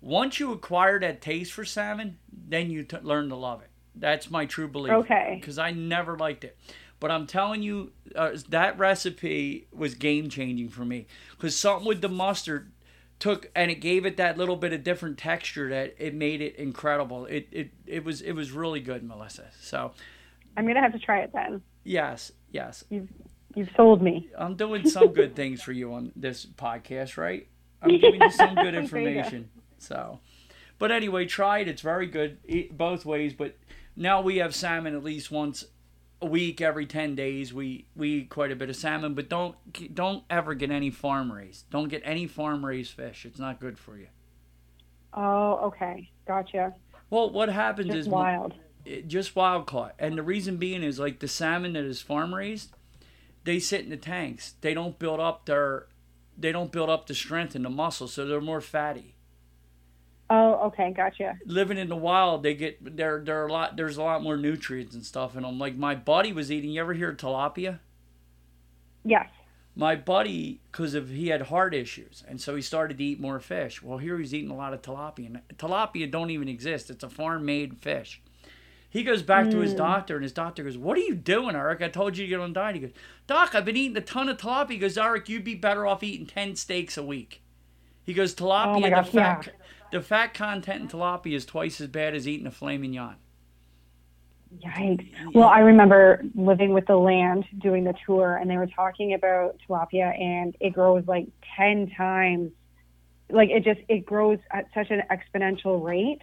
Once 0.01 0.39
you 0.39 0.51
acquire 0.51 0.99
that 0.99 1.21
taste 1.21 1.53
for 1.53 1.65
salmon, 1.65 2.17
then 2.31 2.69
you 2.69 2.83
t- 2.83 2.97
learn 3.01 3.29
to 3.29 3.35
love 3.35 3.61
it. 3.61 3.69
That's 3.95 4.29
my 4.29 4.45
true 4.45 4.67
belief. 4.67 4.93
Okay. 4.93 5.37
Because 5.39 5.57
I 5.57 5.71
never 5.71 6.17
liked 6.17 6.43
it. 6.43 6.57
But 6.99 7.11
I'm 7.11 7.27
telling 7.27 7.63
you, 7.63 7.91
uh, 8.15 8.31
that 8.49 8.77
recipe 8.77 9.67
was 9.71 9.95
game 9.95 10.29
changing 10.29 10.69
for 10.69 10.85
me. 10.85 11.07
Because 11.31 11.57
something 11.57 11.87
with 11.87 12.01
the 12.01 12.09
mustard 12.09 12.71
took 13.19 13.51
and 13.55 13.69
it 13.69 13.75
gave 13.75 14.05
it 14.05 14.17
that 14.17 14.37
little 14.37 14.55
bit 14.55 14.73
of 14.73 14.83
different 14.83 15.17
texture 15.17 15.69
that 15.69 15.95
it 15.97 16.13
made 16.13 16.41
it 16.41 16.55
incredible. 16.55 17.25
It 17.25 17.47
it, 17.51 17.71
it 17.85 18.03
was 18.03 18.21
it 18.21 18.31
was 18.31 18.51
really 18.51 18.79
good, 18.79 19.07
Mellissa. 19.07 19.47
So 19.59 19.91
I'm 20.57 20.65
gonna 20.65 20.81
have 20.81 20.93
to 20.93 20.99
try 20.99 21.19
it 21.19 21.31
then. 21.33 21.61
yes, 21.83 22.31
yes. 22.51 22.83
You've 22.89 23.09
you've 23.55 23.69
sold 23.75 24.01
me. 24.01 24.29
I'm 24.37 24.55
doing 24.55 24.87
some 24.89 25.13
good 25.13 25.35
things 25.35 25.61
for 25.61 25.71
you 25.71 25.93
on 25.93 26.11
this 26.15 26.45
podcast, 26.45 27.17
right? 27.17 27.47
I'm 27.81 27.97
giving 27.97 28.21
you 28.21 28.31
some 28.31 28.55
good 28.55 28.75
information. 28.83 29.49
So, 29.77 30.19
but 30.77 30.91
anyway, 30.91 31.25
try 31.25 31.59
it. 31.59 31.67
It's 31.67 31.81
very 31.81 32.07
good 32.07 32.37
both 32.71 33.05
ways. 33.05 33.33
But 33.33 33.57
now 33.95 34.21
we 34.21 34.37
have 34.37 34.55
salmon 34.55 34.95
at 34.95 35.03
least 35.03 35.31
once 35.31 35.65
a 36.21 36.25
week, 36.25 36.61
every 36.61 36.85
ten 36.85 37.15
days. 37.15 37.53
We 37.53 37.85
we 37.95 38.09
eat 38.19 38.29
quite 38.29 38.51
a 38.51 38.55
bit 38.55 38.69
of 38.69 38.75
salmon, 38.75 39.13
but 39.13 39.29
don't 39.29 39.55
don't 39.95 40.23
ever 40.29 40.53
get 40.53 40.71
any 40.71 40.89
farm 40.89 41.31
raised. 41.31 41.69
Don't 41.69 41.87
get 41.89 42.01
any 42.05 42.27
farm 42.27 42.65
raised 42.65 42.93
fish. 42.93 43.25
It's 43.25 43.39
not 43.39 43.59
good 43.59 43.77
for 43.79 43.97
you. 43.97 44.07
Oh, 45.13 45.55
okay. 45.67 46.09
Gotcha. 46.27 46.73
Well, 47.09 47.29
what 47.31 47.49
happens 47.49 47.87
Just 47.87 47.99
is 47.99 48.07
wild. 48.07 48.53
it- 48.85 49.07
just 49.07 49.35
wild 49.35 49.65
caught. 49.67 49.95
And 49.97 50.17
the 50.17 50.23
reason 50.23 50.57
being 50.57 50.83
is 50.83 50.99
like 50.99 51.19
the 51.19 51.27
salmon 51.27 51.73
that 51.73 51.83
is 51.83 52.01
farm 52.01 52.33
raised, 52.35 52.71
they 53.43 53.59
sit 53.59 53.81
in 53.81 53.89
the 53.89 53.97
tanks. 53.97 54.53
They 54.61 54.73
don't 54.73 54.99
build 54.99 55.19
up 55.19 55.45
their 55.45 55.87
they 56.37 56.51
don't 56.53 56.71
build 56.71 56.89
up 56.89 57.05
the 57.07 57.13
strength 57.13 57.53
and 57.55 57.65
the 57.65 57.69
muscle, 57.69 58.07
so 58.07 58.25
they're 58.25 58.39
more 58.39 58.61
fatty. 58.61 59.15
Oh, 60.29 60.67
okay. 60.67 60.91
Gotcha. 60.91 61.37
Living 61.45 61.77
in 61.77 61.89
the 61.89 61.95
wild, 61.95 62.43
they 62.43 62.53
get 62.53 62.95
they're 62.95 63.21
they're 63.23 63.47
a 63.47 63.51
lot 63.51 63.75
there's 63.75 63.97
a 63.97 64.03
lot 64.03 64.21
more 64.21 64.37
nutrients 64.37 64.93
and 64.93 65.03
stuff 65.03 65.35
in 65.35 65.41
them. 65.41 65.57
Like 65.57 65.75
my 65.75 65.95
buddy 65.95 66.33
was 66.33 66.51
eating. 66.51 66.71
You 66.71 66.81
ever 66.81 66.93
hear 66.93 67.09
of 67.09 67.17
tilapia? 67.17 67.79
Yes. 69.03 69.29
My 69.75 69.95
buddy, 69.95 70.61
because 70.71 70.93
of 70.93 71.09
he 71.09 71.29
had 71.29 71.43
heart 71.43 71.73
issues, 71.73 72.23
and 72.27 72.39
so 72.39 72.55
he 72.55 72.61
started 72.61 72.97
to 72.97 73.03
eat 73.03 73.19
more 73.19 73.39
fish. 73.39 73.81
Well, 73.81 73.97
here 73.97 74.17
he's 74.19 74.33
eating 74.33 74.51
a 74.51 74.55
lot 74.55 74.73
of 74.73 74.81
tilapia, 74.81 75.27
and 75.27 75.41
tilapia 75.57 76.09
don't 76.11 76.31
even 76.31 76.49
exist. 76.49 76.89
It's 76.89 77.03
a 77.03 77.09
farm-made 77.09 77.77
fish. 77.77 78.21
He 78.89 79.03
goes 79.03 79.21
back 79.21 79.51
to 79.51 79.59
his 79.59 79.71
hmm. 79.71 79.77
doctor, 79.77 80.15
and 80.15 80.23
his 80.23 80.33
doctor 80.33 80.63
goes, 80.63 80.77
"What 80.77 80.97
are 80.97 81.01
you 81.01 81.15
doing, 81.15 81.55
Eric? 81.55 81.81
I 81.81 81.89
told 81.89 82.17
you 82.17 82.25
to 82.25 82.29
get 82.29 82.39
on 82.39 82.53
diet." 82.53 82.75
He 82.75 82.81
goes, 82.81 82.91
"Doc, 83.25 83.55
I've 83.55 83.65
been 83.65 83.77
eating 83.77 83.97
a 83.97 84.01
ton 84.01 84.29
of 84.29 84.37
tilapia." 84.37 84.71
He 84.71 84.77
goes, 84.77 84.97
"Eric, 84.97 85.29
you'd 85.29 85.43
be 85.43 85.55
better 85.55 85.87
off 85.87 86.03
eating 86.03 86.27
ten 86.27 86.55
steaks 86.55 86.97
a 86.97 87.03
week." 87.03 87.41
He 88.09 88.15
goes, 88.15 88.33
oh 88.33 88.43
"Tilapia, 88.43 88.87
Oh 88.87 88.89
gosh, 88.89 89.05
the 89.05 89.11
fat, 89.11 89.45
yeah. 89.45 89.58
The 89.91 90.01
fat 90.01 90.33
content 90.33 90.81
in 90.81 90.87
tilapia 90.87 91.33
is 91.33 91.45
twice 91.45 91.79
as 91.81 91.87
bad 91.87 92.15
as 92.15 92.27
eating 92.27 92.47
a 92.47 92.51
filet 92.51 92.77
mignon." 92.77 93.15
Yikes. 94.63 95.07
Well, 95.33 95.47
I 95.47 95.59
remember 95.59 96.23
living 96.33 96.73
with 96.73 96.87
the 96.87 96.95
land 96.97 97.45
doing 97.59 97.83
the 97.83 97.93
tour, 98.05 98.35
and 98.35 98.49
they 98.49 98.57
were 98.57 98.67
talking 98.67 99.13
about 99.13 99.57
tilapia, 99.67 100.19
and 100.19 100.55
it 100.59 100.71
grows 100.71 101.05
like 101.07 101.27
10 101.55 101.91
times. 101.95 102.51
Like 103.29 103.49
it 103.51 103.63
just, 103.63 103.81
it 103.87 104.07
grows 104.07 104.39
at 104.51 104.65
such 104.73 104.89
an 104.89 105.03
exponential 105.11 105.83
rate 105.83 106.21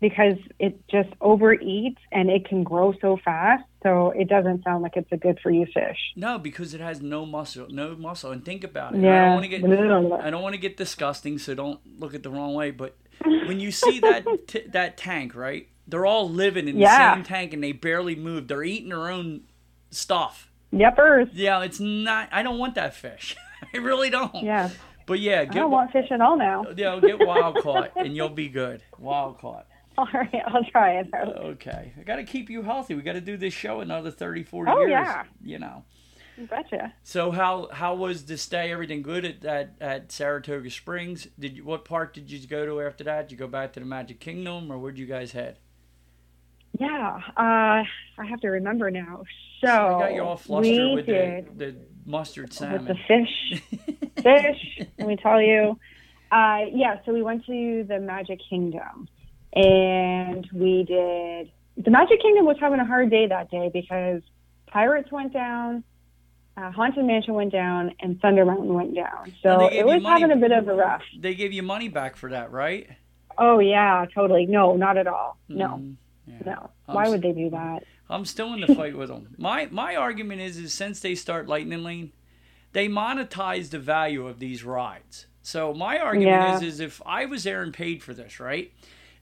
because 0.00 0.36
it 0.58 0.78
just 0.88 1.10
overeats 1.20 1.98
and 2.12 2.30
it 2.30 2.46
can 2.48 2.62
grow 2.64 2.94
so 3.00 3.18
fast. 3.22 3.64
So 3.82 4.10
it 4.10 4.28
doesn't 4.28 4.64
sound 4.64 4.82
like 4.82 4.96
it's 4.96 5.12
a 5.12 5.16
good 5.18 5.38
for 5.42 5.50
you 5.50 5.66
fish. 5.66 5.98
No, 6.16 6.38
because 6.38 6.72
it 6.72 6.80
has 6.80 7.02
no 7.02 7.26
muscle, 7.26 7.66
no 7.70 7.94
muscle. 7.94 8.30
And 8.30 8.42
think 8.44 8.64
about 8.64 8.94
it. 8.94 8.98
I 8.98 9.00
Yeah. 9.02 9.24
don't 9.26 9.34
want 9.34 9.44
to 9.44 9.48
get 9.48 9.64
I 9.64 10.30
don't 10.30 10.42
want 10.42 10.54
to 10.54 10.60
get 10.60 10.78
disgusting, 10.78 11.36
so 11.38 11.54
don't 11.54 11.80
look 12.00 12.14
at 12.14 12.22
the 12.22 12.30
wrong 12.30 12.54
way. 12.54 12.70
But 12.70 12.96
when 13.24 13.60
you 13.60 13.70
see 13.70 14.00
that 14.00 14.24
t- 14.48 14.66
that 14.68 14.96
tank, 14.96 15.34
right? 15.34 15.68
They're 15.88 16.06
all 16.06 16.28
living 16.28 16.68
in 16.68 16.78
Yeah. 16.78 17.10
the 17.10 17.14
same 17.16 17.24
tank 17.24 17.52
and 17.54 17.62
they 17.62 17.72
barely 17.72 18.16
move. 18.16 18.48
They're 18.48 18.64
eating 18.64 18.88
their 18.90 19.08
own 19.10 19.42
stuff. 19.90 20.50
Yepers. 20.72 21.30
Yeah, 21.32 21.62
it's 21.62 21.78
not. 21.80 22.28
I 22.32 22.42
don't 22.42 22.58
want 22.58 22.74
that 22.74 22.94
fish. 22.94 23.36
I 23.74 23.78
really 23.78 24.10
don't. 24.10 24.34
Yeah. 24.42 24.70
But 25.06 25.20
yeah, 25.20 25.42
I 25.42 25.44
don't 25.44 25.70
want 25.70 25.92
fish 25.92 26.08
at 26.10 26.20
all 26.20 26.36
now. 26.36 26.64
yeah, 26.76 26.98
get 27.00 27.24
wild 27.24 27.58
caught 27.62 27.92
and 27.96 28.16
you'll 28.16 28.28
be 28.28 28.48
good. 28.48 28.82
Wild 28.98 29.38
caught. 29.38 29.66
All 29.98 30.06
right, 30.12 30.42
I'll 30.48 30.62
try 30.64 30.98
it. 31.00 31.08
Okay. 31.14 31.94
I 31.98 32.02
got 32.02 32.16
to 32.16 32.24
keep 32.24 32.50
you 32.50 32.60
healthy. 32.60 32.94
We 32.94 33.00
got 33.00 33.14
to 33.14 33.20
do 33.22 33.38
this 33.38 33.54
show 33.54 33.80
another 33.80 34.10
30, 34.10 34.42
40 34.42 34.70
Oh, 34.70 34.80
years. 34.80 34.90
yeah. 34.90 35.22
You 35.42 35.58
know. 35.58 35.84
Gotcha. 36.50 36.92
So 37.02 37.30
how 37.30 37.68
how 37.72 37.94
was 37.94 38.26
the 38.26 38.36
stay? 38.36 38.70
Everything 38.70 39.02
good 39.02 39.24
at, 39.24 39.44
at, 39.44 39.74
at 39.80 40.12
Saratoga 40.12 40.70
Springs? 40.70 41.28
Did 41.38 41.56
you, 41.56 41.64
what 41.64 41.84
park 41.84 42.12
did 42.12 42.30
you 42.30 42.46
go 42.46 42.66
to 42.66 42.82
after 42.82 43.04
that? 43.04 43.28
Did 43.28 43.32
you 43.32 43.38
go 43.38 43.48
back 43.48 43.72
to 43.74 43.80
the 43.80 43.86
Magic 43.86 44.20
Kingdom, 44.20 44.70
or 44.70 44.78
where'd 44.78 44.98
you 44.98 45.06
guys 45.06 45.32
head? 45.32 45.58
Yeah, 46.78 47.20
uh, 47.36 47.84
I 48.18 48.26
have 48.28 48.40
to 48.40 48.48
remember 48.48 48.90
now. 48.90 49.24
So 49.64 49.68
I 49.68 50.00
got 50.00 50.14
you 50.14 50.22
all 50.22 50.36
flustered 50.36 50.94
with 50.94 51.06
the, 51.06 51.46
the 51.56 51.76
mustard 52.04 52.52
salmon, 52.52 52.86
with 52.86 52.96
the 52.96 53.02
fish. 53.08 53.62
fish. 54.22 54.86
Let 54.98 55.08
me 55.08 55.16
tell 55.16 55.40
you. 55.40 55.78
Uh, 56.30 56.66
yeah, 56.72 56.98
so 57.06 57.12
we 57.12 57.22
went 57.22 57.46
to 57.46 57.84
the 57.88 57.98
Magic 57.98 58.40
Kingdom, 58.50 59.08
and 59.54 60.46
we 60.52 60.84
did. 60.84 61.50
The 61.82 61.90
Magic 61.90 62.20
Kingdom 62.20 62.44
was 62.44 62.56
having 62.60 62.80
a 62.80 62.84
hard 62.84 63.10
day 63.10 63.26
that 63.26 63.50
day 63.50 63.70
because 63.72 64.22
Pirates 64.66 65.10
went 65.10 65.32
down, 65.32 65.84
uh, 66.56 66.70
Haunted 66.72 67.04
Mansion 67.04 67.34
went 67.34 67.52
down, 67.52 67.94
and 68.00 68.20
Thunder 68.20 68.44
Mountain 68.44 68.72
went 68.72 68.94
down. 68.94 69.32
So 69.42 69.68
it 69.70 69.84
was 69.84 70.02
having 70.02 70.32
a 70.32 70.36
bit 70.36 70.52
of 70.52 70.66
a 70.68 70.74
rough. 70.74 71.02
They 71.18 71.34
gave 71.34 71.52
you 71.52 71.62
money 71.62 71.88
back 71.88 72.16
for 72.16 72.30
that, 72.30 72.50
right? 72.50 72.88
Oh 73.38 73.58
yeah, 73.58 74.06
totally. 74.14 74.46
No, 74.46 74.76
not 74.76 74.96
at 74.96 75.06
all. 75.06 75.36
No, 75.48 75.68
Mhm. 75.68 75.96
Yeah. 76.26 76.34
no. 76.46 76.70
I'm 76.88 76.94
Why 76.94 77.08
would 77.08 77.20
they 77.22 77.32
do 77.32 77.50
that? 77.50 77.84
I'm 78.08 78.24
still 78.24 78.54
in 78.54 78.60
the 78.60 78.74
fight 78.74 78.96
with 78.96 79.08
them. 79.08 79.34
My 79.38 79.68
my 79.70 79.96
argument 79.96 80.40
is 80.40 80.56
is 80.56 80.72
since 80.72 81.00
they 81.00 81.14
start 81.14 81.46
Lightning 81.46 81.82
Lane, 81.84 82.12
they 82.72 82.88
monetize 82.88 83.70
the 83.70 83.78
value 83.78 84.26
of 84.26 84.38
these 84.38 84.64
rides. 84.64 85.26
So 85.42 85.74
my 85.74 85.98
argument 85.98 86.42
Yeah. 86.42 86.56
is 86.56 86.62
is 86.62 86.80
if 86.80 87.02
I 87.04 87.26
was 87.26 87.44
there 87.44 87.62
and 87.62 87.74
paid 87.74 88.02
for 88.02 88.14
this, 88.14 88.40
right? 88.40 88.72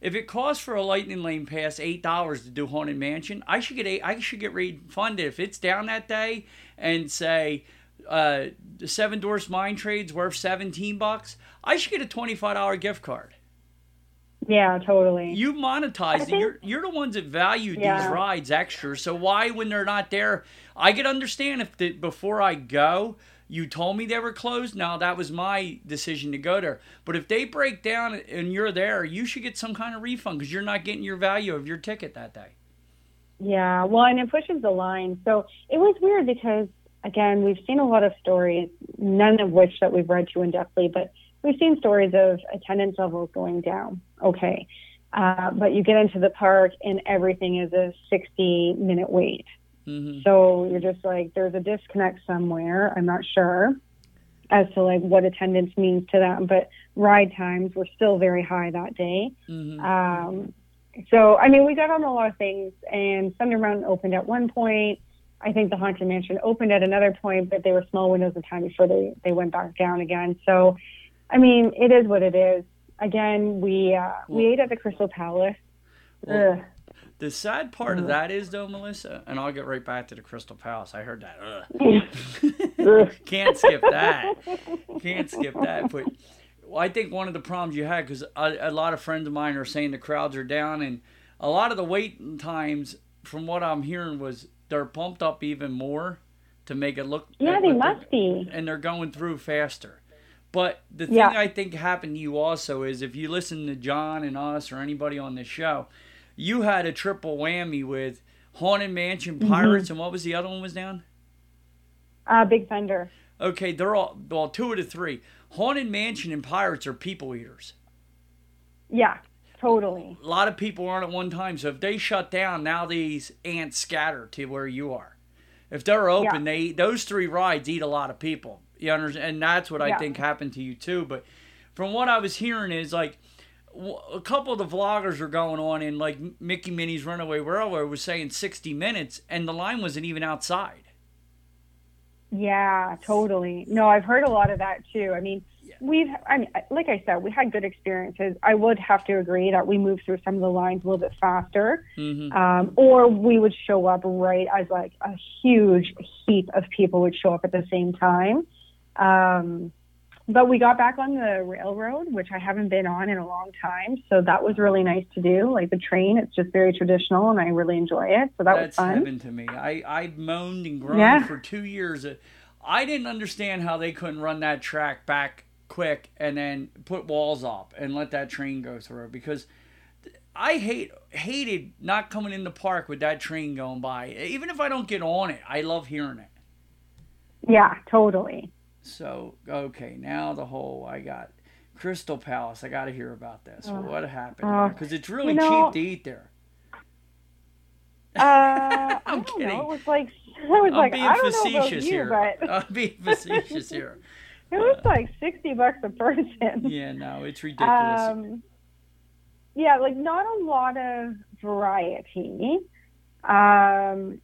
If 0.05 0.15
it 0.15 0.27
costs 0.27 0.63
for 0.63 0.75
a 0.75 0.83
Lightning 0.83 1.23
Lane 1.23 1.47
pass 1.47 1.81
eight 1.81 2.03
dollars 2.03 2.43
to 2.43 2.51
do 2.51 2.67
Haunted 2.67 2.99
Mansion, 2.99 3.43
I 3.47 3.61
should 3.61 3.77
get 3.77 3.87
eight, 3.87 4.03
I 4.05 4.21
should 4.21 4.39
get 4.39 4.53
refunded 4.53 5.25
if 5.25 5.41
it's 5.41 5.57
down 5.59 5.87
that 5.87 6.07
day 6.07 6.45
and 6.77 7.11
say 7.11 7.65
uh, 8.07 8.49
the 8.77 8.87
Seven 8.87 9.19
Dwarfs 9.19 9.49
Mine 9.49 9.77
Train's 9.77 10.13
worth 10.13 10.37
seventeen 10.37 10.99
bucks. 10.99 11.39
I 11.65 11.79
should 11.79 11.91
get 11.91 12.03
a 12.03 12.07
twenty 12.07 12.35
five 12.35 12.57
dollar 12.57 12.77
gift 12.77 13.01
card. 13.01 13.35
Yeah, 14.47 14.79
totally. 14.79 15.33
You 15.33 15.55
monetize 15.55 16.29
it. 16.29 16.39
You're 16.39 16.59
you're 16.63 16.83
the 16.83 16.91
ones 16.91 17.15
that 17.15 17.25
value 17.25 17.75
these 17.75 18.07
rides 18.07 18.51
extra. 18.51 18.99
So 18.99 19.15
why, 19.15 19.49
when 19.53 19.71
they're 19.71 19.87
not 19.87 20.11
there, 20.11 20.45
I 20.77 20.93
could 20.93 21.07
understand 21.07 21.63
if 21.63 21.79
the, 21.79 21.93
before 21.93 22.43
I 22.43 22.57
go, 22.57 23.17
you 23.55 23.69
told 23.69 23.97
me 23.97 24.05
they 24.05 24.19
were 24.19 24.33
closed. 24.33 24.75
Now 24.75 24.97
that 24.97 25.17
was 25.17 25.31
my 25.31 25.79
decision 25.87 26.33
to 26.33 26.39
go 26.39 26.61
there. 26.61 26.81
But 27.05 27.15
if 27.15 27.29
they 27.29 27.45
break 27.45 27.85
down 27.85 28.15
and 28.15 28.53
you're 28.53 28.73
there, 28.73 29.05
you 29.05 29.27
should 29.27 29.45
get 29.45 29.57
some 29.57 29.75
kind 29.75 29.95
of 29.95 30.03
refund 30.03 30.41
because 30.41 30.53
you're 30.53 30.61
not 30.61 30.85
getting 30.85 31.05
your 31.05 31.17
value 31.17 31.55
of 31.55 31.69
your 31.69 31.77
ticket 31.77 32.15
that 32.15 32.35
day. 32.35 32.49
Yeah, 33.39 33.85
well, 33.85 34.07
and 34.07 34.19
it 34.19 34.29
pushes 34.29 34.61
the 34.61 34.73
line. 34.73 35.21
So 35.25 35.47
it 35.69 35.79
was 35.79 35.95
weird 36.01 36.27
because, 36.27 36.67
again, 37.05 37.45
we've 37.45 37.59
seen 37.65 37.79
a 37.79 37.87
lot 37.87 38.03
of 38.03 38.13
stories, 38.21 38.71
none 38.99 39.41
of 39.41 39.53
which 39.53 39.79
that 39.81 39.93
we've 39.93 40.09
read 40.09 40.27
too 40.33 40.43
in 40.43 40.51
depthly, 40.51 40.93
but 40.93 41.13
we've 41.43 41.59
seen 41.61 41.79
stories 41.79 42.13
of 42.13 42.41
attendance 42.53 42.97
levels 42.99 43.31
going 43.33 43.61
down. 43.61 44.01
Okay. 44.21 44.67
Uh, 45.13 45.53
but 45.53 45.73
you 45.73 45.85
get 45.85 45.97
into 45.97 46.19
the 46.19 46.31
park 46.31 46.73
and 46.83 47.01
everything 47.07 47.59
is 47.59 47.73
a 47.73 47.95
60 48.11 48.75
minute 48.79 49.09
wait. 49.09 49.47
Hmm 49.87 50.21
So 50.25 50.67
you're 50.71 50.81
just 50.81 51.05
like, 51.05 51.33
there's 51.35 51.55
a 51.55 51.61
disconnect 51.61 52.21
somewhere. 52.27 52.93
I'm 52.97 53.07
not 53.07 53.25
sure 53.25 53.75
as 54.51 54.67
to 54.75 54.83
like 54.83 55.01
what 55.01 55.25
attendance 55.25 55.77
means 55.77 56.09
to 56.11 56.19
them, 56.19 56.47
but 56.47 56.69
ride 56.97 57.33
times 57.37 57.75
were 57.75 57.89
still 57.95 58.19
very 58.19 58.43
high 58.43 58.71
that 58.71 58.95
day. 58.95 59.31
hmm 59.47 59.81
Um, 59.81 60.53
so, 61.11 61.37
I 61.39 61.49
mean, 61.49 61.67
we 61.67 61.75
got 61.75 61.91
on 61.91 62.05
a 62.05 62.13
lot 62.15 62.29
of 62.31 62.37
things, 62.37 62.73
and 62.91 63.37
Thunder 63.37 63.59
Mountain 63.59 63.85
opened 63.85 64.15
at 64.15 64.27
one 64.27 64.49
point. 64.49 65.01
I 65.41 65.53
think 65.53 65.71
the 65.71 65.77
Haunted 65.77 66.07
Mansion 66.07 66.39
opened 66.43 66.73
at 66.73 66.85
another 66.85 67.19
point, 67.21 67.51
but 67.51 67.65
they 67.65 67.73
were 67.73 67.85
small 67.91 68.11
windows 68.13 68.35
of 68.37 68.49
time 68.49 68.63
before 68.63 68.87
they, 68.87 69.13
they 69.25 69.33
went 69.33 69.51
back 69.51 69.77
down 69.77 70.01
again. 70.01 70.39
So, 70.47 70.77
I 71.29 71.39
mean, 71.39 71.73
it 71.77 71.91
is 71.91 72.07
what 72.07 72.23
it 72.23 72.35
is. 72.37 72.65
Again, 73.01 73.61
we 73.61 73.95
uh, 73.97 74.13
we 74.29 74.47
ate 74.47 74.61
at 74.61 74.69
the 74.69 74.77
Crystal 74.77 75.09
Palace. 75.09 75.57
Well- 76.23 76.53
Ugh. 76.59 76.65
The 77.25 77.31
sad 77.31 77.73
part 77.73 77.99
of 77.99 78.09
that 78.09 78.31
is 78.31 78.51
though, 78.51 78.67
Mellissa, 78.67 79.23
and 79.27 79.41
I'll 79.41 79.51
get 79.51 79.65
right 79.65 79.83
back 79.83 80.09
to 80.09 80.15
the 80.15 80.21
Crystal 80.21 80.57
Palace. 80.57 80.95
I 80.95 81.05
heard 81.05 81.23
that. 81.23 83.17
Can't 83.25 83.57
skip 83.57 83.81
that. 83.81 84.35
Can't 85.01 85.31
skip 85.31 85.55
that. 85.55 85.91
But 85.91 86.05
well, 86.67 86.79
I 86.83 86.91
think 86.91 87.15
one 87.15 87.27
of 87.27 87.33
the 87.33 87.41
problems 87.41 87.77
you 87.77 87.85
had 87.85 88.07
because 88.07 88.23
a, 88.37 88.57
a 88.61 88.71
lot 88.71 88.93
of 88.93 89.01
friends 89.01 89.27
of 89.27 89.33
mine 89.33 89.57
are 89.57 89.65
saying 89.65 89.93
the 89.93 89.97
crowds 89.97 90.37
are 90.37 90.45
down, 90.45 90.83
and 90.83 91.01
a 91.41 91.49
lot 91.49 91.71
of 91.71 91.79
the 91.79 91.85
waiting 91.85 92.37
times, 92.37 92.97
from 93.23 93.47
what 93.47 93.63
I'm 93.63 93.85
hearing, 93.85 94.19
was 94.19 94.49
they're 94.69 94.85
pumped 94.85 95.23
up 95.23 95.43
even 95.43 95.73
more 95.73 96.19
to 96.67 96.75
make 96.75 96.99
it 96.99 97.05
look. 97.05 97.29
yeah, 97.39 97.59
they 97.59 97.73
must 97.73 98.11
be. 98.11 98.47
and 98.53 98.69
they're 98.69 98.77
going 98.77 99.13
through 99.13 99.39
faster. 99.39 100.03
But 100.53 100.83
the 100.95 101.07
thing 101.07 101.17
Yeah. 101.17 101.31
I 101.31 101.49
think 101.49 101.73
happened 101.73 102.17
to 102.17 102.21
you 102.21 102.37
also 102.37 102.83
is 102.83 103.01
if 103.01 103.17
you 103.17 103.31
listen 103.31 103.67
to 103.67 103.75
John 103.75 104.25
and 104.25 104.37
us 104.37 104.71
or 104.71 104.77
anybody 104.77 105.19
on 105.19 105.37
this 105.37 105.49
show, 105.49 105.87
you 106.37 106.63
had 106.63 106.87
a 106.87 106.93
triple 106.93 107.37
whammy 107.39 107.85
with 107.85 108.23
Haunted 108.55 108.91
Mansion, 108.91 109.39
Mm-hmm. 109.39 109.49
Pirates, 109.53 109.91
and 109.91 109.99
what 109.99 110.13
was 110.13 110.25
the 110.25 110.35
other 110.35 110.49
one 110.49 110.61
was 110.63 110.73
down? 110.75 111.03
Uh, 112.27 112.45
Big 112.45 112.69
Thunder. 112.69 113.11
Okay, 113.41 113.73
they're 113.73 113.95
all 113.95 114.17
well, 114.31 114.49
two 114.49 114.71
of 114.73 114.79
the 114.79 114.85
three. 114.85 115.21
Haunted 115.51 115.91
Mansion 115.91 116.33
and 116.33 116.43
Pirates 116.43 116.87
are 116.87 116.95
people 116.95 117.35
eaters. 117.35 117.75
Yeah, 118.89 119.19
totally. 119.61 120.17
A 120.23 120.27
lot 120.27 120.49
of 120.49 120.57
people 120.57 120.89
aren't 120.89 121.05
at 121.05 121.11
one 121.13 121.31
time, 121.31 121.59
so 121.59 121.69
if 121.69 121.81
they 121.81 121.99
shut 121.99 122.31
down, 122.31 122.63
now 122.63 122.87
these 122.87 123.33
ants 123.45 123.79
scatter 123.79 124.27
to 124.33 124.45
where 124.47 124.67
you 124.67 124.93
are. 124.93 125.17
If 125.71 125.85
they're 125.85 126.09
open, 126.09 126.47
Yeah. 126.47 126.53
they 126.53 126.73
those 126.73 127.05
three 127.05 127.27
rides 127.27 127.69
eat 127.69 127.83
a 127.83 127.87
lot 127.87 128.11
of 128.11 128.19
people. 128.19 128.63
You 128.79 128.93
understand? 128.93 129.27
And 129.27 129.43
that's 129.43 129.71
what 129.71 129.83
I 129.83 129.89
Yeah. 129.89 129.99
think 129.99 130.17
happened 130.17 130.53
to 130.55 130.63
you 130.63 130.75
too. 130.75 131.05
But 131.05 131.25
from 131.75 131.93
what 131.93 132.09
I 132.09 132.19
was 132.19 132.37
hearing 132.37 132.71
is 132.73 132.93
like 132.93 133.19
a 134.13 134.21
couple 134.21 134.53
of 134.53 134.59
the 134.59 134.67
vloggers 134.67 135.21
were 135.21 135.29
going 135.29 135.61
on 135.61 135.83
and 135.83 135.99
like 135.99 136.19
Mickey 136.41 136.71
Minnie's 136.71 137.05
Runaway 137.05 137.41
Railroad 137.41 137.91
was 137.91 138.03
saying 138.03 138.31
60 138.31 138.73
minutes, 138.75 139.23
and 139.29 139.49
the 139.49 139.53
line 139.53 139.81
wasn't 139.83 140.07
even 140.07 140.23
outside. 140.23 140.85
Yeah, 142.31 142.97
totally. 143.05 143.65
No, 143.69 143.89
I've 143.89 144.05
heard 144.05 144.25
a 144.25 144.31
lot 144.31 144.51
of 144.51 144.59
that 144.59 144.83
too. 144.93 145.13
I 145.17 145.21
mean, 145.21 145.45
we've, 145.81 146.09
I 146.29 146.39
mean, 146.39 146.49
like 146.71 146.89
I 146.89 147.03
said, 147.07 147.23
we 147.23 147.31
had 147.31 147.53
good 147.53 147.65
experiences. 147.65 148.37
I 148.43 148.55
would 148.55 148.79
have 148.79 149.05
to 149.05 149.19
agree 149.19 149.51
that 149.53 149.67
we 149.67 149.79
moved 149.79 150.03
through 150.05 150.19
some 150.25 150.35
of 150.35 150.41
the 150.41 150.51
lines 150.51 150.83
a 150.85 150.89
little 150.89 150.99
bit 150.99 151.17
faster, 151.21 151.85
hmm 151.97 152.33
um, 152.33 152.73
or 152.77 153.09
we 153.09 153.39
would 153.39 153.55
show 153.67 153.87
up 153.87 154.01
right 154.05 154.47
as 154.57 154.69
like 154.71 154.93
a 155.01 155.15
huge 155.43 155.95
heap 156.27 156.49
of 156.55 156.65
people 156.77 157.03
would 157.03 157.15
show 157.15 157.35
up 157.35 157.45
at 157.45 157.53
the 157.53 157.65
same 157.71 157.93
time. 157.93 158.47
Um, 158.97 159.73
but 160.29 160.49
we 160.49 160.59
got 160.59 160.79
back 160.79 160.97
on 160.99 161.15
the 161.15 161.43
railroad, 161.45 162.13
which 162.13 162.29
I 162.33 162.39
haven't 162.39 162.69
been 162.69 162.87
on 162.87 163.11
in 163.11 163.19
a 163.19 163.27
long 163.27 163.51
time. 163.61 163.97
So 164.09 164.23
that 164.23 164.43
was 164.43 164.57
really 164.57 164.83
nice 164.83 165.05
to 165.15 165.21
do. 165.21 165.53
Like 165.53 165.71
the 165.71 165.77
train, 165.77 166.17
it's 166.17 166.35
just 166.35 166.51
very 166.53 166.73
traditional 166.73 167.31
and 167.31 167.39
I 167.39 167.49
really 167.49 167.77
enjoy 167.77 168.07
it. 168.09 168.31
So 168.39 168.45
that 168.45 168.55
was 168.55 168.63
That's 168.63 168.77
fun. 168.77 168.95
heaven 168.97 169.19
to 169.21 169.31
me. 169.31 169.47
I 169.49 169.83
I 169.87 170.13
moaned 170.17 170.67
and 170.67 170.81
groaned 170.81 170.99
Yeah. 171.01 171.27
for 171.27 171.37
two 171.39 171.65
years. 171.65 172.07
Uh, 172.07 172.15
I 172.67 172.87
didn't 172.87 173.07
understand 173.07 173.63
how 173.63 173.77
they 173.77 173.93
couldn't 173.93 174.21
run 174.21 174.41
that 174.41 174.63
track 174.63 175.05
back 175.05 175.45
quick 175.69 176.11
and 176.17 176.37
then 176.39 176.69
put 176.87 177.07
walls 177.07 177.45
up 177.45 177.75
and 177.77 177.95
let 177.95 178.11
that 178.13 178.31
train 178.31 178.63
go 178.63 178.79
through 178.81 179.09
because 179.09 179.47
I 180.35 180.57
hate 180.57 180.91
hated 181.11 181.73
not 181.81 182.09
coming 182.11 182.33
in 182.33 182.45
the 182.45 182.51
park 182.51 182.89
with 182.89 183.01
that 183.01 183.21
train 183.21 183.55
going 183.55 183.81
by. 183.81 184.09
Even 184.09 184.49
if 184.49 184.59
I 184.59 184.71
don't 184.71 184.89
get 184.89 185.03
on 185.03 185.31
it, 185.31 185.41
I 185.47 185.61
love 185.61 185.89
hearing 185.89 186.19
it. 186.19 186.29
Yeah, 187.47 187.75
totally. 187.91 188.51
So 188.87 189.35
okay, 189.49 189.97
now 189.99 190.35
the 190.35 190.45
whole 190.45 190.87
I 190.89 191.01
got 191.01 191.31
Crystal 191.77 192.19
Palace. 192.19 192.63
I 192.63 192.69
got 192.69 192.85
to 192.85 192.93
hear 192.93 193.13
about 193.13 193.45
this. 193.45 193.67
Oh. 193.69 193.81
what 193.81 194.09
happened? 194.09 194.49
Oh. 194.51 194.69
Because 194.69 194.93
it's 194.93 195.09
really 195.09 195.33
You 195.33 195.41
know- 195.41 195.65
cheap 195.67 195.73
to 195.73 195.81
eat 195.89 196.05
there. 196.05 196.31
Uh, 198.17 198.99
I'm 199.07 199.25
kidding. 199.25 199.49
know. 199.49 199.63
It 199.63 199.67
was 199.69 199.87
like 199.87 200.09
I 200.43 200.47
was 200.47 200.71
I'm 200.73 200.79
like, 200.79 200.93
being 200.93 201.05
I 201.05 201.15
don't 201.17 201.33
know 201.33 201.51
about 201.51 201.65
facetious 201.65 201.85
you, 201.87 201.91
here. 201.91 202.37
but 202.41 202.51
I'm 202.69 202.73
being 202.73 202.97
facetious 203.03 203.71
here. 203.71 203.99
it 204.53 204.59
was 204.59 204.81
like 204.85 205.09
sixty 205.19 205.55
bucks 205.55 205.79
a 205.83 205.89
person. 205.91 206.63
Yeah, 206.65 206.93
no, 206.93 207.25
it's 207.25 207.43
ridiculous. 207.43 208.01
Um, 208.03 208.43
yeah, 209.57 209.79
like 209.79 209.97
not 209.97 210.27
a 210.27 210.45
lot 210.45 210.77
of 210.77 211.15
variety. 211.41 212.59
Um, 213.25 214.21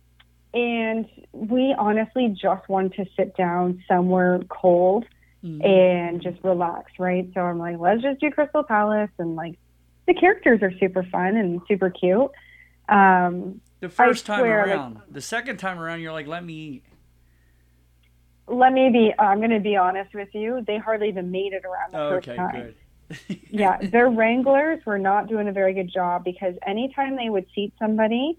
and 0.52 1.06
we 1.32 1.74
honestly 1.78 2.28
just 2.28 2.68
want 2.68 2.94
to 2.94 3.04
sit 3.16 3.36
down 3.36 3.82
somewhere 3.86 4.40
cold 4.48 5.04
Mhm. 5.44 5.64
and 5.64 6.20
just 6.20 6.42
relax, 6.44 6.92
right? 6.98 7.28
So 7.34 7.40
I'm 7.40 7.58
like, 7.58 7.78
let's 7.78 8.02
just 8.02 8.20
do 8.20 8.30
Crystal 8.30 8.62
Palace 8.64 9.10
and 9.18 9.36
like 9.36 9.58
the 10.06 10.14
characters 10.14 10.60
are 10.62 10.72
super 10.78 11.02
fun 11.04 11.36
and 11.36 11.60
super 11.68 11.88
cute. 11.90 12.30
Um, 12.88 13.60
the 13.78 13.88
first 13.88 14.26
time 14.26 14.40
swear, 14.40 14.66
like- 14.66 14.76
around, 14.76 15.00
the 15.10 15.20
second 15.20 15.58
time 15.58 15.78
around, 15.78 16.00
you're 16.00 16.12
like, 16.12 16.26
let 16.26 16.44
me 16.44 16.54
eat. 16.54 16.84
let 18.48 18.72
me 18.72 18.90
be, 18.90 19.14
I'm 19.16 19.38
going 19.38 19.50
to 19.50 19.60
be 19.60 19.76
honest 19.76 20.12
with 20.12 20.28
you. 20.34 20.64
They 20.66 20.76
hardly 20.78 21.08
even 21.08 21.30
made 21.30 21.52
it 21.52 21.64
around 21.64 21.92
the 21.92 21.98
first 21.98 22.28
Okay, 22.28 22.36
time. 22.36 22.74
good. 23.28 23.38
yeah, 23.50 23.76
their 23.82 24.10
wranglers 24.10 24.84
were 24.84 24.98
not 24.98 25.28
doing 25.28 25.46
a 25.46 25.52
very 25.52 25.72
good 25.72 25.88
job 25.92 26.24
because 26.24 26.54
anytime 26.66 27.14
they 27.16 27.30
would 27.30 27.46
seat 27.54 27.72
somebody, 27.78 28.36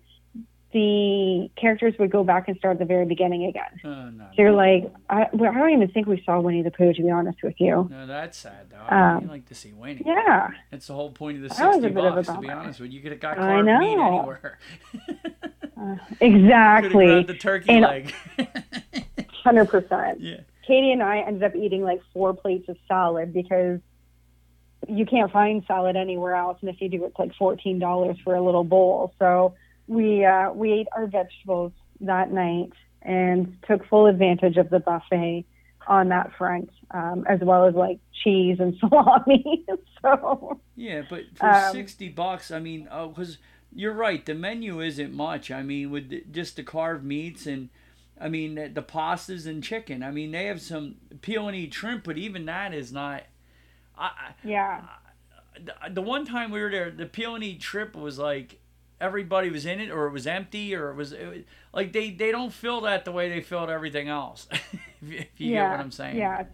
the 0.74 1.50
characters 1.56 1.94
would 2.00 2.12
go 2.12 2.24
back 2.24 2.48
and 2.48 2.58
start 2.58 2.74
at 2.76 2.80
the 2.80 2.86
very 2.86 3.06
beginning 3.06 3.46
again. 3.46 3.80
Oh, 3.84 4.10
no. 4.10 4.26
So 4.36 4.42
you're 4.42 4.52
like, 4.54 4.92
I, 5.10 5.28
well, 5.34 5.52
I 5.52 5.58
don't 5.58 5.70
even 5.72 5.88
think 5.92 6.08
we 6.08 6.22
saw 6.26 6.40
Winnie 6.40 6.62
the 6.64 6.72
Pooh, 6.72 6.94
to 6.94 7.02
be 7.02 7.10
honest 7.12 7.44
with 7.44 7.56
you. 7.60 7.88
No, 7.92 8.08
that's 8.08 8.38
sad 8.38 8.70
though. 8.70 8.78
I 8.88 9.16
Um, 9.16 9.28
like 9.28 9.46
to 9.48 9.56
see 9.56 9.74
Winnie. 9.74 10.04
Yeah, 10.06 10.50
That's 10.70 10.88
the 10.88 10.94
whole 10.94 11.12
point 11.12 11.38
of 11.38 11.44
the 11.44 11.50
That 11.50 11.58
sixty 11.58 11.82
bit 11.90 11.96
bucks. 11.96 12.28
To 12.28 12.38
be 12.40 12.50
honest 12.50 12.80
with 12.80 12.92
you, 12.92 12.98
you 12.98 13.02
could 13.04 13.12
have 13.12 13.22
got 13.22 13.38
I 13.38 13.42
carved 13.64 13.66
meat 13.68 13.98
anywhere. 13.98 14.60
uh, 15.78 15.96
exactly, 16.20 17.24
the 17.24 17.34
turkey 17.34 17.70
And- 17.70 17.82
leg. 17.82 18.14
hundred 19.44 19.66
percent. 19.70 20.22
yeah. 20.22 20.42
Katie 20.68 20.92
and 20.92 21.02
I 21.02 21.20
ended 21.22 21.44
up 21.44 21.56
eating 21.56 21.82
like 21.84 22.02
four 22.14 22.34
plates 22.34 22.70
of 22.70 22.78
salad 22.88 23.34
because 23.34 23.80
you 24.88 25.06
can't 25.06 25.32
find 25.32 25.64
salad 25.68 25.96
anywhere 25.96 26.36
else, 26.36 26.58
and 26.62 26.70
if 26.70 26.80
you 26.80 26.90
do, 26.90 27.04
it's 27.06 27.18
like 27.18 27.34
fourteen 27.36 27.80
dollars 27.80 28.18
for 28.24 28.36
a 28.36 28.42
little 28.42 28.64
bowl. 28.64 29.14
So 29.20 29.56
we 29.88 30.26
uh, 30.26 30.52
we 30.54 30.72
ate 30.74 30.88
our 30.96 31.08
vegetables 31.08 31.74
that 32.02 32.32
night 32.32 32.72
and 33.02 33.58
took 33.68 33.86
full 33.88 34.08
advantage 34.08 34.58
of 34.58 34.70
the 34.70 34.80
buffet 34.80 35.46
on 35.88 36.10
that 36.10 36.32
front, 36.38 36.70
um, 36.92 37.26
as 37.28 37.40
well 37.42 37.66
as 37.66 37.76
like 37.76 38.00
cheese 38.24 38.58
and 38.60 38.76
salami. 38.80 39.66
so 40.02 40.62
Yeah, 40.76 41.04
but 41.10 41.38
for 41.38 41.48
Um, 41.48 41.72
sixty 41.72 42.10
bucks, 42.10 42.52
I 42.52 42.60
mean, 42.60 42.84
because 42.86 43.38
you're 43.74 43.94
right, 43.94 44.26
the 44.26 44.34
menu 44.36 44.82
isn't 44.82 45.14
much. 45.14 45.52
I 45.52 45.64
mean, 45.64 45.92
with 45.92 46.10
the, 46.10 46.24
just 46.32 46.56
the 46.56 46.64
carved 46.64 47.04
meats 47.04 47.46
and, 47.48 47.70
I 48.20 48.30
mean, 48.30 48.56
the, 48.56 48.68
the 48.70 48.82
pastas 48.84 49.48
and 49.48 49.64
chicken. 49.64 50.04
I 50.04 50.12
mean, 50.12 50.32
they 50.32 50.46
have 50.46 50.62
some 50.62 50.96
peel 51.22 51.48
and 51.48 51.56
eat 51.56 51.74
shrimp, 51.74 52.04
but 52.04 52.18
even 52.18 52.46
that 52.46 52.74
is 52.74 52.92
not. 52.92 53.24
I, 53.98 54.06
I- 54.06 54.34
yeah, 54.44 54.82
the, 55.60 55.74
the 55.90 56.02
one 56.02 56.26
time 56.26 56.52
we 56.52 56.62
were 56.62 56.72
there, 56.72 56.90
the 56.92 57.06
peony 57.06 57.58
shrimp 57.60 57.96
was 57.96 58.18
like 58.18 58.60
everybody 59.02 59.50
was 59.50 59.66
in 59.66 59.82
it, 59.82 59.90
or 59.92 60.06
it 60.08 60.12
was 60.12 60.28
empty, 60.28 60.74
or 60.76 60.92
it 60.92 60.96
was, 60.96 61.12
it 61.12 61.26
was 61.28 61.40
like 61.74 61.92
they 61.92 62.12
they 62.12 62.32
don't 62.32 62.54
fill 62.54 62.82
that 62.82 63.04
the 63.04 63.12
way 63.12 63.28
they 63.30 63.42
filled 63.42 63.70
everything 63.70 64.08
else. 64.08 64.48
if 64.52 64.62
you, 65.02 65.18
if 65.18 65.28
you 65.38 65.52
yeah, 65.54 65.64
get 65.64 65.72
what 65.72 65.80
I'm 65.82 65.92
saying. 65.92 66.18
yeah. 66.18 66.46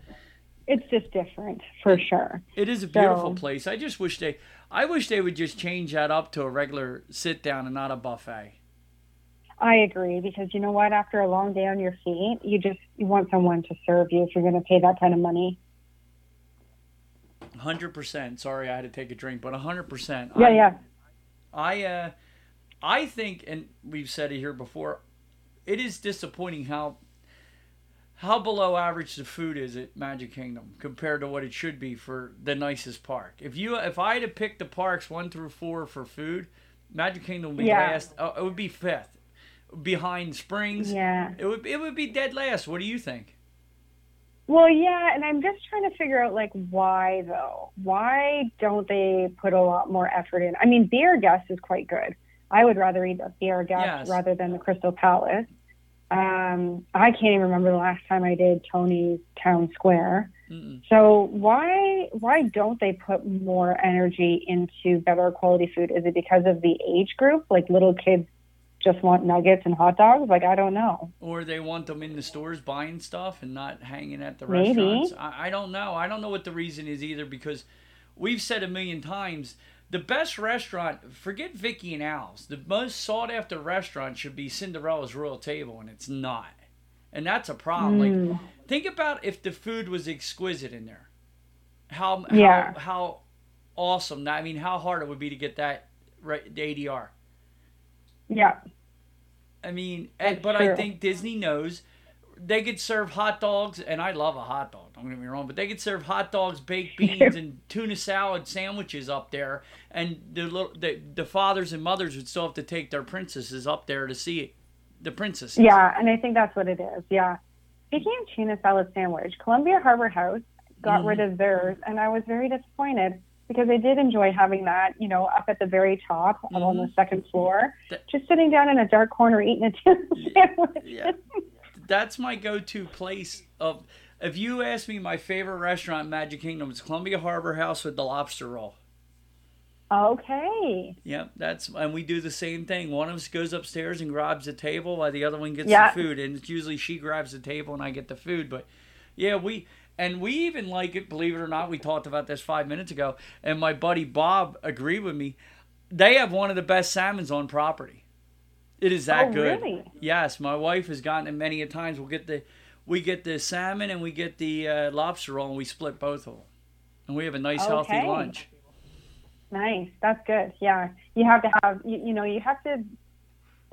It's 0.70 0.84
just 0.90 1.12
different 1.12 1.62
for 1.82 1.98
sure. 1.98 2.42
It 2.56 2.68
is 2.68 2.84
a 2.84 2.88
beautiful 2.88 3.32
So- 3.36 3.40
place. 3.40 3.68
I 3.68 3.78
just 3.78 4.00
wish 4.02 4.18
they, 4.20 4.38
I 4.70 4.84
wish 4.86 5.08
they 5.08 5.22
would 5.22 5.36
just 5.36 5.58
change 5.58 5.94
that 5.94 6.12
up 6.12 6.32
to 6.34 6.42
a 6.42 6.50
regular 6.50 7.04
sit 7.10 7.42
down 7.42 7.66
and 7.66 7.74
not 7.74 7.90
a 7.92 7.96
buffet. 7.96 8.54
I 9.60 9.76
agree 9.76 10.20
because 10.20 10.54
you 10.54 10.60
know 10.60 10.72
what? 10.74 10.92
After 10.94 11.20
a 11.22 11.28
long 11.28 11.54
day 11.54 11.66
on 11.68 11.80
your 11.80 11.98
feet, 12.04 12.40
you 12.44 12.60
just 12.60 12.80
you 12.98 13.06
want 13.06 13.30
someone 13.32 13.64
to 13.64 13.76
serve 13.86 14.08
you 14.12 14.24
if 14.24 14.36
you're 14.36 14.44
going 14.44 14.62
to 14.62 14.68
pay 14.68 14.80
that 14.82 15.00
kind 15.00 15.14
of 15.14 15.20
money. 15.20 15.58
Hundred 17.58 17.94
percent. 17.94 18.40
Sorry, 18.40 18.70
I 18.70 18.76
had 18.76 18.84
to 18.84 18.90
take 18.90 19.10
a 19.12 19.16
drink, 19.16 19.42
but 19.42 19.54
hundred 19.56 19.84
percent. 19.84 20.32
Yeah, 20.38 20.48
I, 20.48 20.52
yeah, 20.52 20.74
I, 21.54 21.84
uh, 21.84 22.10
I 22.82 23.06
think, 23.06 23.44
and 23.48 23.70
we've 23.84 24.10
said 24.10 24.32
it 24.32 24.40
here 24.40 24.54
before, 24.54 25.00
it 25.66 25.80
is 25.80 25.98
disappointing 26.00 26.66
how, 26.66 26.98
how 28.16 28.40
below 28.40 28.78
average 28.78 29.16
the 29.16 29.26
food 29.26 29.58
is 29.58 29.76
at 29.76 29.96
Magic 29.98 30.34
Kingdom 30.34 30.76
compared 30.80 31.22
to 31.22 31.28
what 31.28 31.44
it 31.44 31.54
should 31.54 31.80
be 31.80 31.96
for 31.96 32.34
the 32.44 32.56
nicest 32.56 33.04
park. 33.04 33.36
If 33.40 33.56
you, 33.56 33.78
if 33.78 33.98
I 34.00 34.14
had 34.16 34.22
to 34.24 34.28
pick 34.28 34.60
the 34.60 34.66
parks 34.66 35.10
one 35.10 35.30
through 35.30 35.50
four 35.50 35.86
for 35.86 36.06
food, 36.06 36.48
Magic 36.94 37.24
Kingdom 37.24 37.52
would 37.52 37.58
be 37.58 37.66
Yeah. 37.66 37.80
last. 37.80 38.14
Uh, 38.18 38.32
it 38.38 38.44
would 38.44 38.56
be 38.56 38.68
fifth, 38.70 39.18
behind 39.82 40.36
Springs. 40.36 40.92
yeah. 40.94 41.34
It 41.38 41.46
would 41.46 41.66
it 41.66 41.80
would 41.82 41.96
be 41.96 42.08
dead 42.08 42.34
last. 42.34 42.68
What 42.68 42.80
do 42.80 42.86
you 42.86 42.98
think? 42.98 43.36
Well, 44.48 44.70
yeah, 44.70 45.14
and 45.14 45.26
I'm 45.26 45.42
just 45.42 45.58
trying 45.70 45.90
to 45.92 45.98
figure 45.98 46.24
out 46.24 46.34
like 46.34 46.52
why 46.70 47.24
though. 47.28 47.72
Why 47.84 48.50
don't 48.60 48.88
they 48.88 49.30
put 49.42 49.52
a 49.52 49.62
lot 49.62 49.92
more 49.92 50.08
effort 50.08 50.40
in? 50.40 50.54
I 50.62 50.66
mean, 50.66 50.86
Be 50.88 51.04
Our 51.04 51.18
Guest 51.18 51.48
is 51.50 51.60
quite 51.60 51.88
good. 51.88 52.16
I 52.50 52.64
would 52.66 52.78
rather 52.78 53.06
eat 53.06 53.20
a 53.20 53.34
Be 53.40 53.50
Our 53.52 53.64
Guest 53.64 53.86
Yes. 53.86 54.10
rather 54.10 54.36
than 54.36 54.52
the 54.52 54.60
Crystal 54.60 54.92
Palace. 54.92 55.46
Um, 56.10 56.86
I 56.94 57.12
can't 57.12 57.24
even 57.26 57.42
remember 57.42 57.72
the 57.72 57.78
last 57.78 58.02
time 58.08 58.24
I 58.24 58.36
did 58.36 58.66
Tony's 58.72 59.20
Town 59.44 59.70
Square. 59.74 60.32
Mm-mm. 60.50 60.82
So 60.88 61.28
why 61.32 62.08
why 62.14 62.44
don't 62.44 62.80
they 62.80 62.94
put 62.94 63.26
more 63.26 63.78
energy 63.84 64.42
into 64.48 65.02
better 65.02 65.30
quality 65.32 65.70
food? 65.76 65.92
Is 65.94 66.06
it 66.06 66.14
because 66.14 66.46
of 66.46 66.62
the 66.62 66.80
age 66.88 67.16
group? 67.18 67.46
Like 67.50 67.70
little 67.70 67.94
kids 67.94 68.28
just 68.82 69.04
want 69.04 69.26
nuggets 69.26 69.64
and 69.66 69.76
hot 69.76 69.98
dogs? 69.98 70.30
Like 70.30 70.44
I 70.46 70.56
don't 70.56 70.74
know. 70.74 71.12
Or 71.20 71.44
they 71.44 71.60
want 71.60 71.88
them 71.88 72.02
in 72.02 72.16
the 72.16 72.22
stores 72.22 72.62
buying 72.62 73.02
stuff 73.02 73.44
and 73.44 73.54
not 73.54 73.84
hanging 73.84 74.22
at 74.24 74.40
the 74.40 74.48
Maybe. 74.48 74.82
restaurants. 74.82 75.14
I, 75.20 75.48
I 75.48 75.50
don't 75.50 75.74
know. 75.74 75.94
I 75.94 76.08
don't 76.08 76.22
know 76.22 76.30
what 76.30 76.46
the 76.46 76.52
reason 76.54 76.88
is 76.88 77.04
either 77.04 77.26
because 77.26 77.66
we've 78.16 78.42
said 78.42 78.64
a 78.64 78.68
million 78.70 79.02
times 79.02 79.56
the 79.90 80.00
best 80.00 80.38
restaurant, 80.38 81.14
forget 81.14 81.54
Vicky 81.56 81.94
and 81.94 82.04
Al's, 82.04 82.48
the 82.48 82.60
most 82.68 83.00
sought 83.02 83.32
after 83.32 83.58
restaurant 83.60 84.18
should 84.18 84.36
be 84.36 84.50
Cinderella's 84.50 85.16
Royal 85.16 85.38
Table, 85.38 85.80
and 85.80 85.90
it's 85.90 86.10
not. 86.10 86.48
And 87.14 87.26
that's 87.26 87.50
a 87.50 87.54
problem. 87.54 88.00
Like, 88.00 88.12
Mm, 88.12 88.40
think 88.68 88.86
about 88.86 89.24
if 89.24 89.42
the 89.42 89.52
food 89.52 89.88
was 89.90 90.08
exquisite 90.08 90.74
in 90.74 90.86
there. 90.86 91.10
How, 91.90 92.26
Yeah. 92.32 92.74
how, 92.74 92.80
how 92.80 93.20
awesome. 93.78 94.26
that- 94.26 94.36
I 94.36 94.42
mean, 94.42 94.58
how 94.58 94.78
hard 94.78 95.02
it 95.02 95.08
would 95.08 95.20
be 95.20 95.30
to 95.30 95.36
get 95.38 95.56
that 95.56 95.88
right, 96.22 96.54
the 96.54 96.62
ADR. 96.62 97.10
yeah. 98.28 98.60
I 99.64 99.72
mean, 99.72 100.10
That's 100.20 100.42
but 100.42 100.56
I 100.56 100.76
think 100.76 101.00
Disney 101.00 101.36
knows 101.36 101.82
they 102.38 102.62
could 102.62 102.80
serve 102.80 103.12
hot 103.12 103.42
dogs, 103.42 103.80
and 103.80 104.02
I 104.02 104.12
love 104.12 104.36
a 104.36 104.42
hot 104.44 104.72
dog. 104.72 104.87
Don't 104.98 105.10
get 105.12 105.20
me 105.20 105.28
wrong, 105.28 105.46
but 105.48 105.56
they 105.56 105.68
could 105.68 105.80
serve 105.80 106.04
hot 106.04 106.32
dogs, 106.32 106.60
baked 106.60 106.98
beans, 106.98 107.36
and 107.36 107.60
tuna 107.70 107.96
salad 107.96 108.48
sandwiches 108.48 109.10
up 109.10 109.32
there, 109.32 109.64
and 109.92 110.20
the 110.34 110.44
little 110.44 110.72
the, 110.78 111.00
the 111.14 111.26
fathers 111.26 111.72
and 111.74 111.84
mothers 111.84 112.16
would 112.16 112.28
still 112.28 112.44
have 112.44 112.56
to 112.56 112.64
take 112.64 112.90
their 112.92 113.04
princesses 113.04 113.68
up 113.68 113.88
there 113.88 114.08
to 114.08 114.16
see 114.16 114.40
it. 114.40 114.56
The 115.02 115.12
princesses. 115.12 115.60
Yeah, 115.60 115.94
and 115.98 116.10
I 116.10 116.18
think 116.18 116.34
that's 116.34 116.56
what 116.56 116.68
it 116.68 116.80
is. 116.80 117.04
Yeah. 117.12 117.38
Speaking 117.88 118.12
of 118.22 118.28
tuna 118.36 118.58
salad 118.64 118.92
sandwich, 118.96 119.36
Columbia 119.44 119.80
Harbor 119.82 120.10
House 120.10 120.42
got 120.82 121.02
Mhm. 121.02 121.06
rid 121.08 121.20
of 121.20 121.38
theirs, 121.38 121.78
and 121.86 122.00
I 122.00 122.10
was 122.10 122.24
very 122.28 122.50
disappointed 122.50 123.22
because 123.48 123.70
I 123.70 123.78
did 123.78 123.98
enjoy 124.00 124.32
having 124.32 124.66
that, 124.66 124.94
you 125.00 125.08
know, 125.08 125.26
up 125.26 125.46
at 125.48 125.60
the 125.60 125.68
very 125.68 126.02
top 126.08 126.44
up 126.44 126.52
on 126.54 126.78
the 126.78 126.92
second 126.96 127.24
floor, 127.32 127.74
That- 127.92 128.08
just 128.08 128.28
sitting 128.28 128.50
down 128.50 128.68
in 128.70 128.80
a 128.80 128.88
dark 128.88 129.12
corner 129.12 129.40
eating 129.42 129.66
a 129.66 129.72
tuna 129.72 130.00
sandwich. 130.34 130.84
Yeah. 130.84 131.12
That's 131.88 132.18
my 132.20 132.36
go-to 132.36 132.86
place 132.86 133.44
of. 133.60 133.84
If 134.20 134.36
you 134.38 134.62
ask 134.64 134.88
me, 134.88 134.98
my 135.00 135.18
favorite 135.18 135.58
restaurant 135.58 136.06
in 136.06 136.10
Magic 136.10 136.42
Kingdom 136.42 136.72
is 136.72 136.82
Columbia 136.82 137.20
Harbor 137.20 137.54
House 137.54 137.84
with 137.84 137.96
the 137.96 138.04
lobster 138.04 138.48
roll. 138.48 138.76
Okay. 139.90 140.98
Yep, 141.04 141.32
that's 141.38 141.70
and 141.70 141.94
we 141.94 142.04
do 142.04 142.20
the 142.20 142.32
same 142.32 142.66
thing. 142.66 142.92
One 142.92 143.10
of 143.10 143.16
us 143.16 143.28
goes 143.30 143.54
upstairs 143.54 144.02
and 144.02 144.10
grabs 144.10 144.46
the 144.46 144.54
table, 144.54 144.98
while 144.98 145.12
the 145.12 145.24
other 145.24 145.38
one 145.38 145.54
gets 145.54 145.70
Yeah. 145.70 145.94
the 145.94 146.02
food. 146.02 146.20
And 146.20 146.36
it's 146.36 146.50
usually 146.50 146.76
she 146.76 146.98
grabs 146.98 147.32
the 147.32 147.40
table 147.40 147.74
and 147.74 147.82
I 147.82 147.92
get 147.92 148.10
the 148.10 148.16
food. 148.16 148.50
But 148.50 148.66
yeah, 149.16 149.36
we 149.38 149.66
and 149.98 150.20
we 150.20 150.32
even 150.34 150.68
like 150.68 150.96
it. 150.96 151.08
Believe 151.08 151.36
it 151.36 151.40
or 151.40 151.48
not, 151.48 151.70
we 151.70 151.78
talked 151.78 152.06
about 152.06 152.28
this 152.28 152.42
five 152.42 152.68
minutes 152.68 152.92
ago, 152.92 153.16
and 153.44 153.60
my 153.60 153.72
buddy 153.72 154.04
Bob 154.04 154.58
agreed 154.62 155.00
with 155.00 155.16
me. 155.16 155.38
They 155.90 156.16
have 156.16 156.34
one 156.34 156.50
of 156.50 156.58
the 156.58 156.62
best 156.62 156.92
salmons 156.92 157.32
on 157.32 157.48
property. 157.48 158.04
It 158.82 158.92
is 158.92 159.06
that 159.06 159.28
Oh, 159.28 159.32
good. 159.34 159.62
really? 159.62 159.86
Yes, 160.02 160.38
my 160.40 160.54
wife 160.56 160.88
has 160.88 161.00
gotten 161.00 161.28
it 161.28 161.32
many 161.32 161.62
a 161.62 161.66
times. 161.66 161.98
We'll 161.98 162.10
get 162.10 162.28
the 162.28 162.44
we 162.88 163.02
get 163.02 163.24
the 163.24 163.38
salmon 163.38 163.92
and 163.92 164.02
we 164.02 164.12
get 164.12 164.38
the 164.38 164.68
uh, 164.68 164.92
lobster 164.92 165.34
roll, 165.34 165.50
and 165.50 165.58
we 165.58 165.66
split 165.66 166.00
both 166.00 166.26
of 166.26 166.36
them, 166.36 166.44
and 167.08 167.16
we 167.16 167.26
have 167.26 167.36
a 167.36 167.40
nice 167.40 167.66
healthy 167.68 168.02
lunch. 168.02 168.48
Nice. 169.52 169.90
That's 170.02 170.20
good. 170.26 170.54
Yeah. 170.60 170.90
You 171.16 171.26
have 171.26 171.42
to 171.44 171.50
have, 171.62 171.82
you, 171.86 172.02
you 172.08 172.14
know, 172.14 172.24
you 172.24 172.40
have 172.40 172.62
to, 172.64 172.84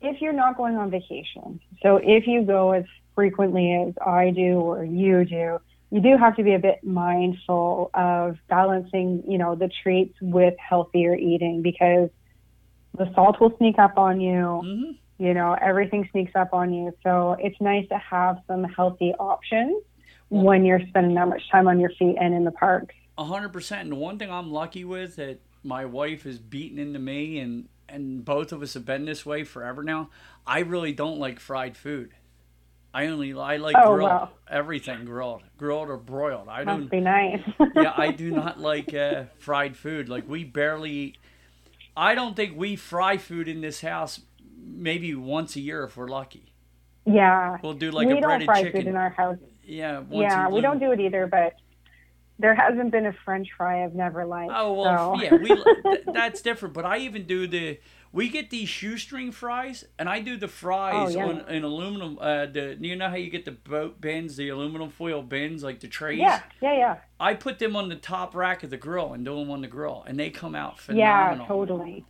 if 0.02 0.20
you're 0.20 0.32
not 0.32 0.56
going 0.56 0.76
on 0.76 0.90
vacation, 0.90 1.60
so 1.82 1.96
if 1.96 2.26
you 2.26 2.42
go 2.42 2.72
as 2.72 2.84
frequently 3.14 3.72
as 3.88 3.94
I 4.04 4.30
do 4.30 4.60
or 4.60 4.84
you 4.84 5.24
do, 5.24 5.58
you 5.90 6.00
do 6.00 6.16
have 6.16 6.36
to 6.36 6.42
be 6.42 6.54
a 6.54 6.58
bit 6.58 6.82
mindful 6.82 7.90
of 7.94 8.36
balancing, 8.48 9.22
you 9.28 9.38
know, 9.38 9.54
the 9.54 9.70
treats 9.82 10.16
with 10.20 10.54
healthier 10.58 11.14
eating 11.14 11.62
because 11.62 12.10
the 12.96 13.12
salt 13.14 13.40
will 13.40 13.56
sneak 13.58 13.78
up 13.78 13.96
on 13.96 14.20
you. 14.20 14.60
hmm 14.64 14.90
You 15.18 15.32
know, 15.34 15.56
everything 15.60 16.08
sneaks 16.10 16.32
up 16.34 16.52
on 16.52 16.72
you. 16.72 16.92
So 17.02 17.36
it's 17.38 17.60
nice 17.60 17.88
to 17.88 17.98
have 17.98 18.38
some 18.46 18.64
healthy 18.64 19.12
options 19.18 19.82
when 20.28 20.64
you're 20.64 20.80
spending 20.88 21.14
that 21.14 21.28
much 21.28 21.42
time 21.50 21.68
on 21.68 21.78
your 21.78 21.90
feet 21.90 22.16
and 22.20 22.34
in 22.34 22.44
the 22.44 22.50
parks. 22.50 22.94
A 23.16 23.24
hundred 23.24 23.52
percent. 23.52 23.82
And 23.82 23.92
the 23.92 23.96
one 23.96 24.18
thing 24.18 24.30
I'm 24.30 24.50
lucky 24.50 24.84
with 24.84 25.16
that 25.16 25.40
my 25.62 25.84
wife 25.84 26.26
is 26.26 26.38
beaten 26.38 26.78
into 26.78 26.98
me, 26.98 27.38
and 27.38 27.68
and 27.88 28.24
both 28.24 28.50
of 28.52 28.60
us 28.62 28.74
have 28.74 28.84
been 28.84 29.04
this 29.04 29.24
way 29.24 29.44
forever 29.44 29.82
now. 29.84 30.10
I 30.46 30.60
really 30.60 30.92
don't 30.92 31.18
like 31.18 31.38
fried 31.38 31.76
food. 31.76 32.12
I 32.92 33.06
only 33.06 33.32
I 33.34 33.56
like 33.58 33.76
Oh, 33.78 33.94
grilled 33.94 34.10
wow. 34.10 34.28
everything 34.48 35.04
grilled, 35.04 35.42
grilled 35.58 35.88
or 35.88 35.96
broiled. 35.96 36.48
I 36.48 36.64
Must 36.64 36.80
don't. 36.80 36.90
be 36.90 37.00
nice. 37.00 37.40
yeah, 37.76 37.92
I 37.96 38.10
do 38.12 38.30
not 38.30 38.58
like 38.60 38.92
uh, 38.94 39.24
fried 39.38 39.76
food. 39.76 40.08
Like 40.08 40.28
we 40.28 40.42
barely 40.44 40.90
eat. 40.90 41.18
I 41.96 42.14
don't 42.16 42.34
think 42.34 42.56
we 42.56 42.74
fry 42.76 43.16
food 43.16 43.46
in 43.48 43.60
this 43.60 43.80
house. 43.80 44.20
Maybe 44.64 45.14
once 45.14 45.56
a 45.56 45.60
year 45.60 45.84
if 45.84 45.96
we're 45.96 46.08
lucky. 46.08 46.52
yeah. 47.04 47.58
We'll 47.62 47.74
do 47.74 47.90
like 47.90 48.06
we 48.06 48.12
a 48.18 48.20
don't 48.20 48.24
breaded 48.30 48.46
fry 48.46 48.62
chicken. 48.62 48.80
food 48.82 48.88
in 48.88 48.96
our 48.96 49.10
house. 49.10 49.38
yeah, 49.62 50.02
yeah, 50.10 50.48
we 50.48 50.60
don't 50.60 50.78
do 50.78 50.92
it 50.92 51.00
either, 51.00 51.26
but 51.26 51.54
there 52.38 52.54
hasn't 52.54 52.90
been 52.90 53.06
a 53.06 53.12
French 53.24 53.48
fry 53.56 53.84
I've 53.84 53.94
never 53.94 54.24
liked. 54.24 54.52
Oh 54.54 54.72
well, 54.72 55.16
so. 55.16 55.22
yeah, 55.22 55.34
we 55.34 55.48
th- 55.84 56.04
that's 56.12 56.42
different. 56.42 56.74
But 56.74 56.84
I 56.84 56.98
even 56.98 57.26
do 57.26 57.46
the 57.46 57.78
we 58.10 58.28
get 58.28 58.50
these 58.50 58.68
shoestring 58.68 59.32
fries, 59.32 59.84
and 59.98 60.08
I 60.08 60.20
do 60.20 60.36
the 60.36 60.46
fries 60.48 61.14
Oh, 61.14 61.18
yeah. 61.18 61.26
on 61.26 61.40
an 61.40 61.62
aluminum. 61.64 62.18
Uh, 62.20 62.46
the 62.46 62.76
you 62.80 62.96
know 62.96 63.08
how 63.08 63.16
you 63.16 63.30
get 63.30 63.44
the 63.44 63.52
boat 63.52 64.00
bins, 64.00 64.36
the 64.36 64.48
aluminum 64.48 64.90
foil 64.90 65.22
bins, 65.22 65.62
like 65.62 65.80
the 65.80 65.88
trays. 65.88 66.18
yeah, 66.18 66.42
yeah, 66.60 66.76
yeah. 66.76 66.96
I 67.20 67.34
put 67.34 67.58
them 67.58 67.76
on 67.76 67.88
the 67.88 67.96
top 67.96 68.34
rack 68.34 68.62
of 68.64 68.70
the 68.70 68.76
grill 68.76 69.12
and 69.12 69.24
do 69.24 69.36
them 69.38 69.50
on 69.50 69.60
the 69.60 69.68
grill, 69.68 70.04
and 70.06 70.18
they 70.18 70.30
come 70.30 70.54
out 70.54 70.78
phenomenal. 70.80 71.44
Yeah, 71.44 71.48
totally. 71.48 72.04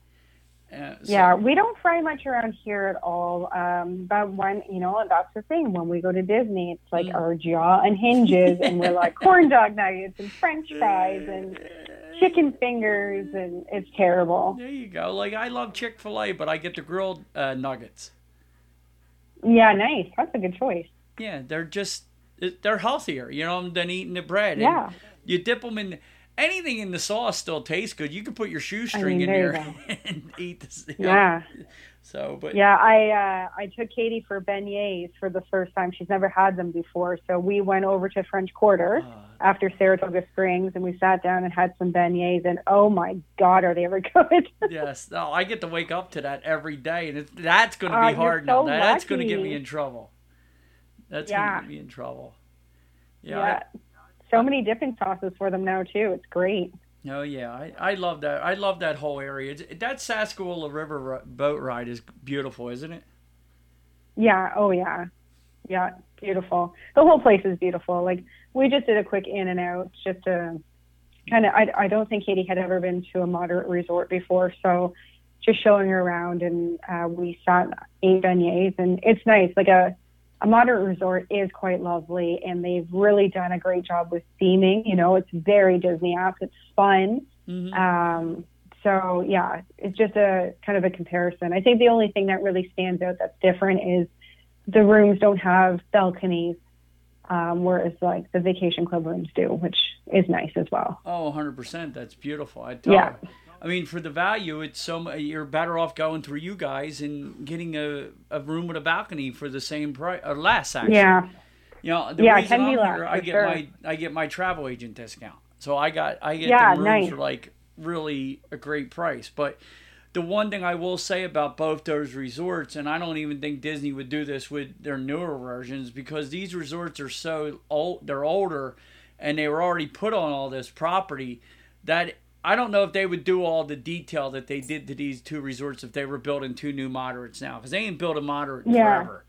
Uh, 0.72 0.94
so- 1.02 1.12
Yeah, 1.12 1.34
we 1.34 1.54
don't 1.54 1.76
fry 1.78 2.00
much 2.00 2.26
around 2.26 2.52
here 2.64 2.86
at 2.86 2.96
all. 3.02 3.48
Um, 3.52 4.06
but 4.06 4.32
when 4.32 4.62
you 4.70 4.80
know, 4.80 5.04
that's 5.08 5.32
the 5.34 5.42
thing. 5.42 5.72
When 5.72 5.88
we 5.88 6.00
go 6.00 6.10
to 6.12 6.22
Disney, 6.22 6.72
it's 6.72 6.92
like 6.92 7.06
Mm. 7.06 7.14
our 7.14 7.34
jaw 7.34 7.80
unhinges, 7.82 8.58
and 8.60 8.80
we're 8.80 8.90
like 8.92 9.14
corn 9.22 9.48
dog 9.48 9.76
nuggets 9.76 10.18
and 10.18 10.30
French 10.32 10.72
fries 10.78 11.22
and 11.28 11.58
chicken 12.20 12.52
fingers, 12.54 13.26
and 13.34 13.64
it's 13.72 13.88
terrible. 13.96 14.54
There 14.58 14.68
you 14.68 14.86
go. 14.88 15.14
Like 15.14 15.34
I 15.34 15.48
love 15.48 15.72
Chick 15.74 16.00
Fil 16.00 16.20
A, 16.20 16.32
but 16.32 16.48
I 16.48 16.56
get 16.56 16.74
the 16.76 16.82
grilled 16.82 17.24
uh, 17.34 17.54
nuggets. 17.54 18.10
Yeah, 19.42 19.72
nice. 19.74 20.06
That's 20.16 20.34
a 20.34 20.38
good 20.38 20.56
choice. 20.56 20.86
Yeah, 21.18 21.42
they're 21.46 21.64
just 21.64 22.04
they're 22.62 22.78
healthier, 22.78 23.30
you 23.30 23.44
know, 23.44 23.68
than 23.68 23.90
eating 23.90 24.14
the 24.14 24.22
bread. 24.22 24.54
And 24.54 24.62
Yeah. 24.62 24.90
you 25.24 25.38
dip 25.38 25.60
them 25.62 25.78
in. 25.78 25.98
Anything 26.36 26.78
in 26.78 26.90
the 26.90 26.98
sauce 26.98 27.36
still 27.38 27.62
tastes 27.62 27.94
good. 27.94 28.12
You 28.12 28.22
can 28.24 28.34
put 28.34 28.50
your 28.50 28.60
shoestring 28.60 29.18
mean, 29.18 29.28
in 29.30 29.34
there 29.34 29.74
and 30.04 30.32
eat 30.38 30.60
this. 30.60 30.84
you 30.88 30.94
know. 30.98 31.08
Yeah, 31.08 31.42
So, 32.02 32.36
but 32.40 32.54
yeah. 32.56 32.76
I 32.76 33.10
uh, 33.10 33.48
I 33.56 33.66
took 33.66 33.88
Katie 33.90 34.24
for 34.26 34.40
beignets 34.40 35.12
for 35.20 35.30
the 35.30 35.42
first 35.50 35.72
time. 35.76 35.92
She's 35.92 36.08
never 36.08 36.28
had 36.28 36.56
them 36.56 36.72
before, 36.72 37.18
so 37.28 37.38
we 37.38 37.60
went 37.60 37.84
over 37.84 38.08
to 38.08 38.24
French 38.24 38.52
Quarter 38.52 39.02
uh, 39.06 39.10
after 39.40 39.70
Saratoga 39.78 40.24
Springs, 40.32 40.72
and 40.74 40.82
we 40.82 40.98
sat 40.98 41.22
down 41.22 41.44
and 41.44 41.52
had 41.52 41.72
some 41.78 41.92
beignets. 41.92 42.44
And 42.44 42.58
oh 42.66 42.90
my 42.90 43.16
God, 43.38 43.62
are 43.64 43.74
they 43.74 43.84
ever 43.84 44.00
good? 44.14 44.48
yes, 44.68 45.10
no, 45.12 45.30
I 45.32 45.44
get 45.44 45.60
to 45.60 45.68
wake 45.68 45.92
up 45.92 46.10
to 46.12 46.20
that 46.22 46.42
every 46.42 46.76
day, 46.76 47.10
and 47.10 47.18
it's, 47.18 47.30
that's 47.34 47.76
going 47.76 47.92
to 47.92 48.00
be 48.00 48.06
you're 48.08 48.16
hard 48.16 48.44
now. 48.46 48.62
so 48.64 48.66
That, 48.66 48.80
that's 48.80 49.04
going 49.04 49.20
to 49.20 49.26
get 49.26 49.40
me 49.40 49.54
in 49.54 49.62
trouble. 49.64 50.10
That's 51.08 51.30
Yeah. 51.30 51.60
going 51.60 51.62
to 51.62 51.68
get 51.68 51.68
me 51.74 51.78
in 51.80 51.88
trouble. 51.88 52.34
Yeah. 53.22 53.38
yeah. 53.38 53.62
So 54.34 54.42
many 54.42 54.62
dipping 54.62 54.96
sauces 54.98 55.32
for 55.38 55.50
them 55.50 55.64
now 55.64 55.82
too. 55.82 56.12
It's 56.14 56.26
great. 56.30 56.72
Oh 57.08 57.22
yeah, 57.22 57.52
I, 57.52 57.72
I 57.78 57.94
love 57.94 58.22
that. 58.22 58.42
I 58.42 58.54
love 58.54 58.80
that 58.80 58.96
whole 58.96 59.20
area. 59.20 59.52
It's, 59.52 59.62
that 59.80 59.96
Sassagoula 59.98 60.72
River 60.72 60.98
ri- 60.98 61.18
boat 61.24 61.60
ride 61.60 61.88
is 61.88 62.00
beautiful, 62.00 62.68
isn't 62.70 62.92
it? 62.92 63.02
Yeah. 64.16 64.52
Oh 64.56 64.70
yeah. 64.70 65.06
Yeah. 65.68 65.90
Beautiful. 66.20 66.74
The 66.94 67.02
whole 67.02 67.20
place 67.20 67.42
is 67.44 67.58
beautiful. 67.58 68.02
Like 68.02 68.24
we 68.54 68.68
just 68.68 68.86
did 68.86 68.96
a 68.96 69.04
quick 69.04 69.26
in 69.26 69.48
and 69.48 69.60
out 69.60 69.90
just 70.04 70.22
to 70.24 70.58
kind 71.28 71.46
of. 71.46 71.52
I 71.54 71.70
I 71.76 71.88
don't 71.88 72.08
think 72.08 72.24
Katie 72.24 72.46
had 72.48 72.56
ever 72.56 72.80
been 72.80 73.04
to 73.12 73.22
a 73.22 73.26
moderate 73.26 73.68
resort 73.68 74.08
before, 74.08 74.54
so 74.62 74.94
just 75.44 75.62
showing 75.62 75.88
her 75.90 76.00
around 76.00 76.42
and 76.42 76.78
uh, 76.88 77.06
we 77.06 77.38
sat 77.44 77.68
ate 78.02 78.22
beignets 78.22 78.78
and 78.78 79.00
it's 79.02 79.24
nice. 79.26 79.52
Like 79.56 79.68
a 79.68 79.94
a 80.44 80.46
moderate 80.46 80.86
resort 80.86 81.26
is 81.30 81.50
quite 81.54 81.80
lovely 81.80 82.38
and 82.46 82.62
they've 82.62 82.86
really 82.92 83.28
done 83.28 83.50
a 83.50 83.58
great 83.58 83.82
job 83.82 84.12
with 84.12 84.22
theming. 84.40 84.82
You 84.84 84.94
know, 84.94 85.16
it's 85.16 85.28
very 85.32 85.78
Disney 85.78 86.14
app. 86.16 86.34
It's 86.42 86.52
fun. 86.76 87.26
hmm 87.46 87.72
Um, 87.72 88.44
so 88.82 89.24
yeah, 89.26 89.62
it's 89.78 89.96
just 89.96 90.14
a 90.16 90.52
kind 90.66 90.76
of 90.76 90.84
a 90.84 90.90
comparison. 90.94 91.54
I 91.54 91.62
think 91.62 91.78
the 91.78 91.88
only 91.88 92.12
thing 92.12 92.26
that 92.26 92.42
really 92.42 92.68
stands 92.74 93.00
out 93.00 93.16
that's 93.18 93.32
different 93.40 93.80
is 94.02 94.08
the 94.68 94.84
rooms 94.84 95.18
don't 95.18 95.38
have 95.38 95.80
balconies, 95.94 96.56
um, 97.30 97.64
whereas 97.64 97.94
like 98.02 98.30
the 98.32 98.40
vacation 98.40 98.84
club 98.84 99.06
rooms 99.06 99.28
do, 99.34 99.48
which 99.48 99.78
is 100.12 100.28
nice 100.28 100.52
as 100.56 100.66
well. 100.70 101.00
Oh, 101.06 101.32
100%. 101.34 101.94
That's 101.94 102.14
beautiful. 102.14 102.62
I 102.62 102.74
tell 102.74 102.92
Yeah. 102.92 103.14
you. 103.22 103.28
I 103.64 103.68
mean, 103.68 103.86
for 103.86 104.00
the 104.00 104.10
value, 104.10 104.62
it's 104.62 104.80
so 104.80 105.10
you're 105.14 105.46
better 105.46 105.78
off 105.78 105.96
going 105.96 106.22
through 106.22 106.40
you 106.40 106.56
guys 106.56 107.02
and 107.02 107.46
getting 107.46 107.76
a, 107.76 108.10
a 108.30 108.40
room 108.40 108.68
with 108.68 108.76
a 108.76 108.82
balcony 108.82 109.32
for 109.32 109.48
the 109.48 109.60
same 109.62 109.94
price 109.94 110.22
or 110.24 110.36
less. 110.36 110.76
Actually, 110.76 111.20
Yeah, 111.20 111.28
You 111.82 111.92
know, 111.92 112.12
the 112.14 112.24
Yeah, 112.24 112.26
reason 112.26 112.60
I'm 112.60 112.76
less, 112.76 112.84
here, 112.84 113.06
I 113.06 113.20
get 113.20 113.38
sure. 113.38 113.40
my 113.40 113.68
I 113.84 113.96
get 113.96 114.12
my 114.12 114.26
travel 114.26 114.68
agent 114.68 114.94
discount. 114.94 115.38
So 115.58 115.76
I 115.76 115.90
got 115.90 116.18
I 116.22 116.36
get 116.36 116.58
Yeah, 116.58 116.58
the 116.58 116.66
rooms 116.68 117.06
nice. 117.06 117.08
for 117.08 117.16
like 117.16 117.52
really 117.78 118.42
a 118.52 118.56
great 118.58 118.90
price. 118.90 119.30
But 119.34 119.58
the 120.12 120.22
one 120.22 120.50
thing 120.50 120.64
I 120.64 120.74
will 120.76 120.98
say 120.98 121.24
about 121.24 121.56
both 121.56 121.84
those 121.84 122.14
resorts, 122.14 122.76
and 122.76 122.88
I 122.88 122.98
don't 122.98 123.16
even 123.18 123.40
think 123.40 123.60
Disney 123.60 123.92
would 123.92 124.08
do 124.08 124.24
this 124.24 124.50
with 124.50 124.82
their 124.82 124.98
newer 124.98 125.36
versions, 125.38 125.90
because 125.90 126.30
these 126.30 126.54
resorts 126.54 127.00
are 127.00 127.08
so 127.08 127.60
old, 127.68 128.06
they're 128.06 128.24
older, 128.24 128.76
and 129.18 129.38
they 129.38 129.48
were 129.48 129.62
already 129.62 129.86
put 129.88 130.14
on 130.14 130.32
all 130.32 130.50
this 130.50 130.70
property 130.70 131.40
that 131.82 132.14
I 132.44 132.56
don't 132.56 132.70
know 132.70 132.84
if 132.84 132.92
they 132.92 133.06
would 133.06 133.24
do 133.24 133.42
all 133.44 133.64
the 133.64 133.76
detail 133.76 134.30
that 134.32 134.46
they 134.46 134.60
did 134.60 134.86
to 134.88 134.94
these 134.94 135.22
two 135.22 135.40
resorts 135.40 135.82
if 135.82 135.92
they 135.92 136.04
were 136.06 136.18
building 136.18 136.54
two 136.54 136.72
new 136.72 136.88
moderates 136.88 137.40
now, 137.40 137.56
because 137.58 137.70
they 137.72 137.78
ain't 137.78 137.98
built 137.98 138.18
a 138.18 138.20
moderate 138.20 138.66
Yeah. 138.66 138.72
forever. 138.72 139.24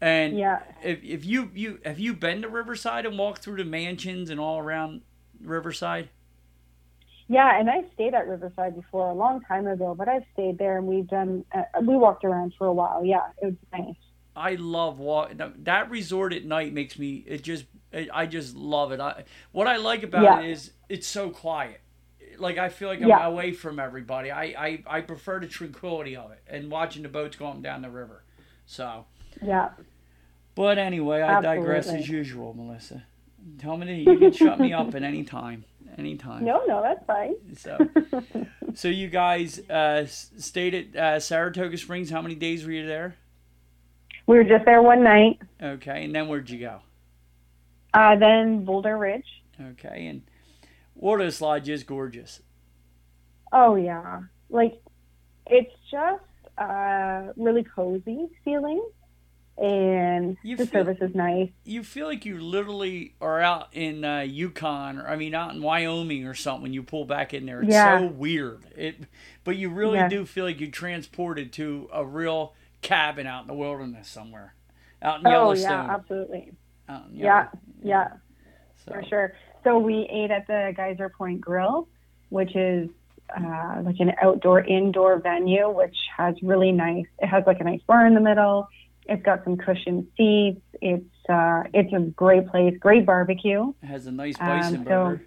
And 0.00 0.40
yeah, 0.40 0.60
if, 0.82 1.02
if 1.04 1.24
you 1.24 1.50
you 1.54 1.80
have 1.84 1.98
you 1.98 2.14
been 2.14 2.42
to 2.42 2.48
Riverside 2.48 3.06
and 3.06 3.18
walked 3.18 3.42
through 3.42 3.56
the 3.58 3.64
mansions 3.64 4.30
and 4.30 4.40
all 4.40 4.58
around 4.58 5.02
Riverside? 5.40 6.10
yeah. 7.28 7.58
And 7.58 7.70
I 7.70 7.82
stayed 7.94 8.14
at 8.14 8.26
Riverside 8.28 8.74
before 8.74 9.10
a 9.10 9.14
long 9.14 9.40
time 9.42 9.66
ago, 9.66 9.94
but 9.96 10.08
I've 10.08 10.24
stayed 10.32 10.58
there 10.58 10.78
and 10.78 10.86
we've 10.86 11.06
done. 11.06 11.44
Uh, 11.54 11.62
we 11.82 11.96
walked 11.96 12.24
around 12.24 12.54
for 12.58 12.66
a 12.66 12.72
while. 12.72 13.04
Yeah, 13.04 13.28
it 13.40 13.46
was 13.46 13.54
nice. 13.72 13.96
I 14.36 14.56
love 14.56 14.98
walk 14.98 15.32
that 15.36 15.90
resort 15.90 16.32
at 16.32 16.44
night 16.44 16.72
makes 16.72 16.98
me 16.98 17.24
it 17.26 17.42
just 17.42 17.66
it, 17.92 18.08
I 18.12 18.26
just 18.26 18.56
love 18.56 18.90
it. 18.92 19.00
I 19.00 19.24
what 19.52 19.68
I 19.68 19.76
like 19.76 20.02
about 20.02 20.30
Yeah. 20.30 20.32
it 20.32 20.40
is 20.40 20.72
it's 20.88 21.06
so 21.06 21.30
quiet. 21.30 21.80
Like 22.38 22.58
I 22.58 22.68
feel 22.68 22.88
like 22.88 23.00
I'm 23.00 23.08
Yeah. 23.08 23.26
away 23.26 23.52
from 23.52 23.78
everybody. 23.78 24.30
I, 24.30 24.44
I 24.44 24.82
I 24.86 25.00
prefer 25.00 25.40
the 25.40 25.46
tranquility 25.46 26.16
of 26.16 26.30
it 26.32 26.42
and 26.48 26.70
watching 26.70 27.02
the 27.02 27.08
boats 27.08 27.36
going 27.36 27.62
down 27.62 27.82
the 27.82 27.90
river. 27.90 28.24
So, 28.66 29.04
Yeah, 29.42 29.70
but 30.54 30.78
anyway, 30.78 31.20
I 31.22 31.40
digress 31.40 31.86
as 31.88 32.08
usual, 32.08 32.54
Mellissa. 32.58 33.02
Tell 33.58 33.76
me 33.76 33.86
that 33.86 34.10
you 34.12 34.18
can 34.18 34.32
shut 34.32 34.58
me 34.58 34.72
up 34.72 34.94
at 34.94 35.02
any 35.02 35.22
time, 35.22 35.64
anytime. 35.98 36.44
no, 36.44 36.62
no, 36.66 36.80
that's 36.82 37.04
fine. 37.06 37.34
So, 37.56 37.88
so 38.74 38.88
you 38.88 39.08
guys 39.08 39.58
uh, 39.68 40.06
stayed 40.06 40.74
at 40.74 40.96
uh, 40.96 41.20
Saratoga 41.20 41.76
Springs. 41.76 42.08
How 42.10 42.22
many 42.22 42.34
days 42.34 42.64
were 42.64 42.72
you 42.72 42.86
there? 42.86 43.16
We 44.26 44.36
were 44.38 44.44
just 44.44 44.64
there 44.64 44.80
one 44.80 45.02
night. 45.04 45.40
Okay, 45.62 46.04
and 46.04 46.14
then 46.14 46.28
where'd 46.28 46.48
you 46.48 46.58
go? 46.60 46.80
Uh, 47.92 48.16
then 48.16 48.64
Boulder 48.64 48.96
Ridge. 48.96 49.26
Okay, 49.72 50.06
and 50.06 50.22
Water 50.94 51.30
slide 51.30 51.68
is 51.68 51.82
gorgeous. 51.84 52.40
Oh 53.52 53.74
yeah, 53.76 54.22
like 54.48 54.80
it's 55.46 55.72
just 55.90 56.22
a 56.58 57.32
really 57.36 57.62
cozy 57.64 58.28
feeling, 58.44 58.82
and 59.58 60.36
You 60.42 60.56
the 60.56 60.66
feel- 60.66 60.84
service 60.84 60.98
is 61.00 61.14
nice. 61.14 61.50
You 61.64 61.82
feel 61.84 62.06
like 62.06 62.24
you 62.24 62.38
literally 62.40 63.14
are 63.20 63.40
out 63.40 63.68
in 63.72 64.04
uh, 64.04 64.20
Yukon, 64.20 64.98
or 64.98 65.06
I 65.08 65.16
mean, 65.16 65.34
out 65.34 65.52
in 65.54 65.62
Wyoming 65.62 66.26
or 66.26 66.34
something. 66.34 66.62
When 66.62 66.72
you 66.72 66.82
pull 66.82 67.04
back 67.04 67.34
in 67.34 67.46
there, 67.46 67.62
it's 67.62 67.72
Yeah. 67.72 67.98
so 68.00 68.06
weird. 68.06 68.64
It, 68.76 68.96
but 69.44 69.56
you 69.56 69.68
really 69.70 69.98
Yeah. 69.98 70.08
do 70.08 70.24
feel 70.24 70.44
like 70.44 70.60
you're 70.60 70.70
transported 70.70 71.52
to 71.54 71.88
a 71.92 72.04
real 72.04 72.54
cabin 72.82 73.26
out 73.26 73.42
in 73.42 73.46
the 73.48 73.54
wilderness 73.54 74.08
somewhere, 74.08 74.54
out 75.02 75.20
in 75.20 75.26
Oh 75.26 75.30
Yellowstone. 75.30 75.70
yeah, 75.86 75.94
absolutely. 75.94 76.52
out 76.88 77.06
in 77.08 77.16
Yeah, 77.16 77.24
Yellow- 77.24 77.48
yeah, 77.82 78.08
So, 78.84 78.92
for 78.92 79.02
sure. 79.04 79.32
So 79.64 79.78
we 79.78 80.06
ate 80.10 80.30
at 80.30 80.46
the 80.46 80.72
Geyser 80.76 81.08
Point 81.08 81.40
Grill, 81.40 81.88
which 82.28 82.54
is 82.54 82.88
uh, 83.34 83.80
like 83.82 83.96
an 83.98 84.12
outdoor 84.22 84.60
indoor 84.60 85.18
venue, 85.18 85.70
which 85.70 85.96
has 86.16 86.34
really 86.42 86.70
nice. 86.70 87.06
It 87.18 87.26
has 87.26 87.44
like 87.46 87.60
a 87.60 87.64
nice 87.64 87.80
bar 87.86 88.06
in 88.06 88.14
the 88.14 88.20
middle. 88.20 88.68
It's 89.06 89.22
got 89.22 89.42
some 89.44 89.56
cushioned 89.56 90.06
seats. 90.16 90.60
It's 90.80 91.04
uh, 91.28 91.64
it's 91.72 91.92
a 91.94 92.00
great 92.00 92.46
place. 92.48 92.76
Great 92.78 93.06
barbecue. 93.06 93.72
It 93.82 93.86
has 93.86 94.06
a 94.06 94.12
nice 94.12 94.36
Um, 94.38 94.46
bison 94.46 94.84
so- 94.84 94.90
burger. 94.90 95.26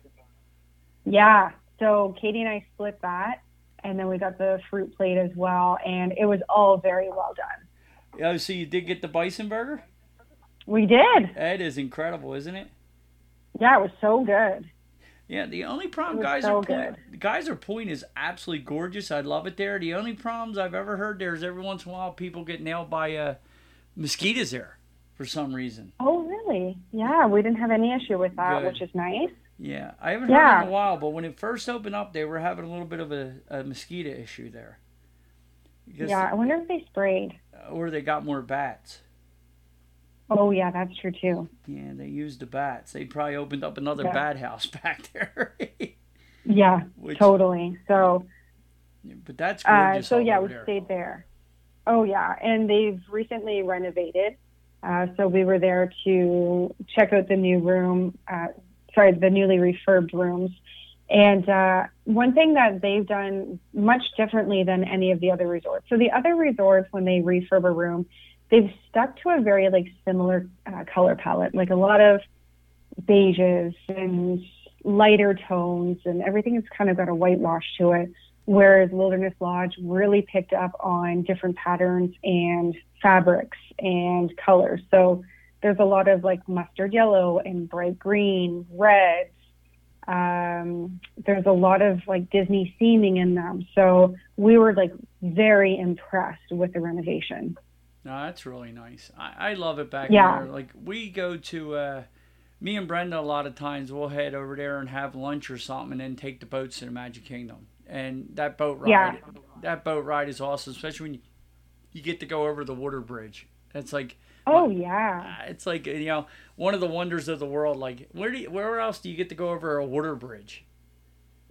Yeah. 1.06 1.52
So 1.80 2.16
Katie 2.20 2.42
and 2.42 2.50
I 2.50 2.66
split 2.74 3.00
that, 3.02 3.42
and 3.84 4.00
then 4.00 4.08
we 4.08 4.18
got 4.18 4.38
the 4.38 4.60
fruit 4.70 4.96
plate 4.98 5.18
as 5.18 5.32
well, 5.36 5.78
and 5.86 6.12
it 6.18 6.26
was 6.26 6.40
all 6.50 6.78
very 6.78 7.10
well 7.10 7.34
done. 7.36 8.20
Yeah. 8.20 8.38
so 8.38 8.52
you 8.54 8.66
did 8.66 8.88
get 8.88 9.02
the 9.02 9.08
bison 9.08 9.48
burger? 9.48 9.84
We 10.66 10.86
did. 10.88 11.30
That 11.36 11.62
is 11.62 11.78
incredible, 11.78 12.34
isn't 12.34 12.56
it? 12.56 12.68
Yeah, 13.60 13.78
it 13.78 13.82
was 13.82 13.92
so 14.02 14.24
good. 14.24 14.70
Yeah, 15.28 15.46
the 15.46 15.66
only 15.66 15.88
problem 15.88 16.24
Geyser 16.24 16.48
so 16.48 16.62
Point, 16.62 17.20
Geyser 17.20 17.56
Point 17.56 17.90
is 17.90 18.06
absolutely 18.16 18.64
gorgeous. 18.64 19.12
I 19.12 19.20
love 19.22 19.46
it 19.46 19.58
there. 19.58 19.78
The 19.78 19.94
only 19.94 20.14
problems 20.14 20.58
I've 20.58 20.74
ever 20.74 20.96
heard 20.96 21.20
there 21.20 21.34
is 21.34 21.44
every 21.44 21.62
once 21.62 21.86
in 21.86 21.92
a 21.92 21.94
while 21.94 22.12
people 22.14 22.46
get 22.46 22.62
nailed 22.62 22.90
by 22.90 23.16
uh, 23.16 23.36
mosquitoes 23.96 24.52
there 24.52 24.78
for 25.16 25.26
some 25.26 25.54
reason. 25.54 25.92
Oh, 26.00 26.22
really? 26.24 26.78
Yeah, 26.94 27.28
we 27.28 27.42
didn't 27.42 27.58
have 27.58 27.72
any 27.72 27.94
issue 27.94 28.18
with 28.18 28.36
that, 28.38 28.62
Good. 28.62 28.68
which 28.68 28.82
is 28.82 28.90
nice. 28.94 29.30
Yeah, 29.60 29.92
I 30.00 30.12
haven't 30.12 30.30
heard 30.30 30.36
Yeah. 30.36 30.62
in 30.62 30.68
a 30.70 30.72
while, 30.72 30.96
but 30.98 31.10
when 31.10 31.26
it 31.26 31.38
first 31.40 31.68
opened 31.68 31.96
up, 31.96 32.14
they 32.14 32.24
were 32.24 32.40
having 32.40 32.64
a 32.64 32.70
little 32.70 32.86
bit 32.86 33.00
of 33.02 33.12
a, 33.12 33.34
a 33.50 33.64
mosquito 33.64 34.12
issue 34.12 34.50
there. 34.50 34.80
Because, 35.88 36.10
Yeah, 36.10 36.30
I 36.32 36.36
wonder 36.36 36.56
if 36.56 36.68
they 36.70 36.86
sprayed. 36.90 37.38
Or 37.70 37.90
they 37.90 38.02
got 38.02 38.24
more 38.24 38.42
bats. 38.42 39.02
Oh, 40.30 40.52
yeah, 40.52 40.72
that's 40.72 40.96
true 40.98 41.12
too. 41.12 41.50
Yeah, 41.68 41.92
they 41.94 42.08
used 42.08 42.40
the 42.42 42.46
bats. 42.46 42.92
They 42.92 43.06
probably 43.06 43.36
opened 43.36 43.64
up 43.64 43.78
another 43.78 44.04
Yeah. 44.04 44.14
bat 44.14 44.38
house 44.38 44.66
back 44.84 45.10
there. 45.14 45.56
Yeah, 46.44 46.82
Which, 46.96 47.18
totally. 47.18 47.78
So, 47.88 48.26
But 49.26 49.38
that's 49.38 49.66
uh, 49.66 50.02
so 50.02 50.18
yeah, 50.20 50.40
we 50.40 50.50
there. 50.50 50.64
stayed 50.64 50.88
there. 50.88 51.26
Oh, 51.86 52.04
yeah, 52.04 52.36
and 52.42 52.70
they've 52.70 53.02
recently 53.10 53.64
renovated. 53.64 54.36
Uh, 54.84 55.08
so 55.16 55.28
we 55.28 55.44
were 55.46 55.60
there 55.60 55.92
to 56.04 56.74
check 56.96 57.14
out 57.14 57.28
the 57.28 57.36
new 57.36 57.60
room. 57.60 58.18
Uh, 58.28 58.48
sorry, 58.94 59.14
the 59.14 59.30
newly 59.30 59.58
refurbed 59.58 60.14
rooms. 60.14 60.52
And 61.10 61.48
uh, 61.48 61.84
one 62.04 62.34
thing 62.34 62.56
that 62.56 62.82
they've 62.82 63.06
done 63.08 63.60
much 63.74 64.04
differently 64.18 64.64
than 64.64 64.84
any 64.84 65.12
of 65.12 65.22
the 65.22 65.32
other 65.32 65.48
resorts. 65.48 65.86
So 65.90 65.98
the 65.98 66.12
other 66.12 66.36
resorts, 66.36 66.90
when 66.92 67.06
they 67.06 67.20
refurb 67.22 67.64
a 67.64 67.72
room, 67.72 68.06
they've 68.50 68.72
stuck 68.90 69.20
to 69.22 69.30
a 69.30 69.42
very 69.42 69.70
like 69.70 69.88
similar 70.06 70.48
uh, 70.66 70.84
color 70.94 71.16
palette, 71.16 71.54
like 71.56 71.70
a 71.70 71.76
lot 71.76 72.02
of 72.02 72.22
beiges 73.04 73.76
and 73.88 74.42
lighter 74.84 75.38
tones, 75.48 75.98
and 76.06 76.22
everything's 76.22 76.66
kind 76.76 76.90
of 76.90 76.98
got 76.98 77.10
a 77.10 77.16
whitewash 77.16 77.66
to 77.78 77.92
it. 77.92 78.12
Whereas 78.46 78.90
Wilderness 78.92 79.34
Lodge 79.42 79.76
really 79.82 80.22
picked 80.22 80.54
up 80.54 80.72
on 80.80 81.24
different 81.24 81.58
patterns 81.58 82.16
and 82.24 82.76
fabrics 83.02 83.58
and 83.78 84.32
colors. 84.38 84.82
So 84.90 85.24
there's 85.62 85.80
a 85.80 85.86
lot 85.86 86.08
of 86.08 86.24
like 86.24 86.48
mustard 86.48 86.94
yellow 86.94 87.40
and 87.40 87.68
bright 87.70 88.00
green, 88.00 88.66
reds. 88.72 89.32
Um, 90.08 91.02
there's 91.26 91.46
a 91.46 91.52
lot 91.52 91.82
of 91.82 92.00
like 92.08 92.30
Disney 92.30 92.74
theming 92.80 93.22
in 93.22 93.36
them. 93.36 93.68
So 93.76 94.16
we 94.38 94.58
were 94.58 94.74
like 94.74 94.94
very 95.22 95.78
impressed 95.78 96.52
with 96.52 96.72
the 96.72 96.80
renovation. 96.80 97.58
No, 98.04 98.12
that's 98.26 98.46
really 98.46 98.72
nice. 98.72 99.12
I, 99.18 99.52
I 99.52 99.54
love 99.54 99.80
it 99.80 99.92
back 99.92 100.18
Yeah. 100.18 100.20
there. 100.20 100.48
Like 100.50 100.70
we 100.82 101.10
go 101.10 101.38
to 101.38 101.76
uh 101.76 102.04
me 102.60 102.76
and 102.78 102.88
Brenda 102.88 103.20
a 103.20 103.22
lot 103.22 103.46
of 103.46 103.56
times 103.56 103.92
we'll 103.92 104.10
head 104.10 104.34
over 104.34 104.56
there 104.56 104.80
and 104.80 104.90
have 104.90 105.16
lunch 105.16 105.50
or 105.50 105.58
something 105.58 105.94
and 105.94 106.02
then 106.02 106.16
take 106.16 106.40
the 106.40 106.46
boats 106.46 106.80
to 106.80 106.86
the 106.86 106.92
Magic 106.92 107.26
Kingdom. 107.26 107.68
And 107.88 108.30
that 108.34 108.58
boat 108.58 108.80
ride 108.80 108.98
Yeah. 109.04 109.18
that 109.62 109.84
boat 109.84 110.06
ride 110.06 110.30
is 110.30 110.42
awesome, 110.42 110.72
especially 110.72 111.04
when 111.06 111.14
you, 111.16 111.20
you 111.94 112.02
get 112.02 112.20
to 112.22 112.26
go 112.26 112.48
over 112.48 112.64
the 112.66 112.76
water 112.76 113.02
bridge. 113.02 113.48
It's 113.76 113.94
like 113.94 114.18
Oh 114.48 114.70
yeah. 114.72 115.26
uh, 115.26 115.44
it's 115.48 115.66
like 115.66 115.88
you 115.88 116.06
know, 116.06 116.28
one 116.56 116.74
of 116.74 116.80
the 116.82 116.88
wonders 116.88 117.28
of 117.28 117.40
the 117.40 117.46
world. 117.48 117.78
Like 117.78 118.08
where 118.14 118.32
do 118.32 118.38
you, 118.40 118.52
where 118.52 118.80
else 118.80 119.00
do 119.00 119.10
you 119.10 119.18
get 119.18 119.30
to 119.30 119.36
go 119.36 119.50
over 119.52 119.78
a 119.78 119.86
water 119.86 120.16
bridge? 120.16 120.66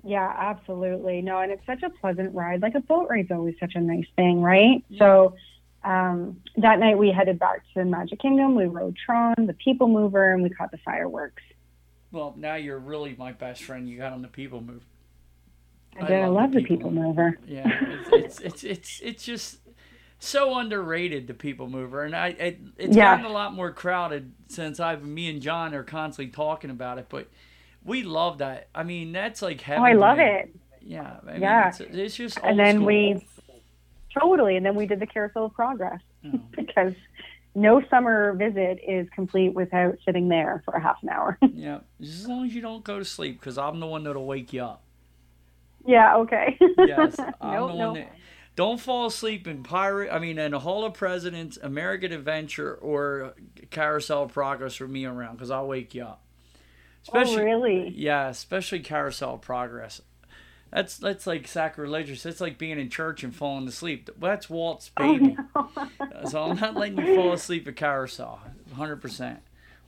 Yeah, 0.05 0.33
absolutely. 0.39 1.21
No, 1.23 1.41
and 1.41 1.51
it's 1.51 1.67
such 1.67 1.83
a 1.83 1.91
pleasant 1.91 2.35
ride. 2.35 2.63
Like 2.63 2.75
a 2.75 2.81
boat 2.81 3.09
ride's 3.11 3.31
always 3.31 3.57
such 3.59 3.75
a 3.75 3.81
nice 3.81 4.07
thing, 4.17 4.41
right? 4.41 4.85
So 4.99 5.35
um, 5.87 6.43
that 6.57 6.79
night 6.81 6.99
we 6.99 7.11
headed 7.11 7.39
back 7.39 7.63
to 7.75 7.85
Magic 7.85 8.21
Kingdom. 8.21 8.57
We 8.57 8.65
rode 8.65 8.97
Tron, 8.97 9.35
the 9.39 9.55
People 9.55 9.89
Mover, 9.89 10.33
and 10.33 10.43
we 10.43 10.51
caught 10.51 10.73
the 10.73 10.79
fireworks. 10.79 11.43
Well, 12.11 12.35
now 12.37 12.57
you're 12.57 12.79
really 12.79 13.15
my 13.17 13.33
best 13.33 13.63
friend. 13.63 13.89
You 13.89 13.99
got 13.99 14.13
on 14.13 14.23
the 14.23 14.29
people 14.29 14.61
Mover. 14.61 14.85
I 15.99 16.05
I 16.05 16.09
did. 16.09 16.23
I 16.23 16.27
love 16.27 16.53
the 16.53 16.63
People 16.63 16.91
Mover. 16.91 17.39
Yeah, 17.47 17.69
it's 18.13 18.41
it's 18.41 18.41
it's 18.41 18.65
it's, 18.65 19.01
it's 19.01 19.25
just 19.25 19.59
so 20.19 20.59
underrated, 20.59 21.27
the 21.27 21.35
people 21.35 21.69
mover, 21.69 22.03
and 22.03 22.17
I 22.17 22.29
it, 22.29 22.61
it's 22.79 22.97
gotten 22.97 23.25
a 23.25 23.31
lot 23.31 23.55
more 23.55 23.71
crowded 23.71 24.33
since 24.49 24.81
I've 24.81 25.05
me 25.05 25.29
and 25.29 25.41
John 25.41 25.75
are 25.75 25.85
constantly 25.85 26.33
talking 26.33 26.71
about 26.71 26.99
it, 26.99 27.07
but 27.09 27.29
we 27.85 28.03
love 28.03 28.39
that. 28.39 28.69
I 28.75 28.83
mean, 28.83 29.13
that's 29.13 29.41
like 29.41 29.61
heaven. 29.61 29.83
Oh, 29.83 29.87
I 29.87 29.93
love 29.93 30.19
it. 30.19 30.55
Yeah, 30.81 31.19
Yeah. 31.39 31.69
It's, 31.69 31.81
it's 31.81 32.17
just 32.17 32.39
And 32.43 32.59
then 32.59 32.85
we 32.85 33.27
totally, 34.19 34.57
and 34.57 34.65
then 34.65 34.75
we 34.75 34.87
did 34.87 35.01
the 35.01 35.07
Carousel 35.07 35.47
of 35.47 35.55
Progress 35.55 36.01
Oh. 36.25 36.41
because 36.57 36.93
no 37.55 37.83
summer 37.89 38.35
visit 38.35 38.79
is 38.87 39.09
complete 39.15 39.55
without 39.55 39.97
sitting 40.05 40.29
there 40.29 40.63
for 40.65 40.75
a 40.75 40.81
half 40.83 41.03
an 41.03 41.09
hour. 41.09 41.39
yeah, 41.55 41.79
as 42.01 42.27
long 42.29 42.47
as 42.47 42.55
you 42.55 42.61
don't 42.61 42.85
go 42.85 42.99
to 42.99 43.05
sleep, 43.05 43.39
because 43.41 43.57
I'm 43.59 43.81
the 43.81 43.87
one 43.87 44.05
that'll 44.05 44.27
wake 44.27 44.53
you 44.53 44.63
up. 44.63 44.83
yeah. 45.87 46.17
Okay. 46.17 46.59
Yes, 46.79 47.17
I'm 47.41 47.53
no, 47.53 47.69
the 47.69 47.75
one 47.75 47.95
that. 47.95 48.13
Don't 48.57 48.81
fall 48.81 49.07
asleep 49.07 49.47
in 49.47 49.63
Pirate. 49.63 50.11
I 50.13 50.19
mean, 50.19 50.39
in 50.39 50.53
the 50.53 50.59
Hall 50.61 50.85
of 50.87 50.95
Presidents, 50.95 51.59
American 51.63 52.11
Adventure, 52.13 52.75
or 52.75 53.35
Carousel 53.71 54.23
of 54.25 54.33
Progress 54.33 54.75
for 54.77 54.89
me 54.89 55.05
around, 55.05 55.35
because 55.37 55.51
I'll 55.51 55.67
wake 55.67 55.95
you 55.95 56.05
up. 56.05 56.23
oh, 57.13 57.37
really? 57.37 57.93
Yeah, 57.95 58.29
especially 58.29 58.81
Carousel 58.81 59.35
of 59.35 59.41
Progress. 59.43 60.01
That's 60.73 60.99
that's 60.99 61.27
like 61.27 61.47
sacrilegious. 61.47 62.23
That's 62.23 62.41
like 62.41 62.59
being 62.59 62.79
in 62.79 62.91
church 62.91 63.23
and 63.23 63.35
falling 63.35 63.69
asleep. 63.69 64.11
That's 64.19 64.51
Walt's 64.51 64.91
oh, 64.97 65.13
baby. 65.13 65.37
Oh, 65.55 65.89
So 66.29 66.43
I'm 66.43 66.59
not 66.59 66.75
letting 66.75 66.99
you 66.99 67.15
fall 67.15 67.33
asleep 67.33 67.69
at 67.69 67.77
Carousel. 67.77 68.41
100%. 68.75 69.39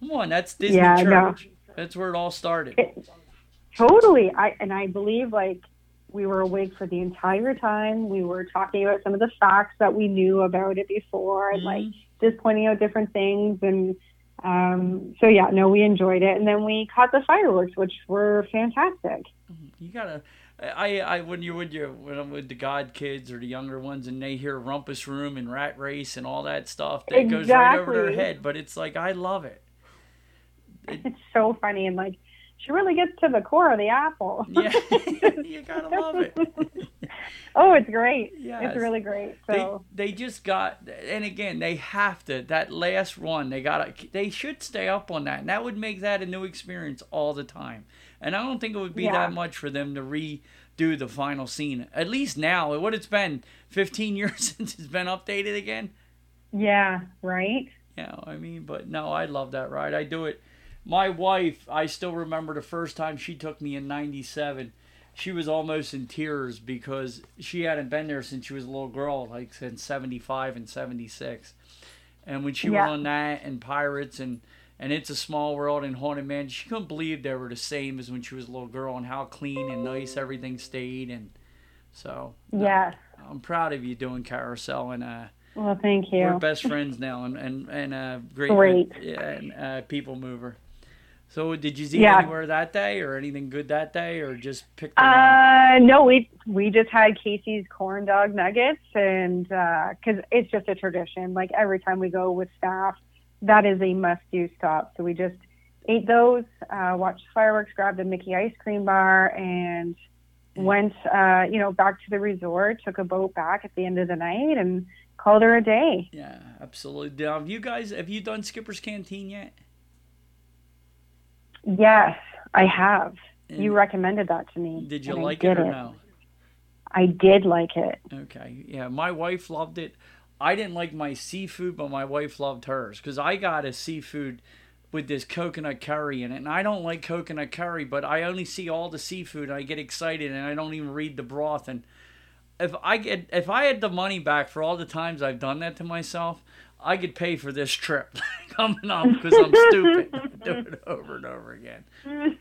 Come 0.01 0.11
on, 0.13 0.29
that's 0.29 0.55
Disney 0.55 0.77
Yeah, 0.77 1.03
no. 1.03 1.33
Church. 1.33 1.49
That's 1.77 1.97
where 1.97 2.11
it 2.11 2.17
all 2.17 2.31
started. 2.31 2.79
Totally. 3.77 4.33
I 4.35 4.57
and 4.61 4.73
I 4.73 4.87
believe 4.87 5.33
like 5.33 5.63
we 6.11 6.27
were 6.27 6.41
awake 6.41 6.77
for 6.77 6.87
the 6.87 7.01
entire 7.01 7.55
time. 7.55 8.09
We 8.09 8.23
were 8.23 8.45
talking 8.45 8.85
about 8.85 9.03
some 9.03 9.15
of 9.15 9.21
the 9.21 9.31
facts 9.39 9.75
that 9.79 9.95
we 9.95 10.09
knew 10.09 10.43
about 10.43 10.79
it 10.79 10.89
before 10.89 11.51
and 11.51 11.63
like 11.63 11.85
mm-hmm. 11.85 12.27
just 12.27 12.39
pointing 12.43 12.67
out 12.67 12.79
different 12.79 13.13
things 13.13 13.59
and 13.63 13.95
um 14.43 15.15
so 15.21 15.29
yeah, 15.29 15.49
no, 15.53 15.69
we 15.69 15.83
enjoyed 15.83 16.23
it. 16.23 16.37
And 16.37 16.47
then 16.47 16.65
we 16.65 16.89
caught 16.95 17.13
the 17.13 17.23
fireworks, 17.27 17.77
which 17.77 17.93
were 18.07 18.49
fantastic. 18.51 19.27
Mm-hmm. 19.53 19.67
You 19.79 19.89
gotta. 19.93 20.23
I, 20.61 21.01
I 21.01 21.21
when 21.21 21.43
you 21.43 21.55
when 21.55 21.71
you 21.71 21.87
when 21.87 22.19
I'm 22.19 22.31
with 22.31 22.49
the 22.49 22.55
God 22.55 22.93
kids 22.93 23.31
or 23.31 23.39
the 23.39 23.47
younger 23.47 23.79
ones 23.79 24.09
and 24.09 24.21
they 24.21 24.37
hear 24.37 24.59
Rumpus 24.59 25.07
Room 25.07 25.37
and 25.37 25.51
Rat 25.51 25.79
Race 25.79 26.17
and 26.17 26.27
all 26.27 26.43
that 26.45 26.69
stuff, 26.69 27.05
that 27.07 27.29
goes 27.29 27.49
right 27.49 27.79
over 27.79 27.93
their 27.93 28.13
head. 28.13 28.43
But 28.43 28.57
it's 28.57 28.77
like 28.77 28.97
I 28.97 29.13
love 29.13 29.45
it. 29.45 29.63
It's 30.89 31.19
so 31.33 31.57
funny 31.61 31.87
and 31.87 31.97
like 31.97 32.19
she 32.57 32.73
really 32.73 32.97
gets 32.97 33.13
to 33.21 33.29
the 33.29 33.41
core 33.41 33.71
of 33.71 33.79
the 33.79 33.89
apple. 33.89 34.45
Yeah, 34.49 34.73
you 35.45 35.63
gotta 35.63 35.89
love 35.89 36.17
it. 36.17 36.37
oh, 37.55 37.75
it's 37.75 37.89
great. 37.89 38.33
Yes. 38.37 38.63
It's 38.67 38.77
really 38.77 39.01
great. 39.01 39.37
They, 39.47 39.55
So 39.55 39.85
they 39.95 40.11
just 40.11 40.43
got 40.43 40.89
and 41.09 41.25
again 41.25 41.61
they 41.61 41.77
have 41.77 42.25
to 42.25 42.43
that 42.43 42.73
last 42.73 43.17
run 43.17 43.51
they 43.51 43.63
got 43.63 43.97
to 43.97 44.09
they 44.13 44.29
should 44.29 44.63
stay 44.65 44.89
up 44.89 45.13
on 45.13 45.23
that 45.25 45.41
and 45.41 45.49
that 45.49 45.63
would 45.63 45.79
make 45.79 46.01
that 46.01 46.21
a 46.21 46.27
new 46.27 46.43
experience 46.43 47.01
all 47.13 47.33
the 47.33 47.45
time 47.45 47.85
and 48.21 48.35
i 48.37 48.43
don't 48.43 48.61
think 48.61 48.75
it 48.75 48.79
would 48.79 48.95
be 48.95 49.05
Yeah. 49.05 49.13
that 49.13 49.33
much 49.33 49.57
for 49.57 49.71
them 49.71 49.95
to 49.95 50.01
redo 50.03 50.99
the 50.99 51.09
final 51.09 51.47
scene 51.47 51.87
at 51.95 52.09
least 52.09 52.37
now 52.39 52.77
what 52.79 52.95
it's 52.95 53.07
been 53.07 53.43
15 53.71 54.17
years 54.21 54.55
since 54.57 54.75
it's 54.79 54.87
been 54.89 55.07
updated 55.07 55.57
again 55.57 55.91
yeah, 56.53 57.01
right? 57.23 57.69
yeah 57.97 58.15
i 58.25 58.37
mean 58.37 58.63
but 58.65 58.89
no 58.89 59.13
i 59.13 59.25
love 59.27 59.51
that 59.53 59.71
ride 59.71 59.95
i 59.95 60.03
do 60.05 60.25
it 60.25 60.41
my 60.85 61.09
wife 61.09 61.67
i 61.71 61.85
still 61.87 62.13
remember 62.15 62.55
the 62.55 62.63
first 62.63 62.97
time 62.97 63.17
she 63.17 63.35
took 63.35 63.61
me 63.61 63.77
in 63.77 63.87
97 63.89 64.73
she 65.15 65.33
was 65.33 65.49
almost 65.49 65.93
in 65.95 66.07
tears 66.07 66.61
because 66.61 67.23
she 67.41 67.63
hadn't 67.63 67.89
been 67.91 68.07
there 68.07 68.23
since 68.23 68.47
she 68.47 68.55
was 68.55 68.65
a 68.65 68.69
little 68.69 68.87
girl 68.89 69.27
like 69.27 69.53
since 69.53 69.83
75 69.83 70.57
and 70.57 70.69
76 70.69 71.55
and 72.27 72.45
when 72.45 72.55
she 72.55 72.69
Yeah. 72.69 72.83
went 72.83 72.93
on 72.93 73.03
that 73.03 73.43
and 73.43 73.61
pirates 73.61 74.21
and 74.21 74.41
and 74.81 74.93
it's 74.93 75.11
a 75.11 75.17
small 75.17 75.57
world 75.57 75.85
and 75.85 75.97
haunted 75.97 76.27
man 76.27 76.49
she 76.49 76.69
couldn't 76.69 76.89
believe 76.89 77.23
they 77.23 77.35
were 77.35 77.49
the 77.49 77.57
same 77.57 77.99
as 77.99 78.11
when 78.11 78.23
she 78.23 78.35
was 78.35 78.49
a 78.49 78.51
little 78.51 78.69
girl 78.69 78.97
and 78.97 79.07
how 79.07 79.25
clean 79.25 79.71
and 79.71 79.85
nice 79.85 80.17
everything 80.17 80.59
stayed 80.59 81.11
and 81.11 81.31
so 81.93 82.35
Yes. 82.53 82.95
i'm 83.29 83.41
proud 83.41 83.73
of 83.73 83.85
you 83.85 83.95
doing 83.95 84.23
carousel 84.23 84.91
and 84.93 85.03
uh 85.03 85.25
Well, 85.55 85.79
thank 85.83 86.13
you. 86.13 86.21
we're 86.21 86.39
best 86.39 86.63
friends 86.65 86.99
now, 86.99 87.25
and 87.25 87.37
and 87.37 87.69
and 87.69 87.93
uh, 87.95 88.19
great, 88.35 88.53
Great. 88.53 88.93
yeah, 89.03 89.21
and 89.31 89.53
uh, 89.53 89.81
people 89.83 90.15
mover. 90.15 90.57
So, 91.31 91.57
did 91.57 91.79
you 91.79 91.87
see 91.87 92.01
Yeah. 92.03 92.21
anywhere 92.21 92.47
that 92.47 92.73
day, 92.73 93.01
or 93.01 93.17
anything 93.17 93.51
good 93.51 93.67
that 93.69 93.93
day, 93.93 94.21
or 94.21 94.37
just 94.37 94.65
picked? 94.77 94.99
around? 95.01 95.83
Uh, 95.83 95.85
no, 95.85 96.05
we 96.05 96.31
we 96.47 96.71
just 96.71 96.91
had 96.91 97.19
Casey's 97.23 97.67
corn 97.69 98.05
dog 98.05 98.35
nuggets, 98.35 98.79
and 98.95 99.51
uh, 99.51 99.89
because 99.99 100.23
it's 100.31 100.49
just 100.51 100.69
a 100.69 100.77
tradition. 100.77 101.35
Like 101.35 101.51
every 101.59 101.81
time 101.81 101.99
we 101.99 102.09
go 102.09 102.31
with 102.31 102.49
staff, 102.57 102.95
that 103.43 103.65
is 103.65 103.81
a 103.81 103.95
must 103.95 104.23
do 104.33 104.49
stop. 104.59 104.95
So 104.97 105.05
we 105.05 105.15
just 105.15 105.37
ate 105.89 106.07
those, 106.07 106.45
uh, 106.71 106.95
watched 106.97 107.25
fireworks, 107.33 107.73
grabbed 107.75 108.01
a 108.01 108.05
Mickey 108.05 108.35
ice 108.35 108.53
cream 108.59 108.85
bar, 108.85 109.35
and 109.35 109.97
went 110.57 110.95
uh, 111.13 111.45
you 111.51 111.59
know 111.59 111.73
back 111.73 111.99
to 112.05 112.11
the 112.11 112.19
resort. 112.19 112.83
Took 112.85 112.99
a 112.99 113.05
boat 113.05 113.35
back 113.35 113.65
at 113.65 113.75
the 113.75 113.87
end 113.87 113.99
of 113.99 114.09
the 114.09 114.17
night, 114.17 114.59
and 114.59 114.87
called 115.17 115.43
her 115.43 115.57
a 115.57 115.63
day. 115.63 116.09
Yeah, 116.13 116.39
absolutely. 116.61 117.25
Now, 117.25 117.39
have 117.39 117.49
you 117.49 117.61
guys 117.61 117.91
have 117.91 118.09
you 118.09 118.21
done 118.21 118.43
Skipper's 118.43 118.81
Canteen 118.81 119.31
yet? 119.31 119.55
Yes, 121.65 122.19
I 122.55 122.65
have. 122.67 123.15
And 123.51 123.63
you 123.63 123.73
recommended 123.73 124.29
that 124.29 124.53
to 124.55 124.61
me. 124.61 124.87
Did 124.87 125.07
you 125.07 125.19
I 125.19 125.23
like 125.23 125.45
it 125.45 125.59
or 125.59 125.65
no? 125.65 125.95
I 126.91 127.07
did 127.07 127.45
like 127.45 127.77
it. 127.77 127.99
Okay. 128.13 128.65
Yeah, 128.67 128.89
my 128.89 129.11
wife 129.11 129.51
loved 129.51 129.79
it. 129.79 129.95
I 130.41 130.55
didn't 130.55 130.75
like 130.75 130.93
my 130.93 131.15
seafood, 131.15 131.77
but 131.77 131.91
my 131.91 132.05
wife 132.05 132.39
loved 132.39 132.67
hers 132.67 132.99
because 132.99 133.19
I 133.19 133.37
got 133.37 133.65
a 133.65 133.73
seafood 133.73 134.41
with 134.93 135.09
this 135.09 135.25
coconut 135.25 135.81
curry 135.81 136.23
in 136.23 136.33
it, 136.33 136.37
and 136.37 136.49
I 136.49 136.63
don't 136.63 136.83
like 136.83 137.03
coconut 137.03 137.53
curry, 137.53 137.85
but 137.85 138.05
I 138.05 138.23
only 138.23 138.45
see 138.45 138.69
all 138.69 138.89
the 138.89 138.99
seafood 138.99 139.49
and 139.49 139.53
I 139.53 139.63
get 139.63 139.79
excited 139.79 140.31
and 140.33 140.47
I 140.47 140.55
don't 140.55 140.73
even 140.75 140.93
read 140.93 141.17
the 141.17 141.23
broth. 141.23 141.69
And 141.69 141.83
if 142.59 142.75
I 142.83 142.97
get 142.97 143.29
if 143.33 143.51
I 143.51 143.65
had 143.65 143.81
the 143.81 143.89
money 143.91 144.19
back 144.19 144.49
for 144.49 144.63
all 144.63 144.77
the 144.77 144.85
times 144.87 145.23
I've 145.23 145.39
done 145.41 145.59
that 145.61 145.77
to 145.77 145.85
myself, 145.85 146.43
I 146.81 146.97
could 146.97 147.15
pay 147.15 147.37
for 147.37 147.53
this 147.53 147.73
trip 147.73 148.17
coming 148.51 148.91
up 148.91 149.07
because 149.13 149.35
I'm 149.35 149.53
stupid. 149.69 150.41
Do 150.45 150.53
it 150.53 150.83
over 150.87 151.17
and 151.17 151.27
over 151.27 151.53
again. 151.53 151.85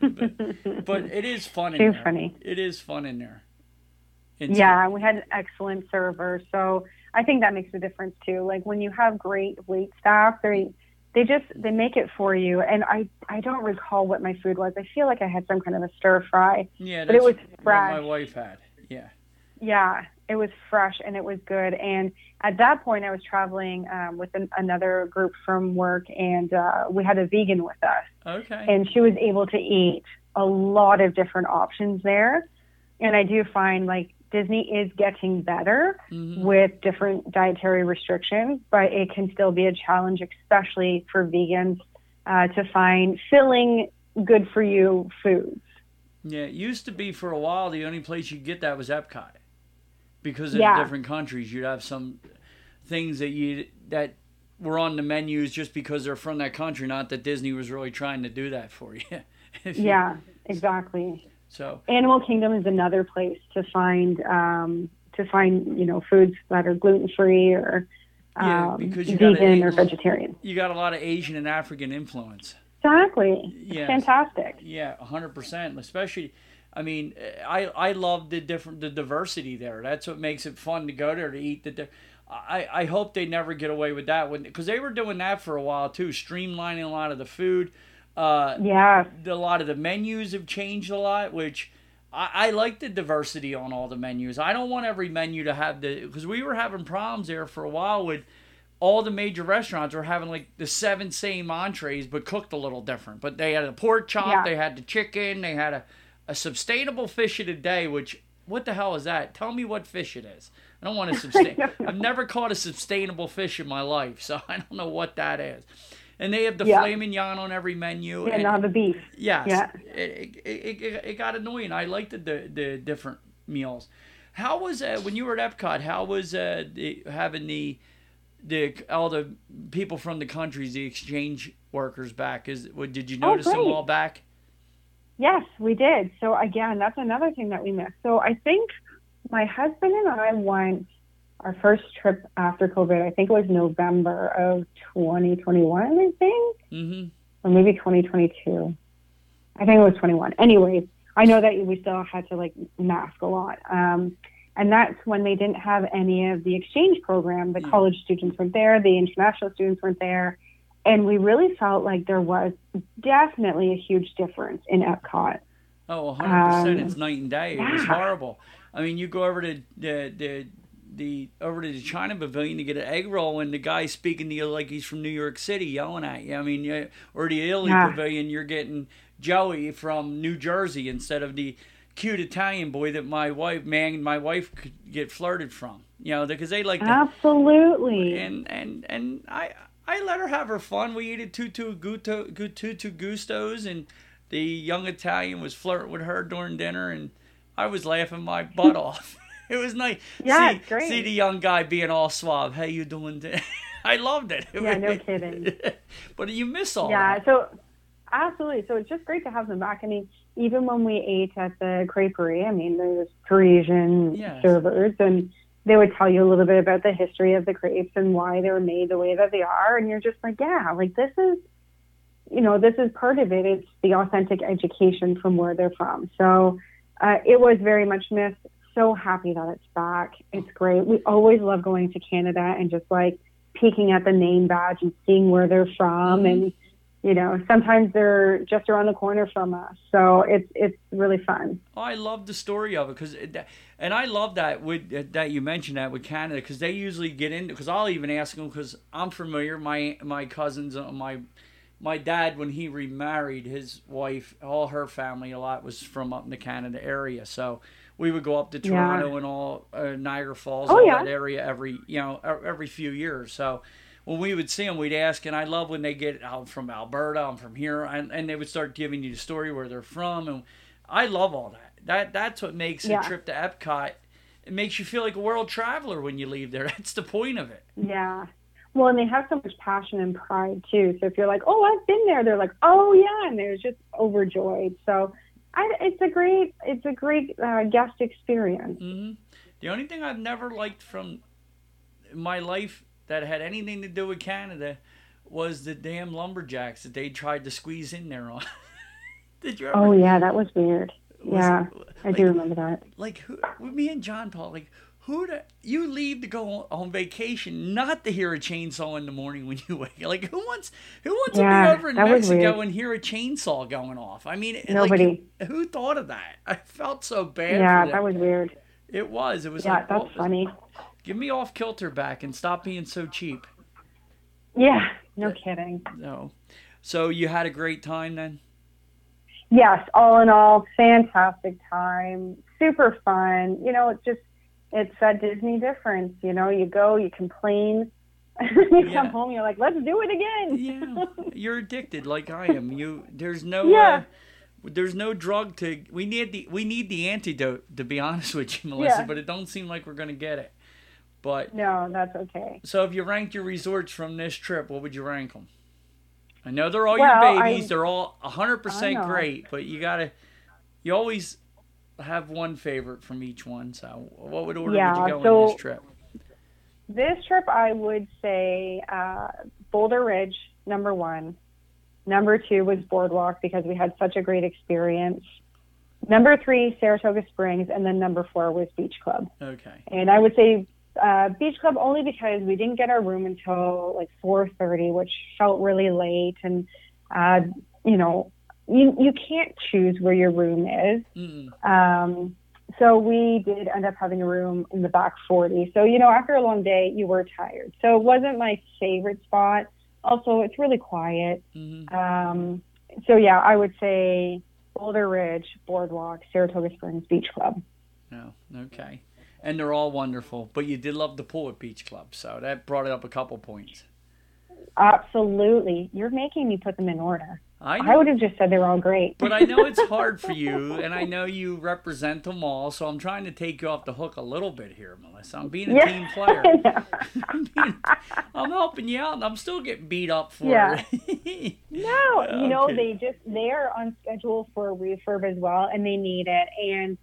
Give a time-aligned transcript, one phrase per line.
[0.00, 2.00] But, but it is fun in there.
[2.04, 2.36] funny.
[2.40, 3.42] It is fun in there.
[4.38, 8.14] It's- Yeah, and we had an excellent server, so I think that makes a difference
[8.24, 8.42] too.
[8.42, 10.72] Like when you have great wait staff, they
[11.14, 12.60] they just they make it for you.
[12.60, 14.72] And I I don't recall what my food was.
[14.76, 16.68] I feel like I had some kind of a stir fry.
[16.76, 18.58] Yeah, But it was what my wife had.
[18.88, 19.08] Yeah.
[19.60, 21.74] Yeah, it was fresh and it was good.
[21.74, 22.12] And
[22.42, 26.84] at that point, I was traveling um, with an, another group from work, and uh,
[26.88, 28.04] we had a vegan with us.
[28.24, 28.64] Okay.
[28.68, 30.04] and she was able to eat
[30.36, 32.48] a lot of different options there.
[33.00, 36.42] And I do find like Disney is getting better Mhm.
[36.42, 41.80] with different dietary restrictions, but it can still be a challenge, especially for vegans,
[42.26, 43.88] uh, to find filling,
[44.24, 45.60] good for you foods.
[46.24, 48.88] Yeah, it used to be for a while the only place you get that was
[48.90, 49.32] Epcot.
[50.22, 50.76] Because in Yeah.
[50.82, 52.18] different countries, you'd have some
[52.84, 54.14] things that you that
[54.58, 57.90] were on the menus just because they're from that country, not that Disney was really
[57.92, 59.02] trying to do that for you.
[59.64, 61.26] If you- Yeah, exactly.
[61.48, 66.66] So Animal Kingdom is another place to find um, to find you know foods that
[66.66, 67.88] are gluten free or
[68.36, 70.36] Yeah, um, because you gotta vegan eat- or vegetarian.
[70.42, 72.54] you got a lot of Asian and African influence.
[72.84, 73.52] Exactly.
[73.66, 73.88] Yes.
[73.88, 74.56] Fantastic.
[74.60, 75.78] Yeah, hundred percent.
[75.78, 76.32] Especially,
[76.72, 77.14] I mean,
[77.46, 79.80] I I love the different the diversity there.
[79.82, 81.70] That's what makes it fun to go there to eat the.
[81.72, 81.88] Di-
[82.30, 85.40] I I hope they never get away with that when because they were doing that
[85.40, 87.72] for a while too, streamlining a lot of the food.
[88.18, 89.04] Uh, Yeah.
[89.26, 91.70] a lot of the menus have changed a lot, which
[92.12, 94.38] I, I like the diversity on all the menus.
[94.38, 97.64] I don't want every menu to have the because we were having problems there for
[97.64, 98.22] a while with
[98.80, 102.80] all the major restaurants were having like the seven same entrees but cooked a little
[102.82, 103.20] different.
[103.20, 104.44] But they had a pork chop, Yeah.
[104.44, 105.84] they had the chicken, they had a,
[106.26, 109.34] a sustainable fish of the day, which what the hell is that?
[109.34, 110.50] Tell me what fish it is.
[110.82, 111.56] I don't want to sustain.
[111.86, 115.38] I've never caught a sustainable fish in my life, so I don't know what that
[115.38, 115.62] is.
[116.20, 116.82] And they have the Yeah.
[116.82, 118.26] filet mignon on every menu.
[118.26, 118.96] Yeah, and- not the beef.
[119.16, 119.46] Yes.
[119.48, 119.70] Yeah.
[119.94, 121.70] It, it, it, it got annoying.
[121.72, 123.88] I liked the, the, the different meals.
[124.32, 125.80] How was uh, when you were at Epcot?
[125.80, 127.78] How was uh, the, having the
[128.44, 129.30] the all the
[129.72, 132.48] people from the countries, the exchange workers back?
[132.48, 134.22] Is what did you Oh, notice them all back?
[135.18, 136.12] Yes, we did.
[136.20, 137.94] So again, that's another thing that we missed.
[138.04, 138.70] So I think
[139.30, 140.86] my husband and I went
[141.40, 143.00] our first trip after COVID.
[143.00, 145.82] I think it was November of 2021.
[145.82, 147.08] I think, Mm-hmm.
[147.44, 148.76] or maybe 2022.
[149.56, 150.34] I think it was 21.
[150.38, 150.86] Anyway,
[151.16, 153.58] I know that we still had to like mask a lot.
[153.70, 154.16] Um,
[154.56, 157.52] and that's when they didn't have any of the exchange program.
[157.52, 157.70] The Mm.
[157.70, 160.36] college students weren't there, the international students weren't there.
[160.84, 162.52] And we really felt like there was
[163.00, 165.38] definitely a huge difference in Epcot.
[165.88, 166.80] Oh, 100%.
[166.80, 167.58] Um, it's night and day.
[167.58, 168.38] It was horrible.
[168.74, 170.46] I mean, you go over to the, the,
[170.98, 174.28] the over to the China Pavilion to get an egg roll, and the guy's speaking
[174.28, 176.34] to you like he's from New York City, yelling at you.
[176.36, 176.84] I mean, yeah,
[177.14, 177.88] or the Italy Yeah.
[177.88, 178.86] Pavilion, you're getting
[179.20, 181.56] Joey from New Jersey instead of the
[181.94, 185.82] cute Italian boy that my wife, man, my wife could get flirted from.
[186.00, 188.18] You know, because they like to Absolutely.
[188.18, 189.50] and and and I
[189.86, 190.94] I let her have her fun.
[190.94, 193.86] We ate at Tutto Gusto, Gu- Tutto Gustos, and
[194.28, 197.10] the young Italian was flirting with her during dinner, and
[197.56, 199.17] I was laughing my butt off.
[199.54, 199.98] It was nice.
[200.22, 200.88] Yeah, see, great.
[200.88, 202.54] see the young guy being all suave.
[202.54, 203.18] Hey, you doing?
[203.20, 203.40] di-"
[203.84, 204.46] I loved it.
[204.52, 205.56] Yeah, no kidding.
[206.16, 207.24] but you miss all yeah, that.
[207.24, 207.48] so
[208.12, 208.64] absolutely.
[208.68, 209.80] So it's just great to have them back.
[209.82, 214.42] I mean, even when we ate at the creperie, I mean, there's Parisian Yes.
[214.42, 215.30] servers, and
[215.64, 218.40] they would tell you a little bit about the history of the crepes and why
[218.40, 219.76] they were made the way that they are.
[219.76, 221.38] And you're just like, yeah, like this is,
[222.30, 223.46] you know, this is part of it.
[223.46, 226.10] It's the authentic education from where they're from.
[226.18, 226.58] So
[227.00, 228.36] uh, it was very much missed.
[228.78, 230.14] So happy that it's back.
[230.32, 230.86] It's great.
[230.86, 233.18] We always love going to Canada and just like
[233.54, 236.52] peeking at the name badge and seeing where they're from and
[237.02, 241.58] you know sometimes they're just around the corner from us so it's it's really fun
[241.76, 243.16] Oh, I love the story of it because,
[243.78, 247.32] and I love that with that you mentioned that with Canada because they usually get
[247.32, 249.58] into because I'll even ask them because I'm familiar.
[249.58, 251.20] My my cousins, uh, my
[251.80, 256.24] my dad when he remarried his wife, all her family, a lot was from up
[256.24, 257.24] in the Canada area.
[257.26, 257.60] So
[257.98, 259.16] we would go up to Toronto yeah.
[259.16, 261.02] and all uh, Niagara Falls, oh, all yeah.
[261.02, 263.32] that area every you know every few years.
[263.32, 263.62] So
[264.04, 266.70] when we would see them, we'd ask, and I love when they get out from
[266.70, 269.82] Alberta, I'm from here, and, and they would start giving you the story where they're
[269.82, 270.42] from, and
[270.88, 271.72] I love all that.
[271.84, 273.00] That that's what makes yeah.
[273.00, 273.92] a trip to Epcot.
[274.44, 276.64] It makes you feel like a world traveler when you leave there.
[276.78, 277.64] That's the point of it.
[277.76, 278.26] Yeah.
[278.72, 280.96] Well, and they have so much passion and pride too.
[281.00, 283.76] So if you're like, "Oh, I've been there," they're like, "Oh yeah," and they're just
[283.98, 284.76] overjoyed.
[284.86, 285.12] So,
[285.54, 288.80] I, it's a great, it's a great uh, guest experience.
[288.80, 289.12] Mm-hmm.
[289.60, 291.20] The only thing I've never liked from
[292.12, 294.78] my life that had anything to do with Canada
[295.24, 298.42] was the damn lumberjacks that they tried to squeeze in there on.
[299.40, 299.76] Did you ever?
[299.76, 300.92] Oh yeah, that was weird.
[301.24, 302.82] Was yeah, it, I do remember that.
[302.96, 304.70] Like who, me and John Paul, like
[305.08, 309.12] who do, you leave to go on vacation not to hear a chainsaw in the
[309.12, 310.08] morning when you wake up?
[310.08, 310.70] like who wants
[311.02, 314.36] who wants yeah, to be over in mexico and hear a chainsaw going off i
[314.36, 318.56] mean nobody like, who thought of that i felt so bad yeah that was weird
[318.88, 320.48] it was it was yeah like, that's funny
[321.08, 323.46] Give me off kilter back and stop being so cheap.
[324.54, 325.80] Yeah, no kidding.
[325.96, 326.32] No.
[326.82, 328.40] So you had a great time then?
[329.50, 332.36] Yes, all in all, fantastic time.
[332.58, 333.56] Super fun.
[333.64, 334.20] You know, it's just
[334.72, 336.14] it's a Disney difference.
[336.22, 337.90] You know, you go, you complain,
[338.40, 338.92] you yeah.
[338.92, 340.58] come home, you're like, let's do it again.
[340.58, 342.72] yeah, you're addicted like I am.
[342.72, 343.96] You there's no yeah.
[343.96, 344.02] Uh,
[344.64, 348.64] there's no drug to we need the we need the antidote to be honest with
[348.64, 349.06] you, Mellissa, yeah.
[349.06, 350.52] but it don't seem like we're gonna get it.
[351.20, 352.60] But no, that's okay.
[352.64, 355.48] So if you ranked your resorts from this trip, what would you rank them?
[356.44, 357.64] I know they're all well, your babies.
[357.64, 360.12] I, they're all 100% great, but you got to
[360.82, 361.36] you always
[361.98, 363.74] have one favorite from each one.
[363.74, 365.82] So what would order yeah, would you go so on this trip?
[366.88, 369.28] This trip I would say uh,
[369.70, 371.36] Boulder Ridge number 1.
[372.06, 375.24] Number 2 was Boardwalk because we had such a great experience.
[376.08, 379.30] Number 3 Saratoga Springs and then number 4 was Beach Club.
[379.42, 379.82] Okay.
[379.88, 380.66] And I would say
[381.00, 385.60] uh, beach club only because we didn't get our room until like 4:30, which felt
[385.60, 386.66] really late, and
[387.14, 387.40] uh,
[387.84, 388.32] you know,
[388.68, 391.02] you you can't choose where your room is.
[391.62, 392.36] Um,
[392.78, 395.72] so we did end up having a room in the back 40.
[395.74, 397.72] So you know, after a long day, you were tired.
[397.80, 399.66] So it wasn't my favorite spot.
[400.04, 401.42] Also, it's really quiet.
[401.56, 401.94] Mm-hmm.
[401.94, 402.62] Um,
[403.06, 404.42] so yeah, I would say
[404.74, 407.60] Boulder Ridge, Boardwalk, Saratoga Springs Beach Club.
[408.12, 409.02] Oh, okay
[409.42, 410.50] and they're all wonderful.
[410.52, 413.08] But you did love the pool at Beach Club, so that brought it up a
[413.08, 413.84] couple points.
[414.76, 417.40] Absolutely, you're making me put them in order.
[417.60, 419.18] I, I would have just said they were all great.
[419.18, 422.86] but I know it's hard for you, and I know you represent them all, so
[422.86, 425.36] I'm trying to take you off the hook a little bit here, Mellissa.
[425.36, 426.42] I'm being a yeah, team player.
[427.28, 427.74] I'm, being,
[428.34, 430.84] I'm, helping you out, and I'm still getting beat up for yeah.
[430.92, 431.56] it.
[431.70, 435.84] no, you know, they just, they are on schedule for a refurb as well, and
[435.84, 436.48] they need it.
[436.64, 436.96] And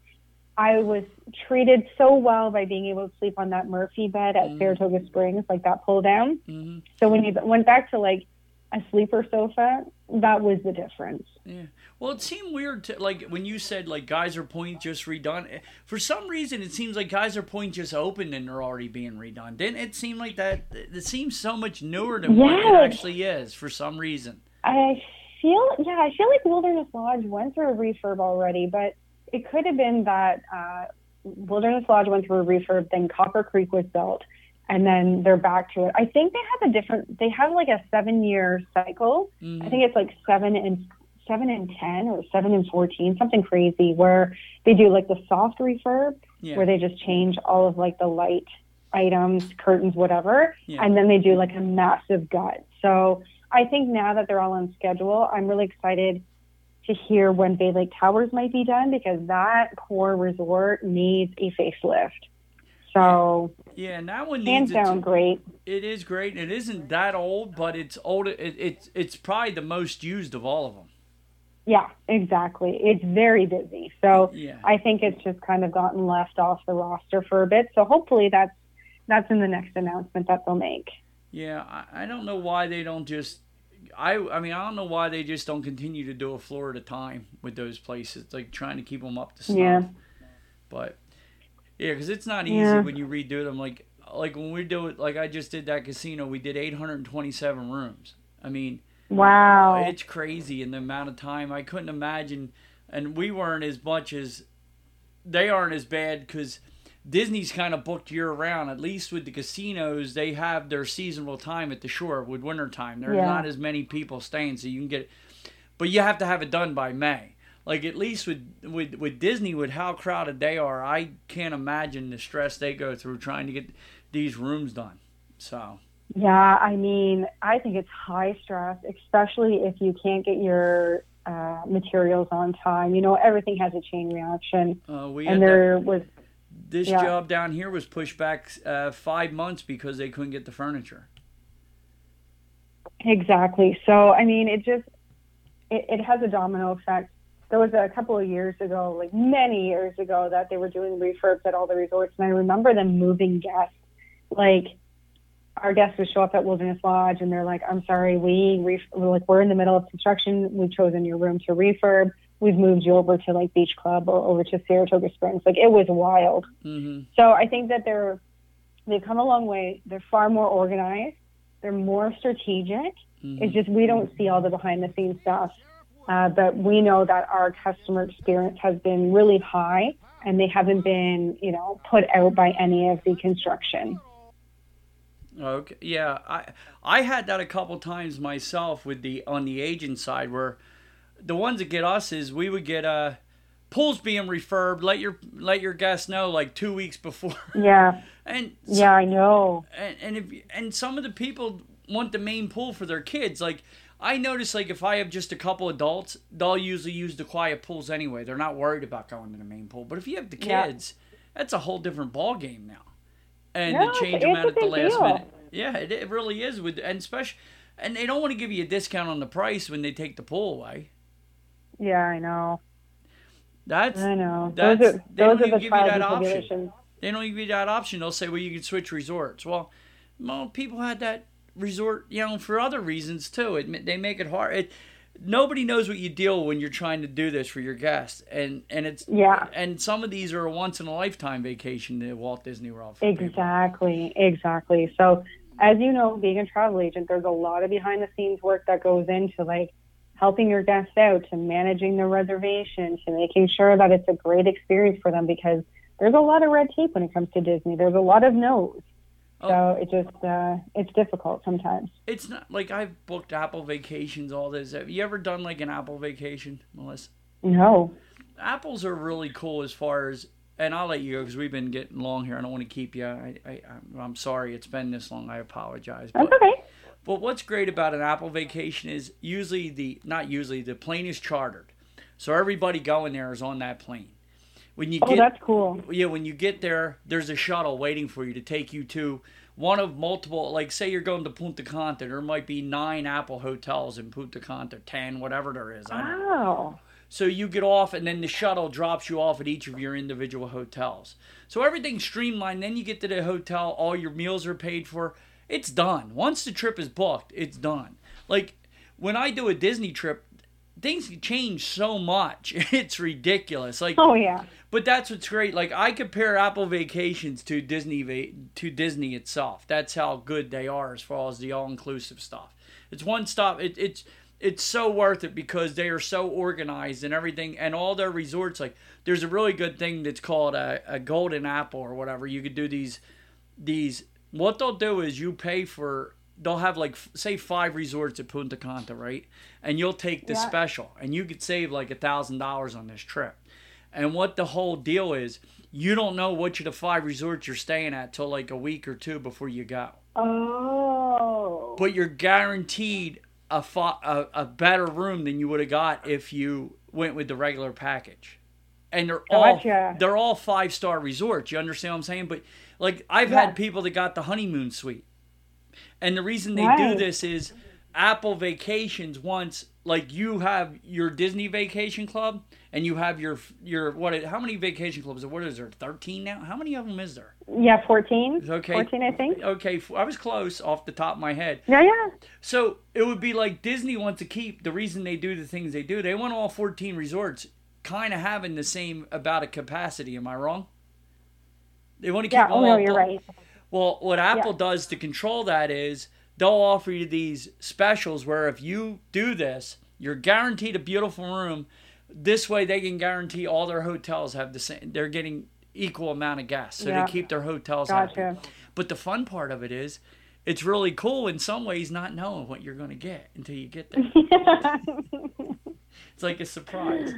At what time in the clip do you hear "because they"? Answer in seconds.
139.61-140.09, 325.33-325.89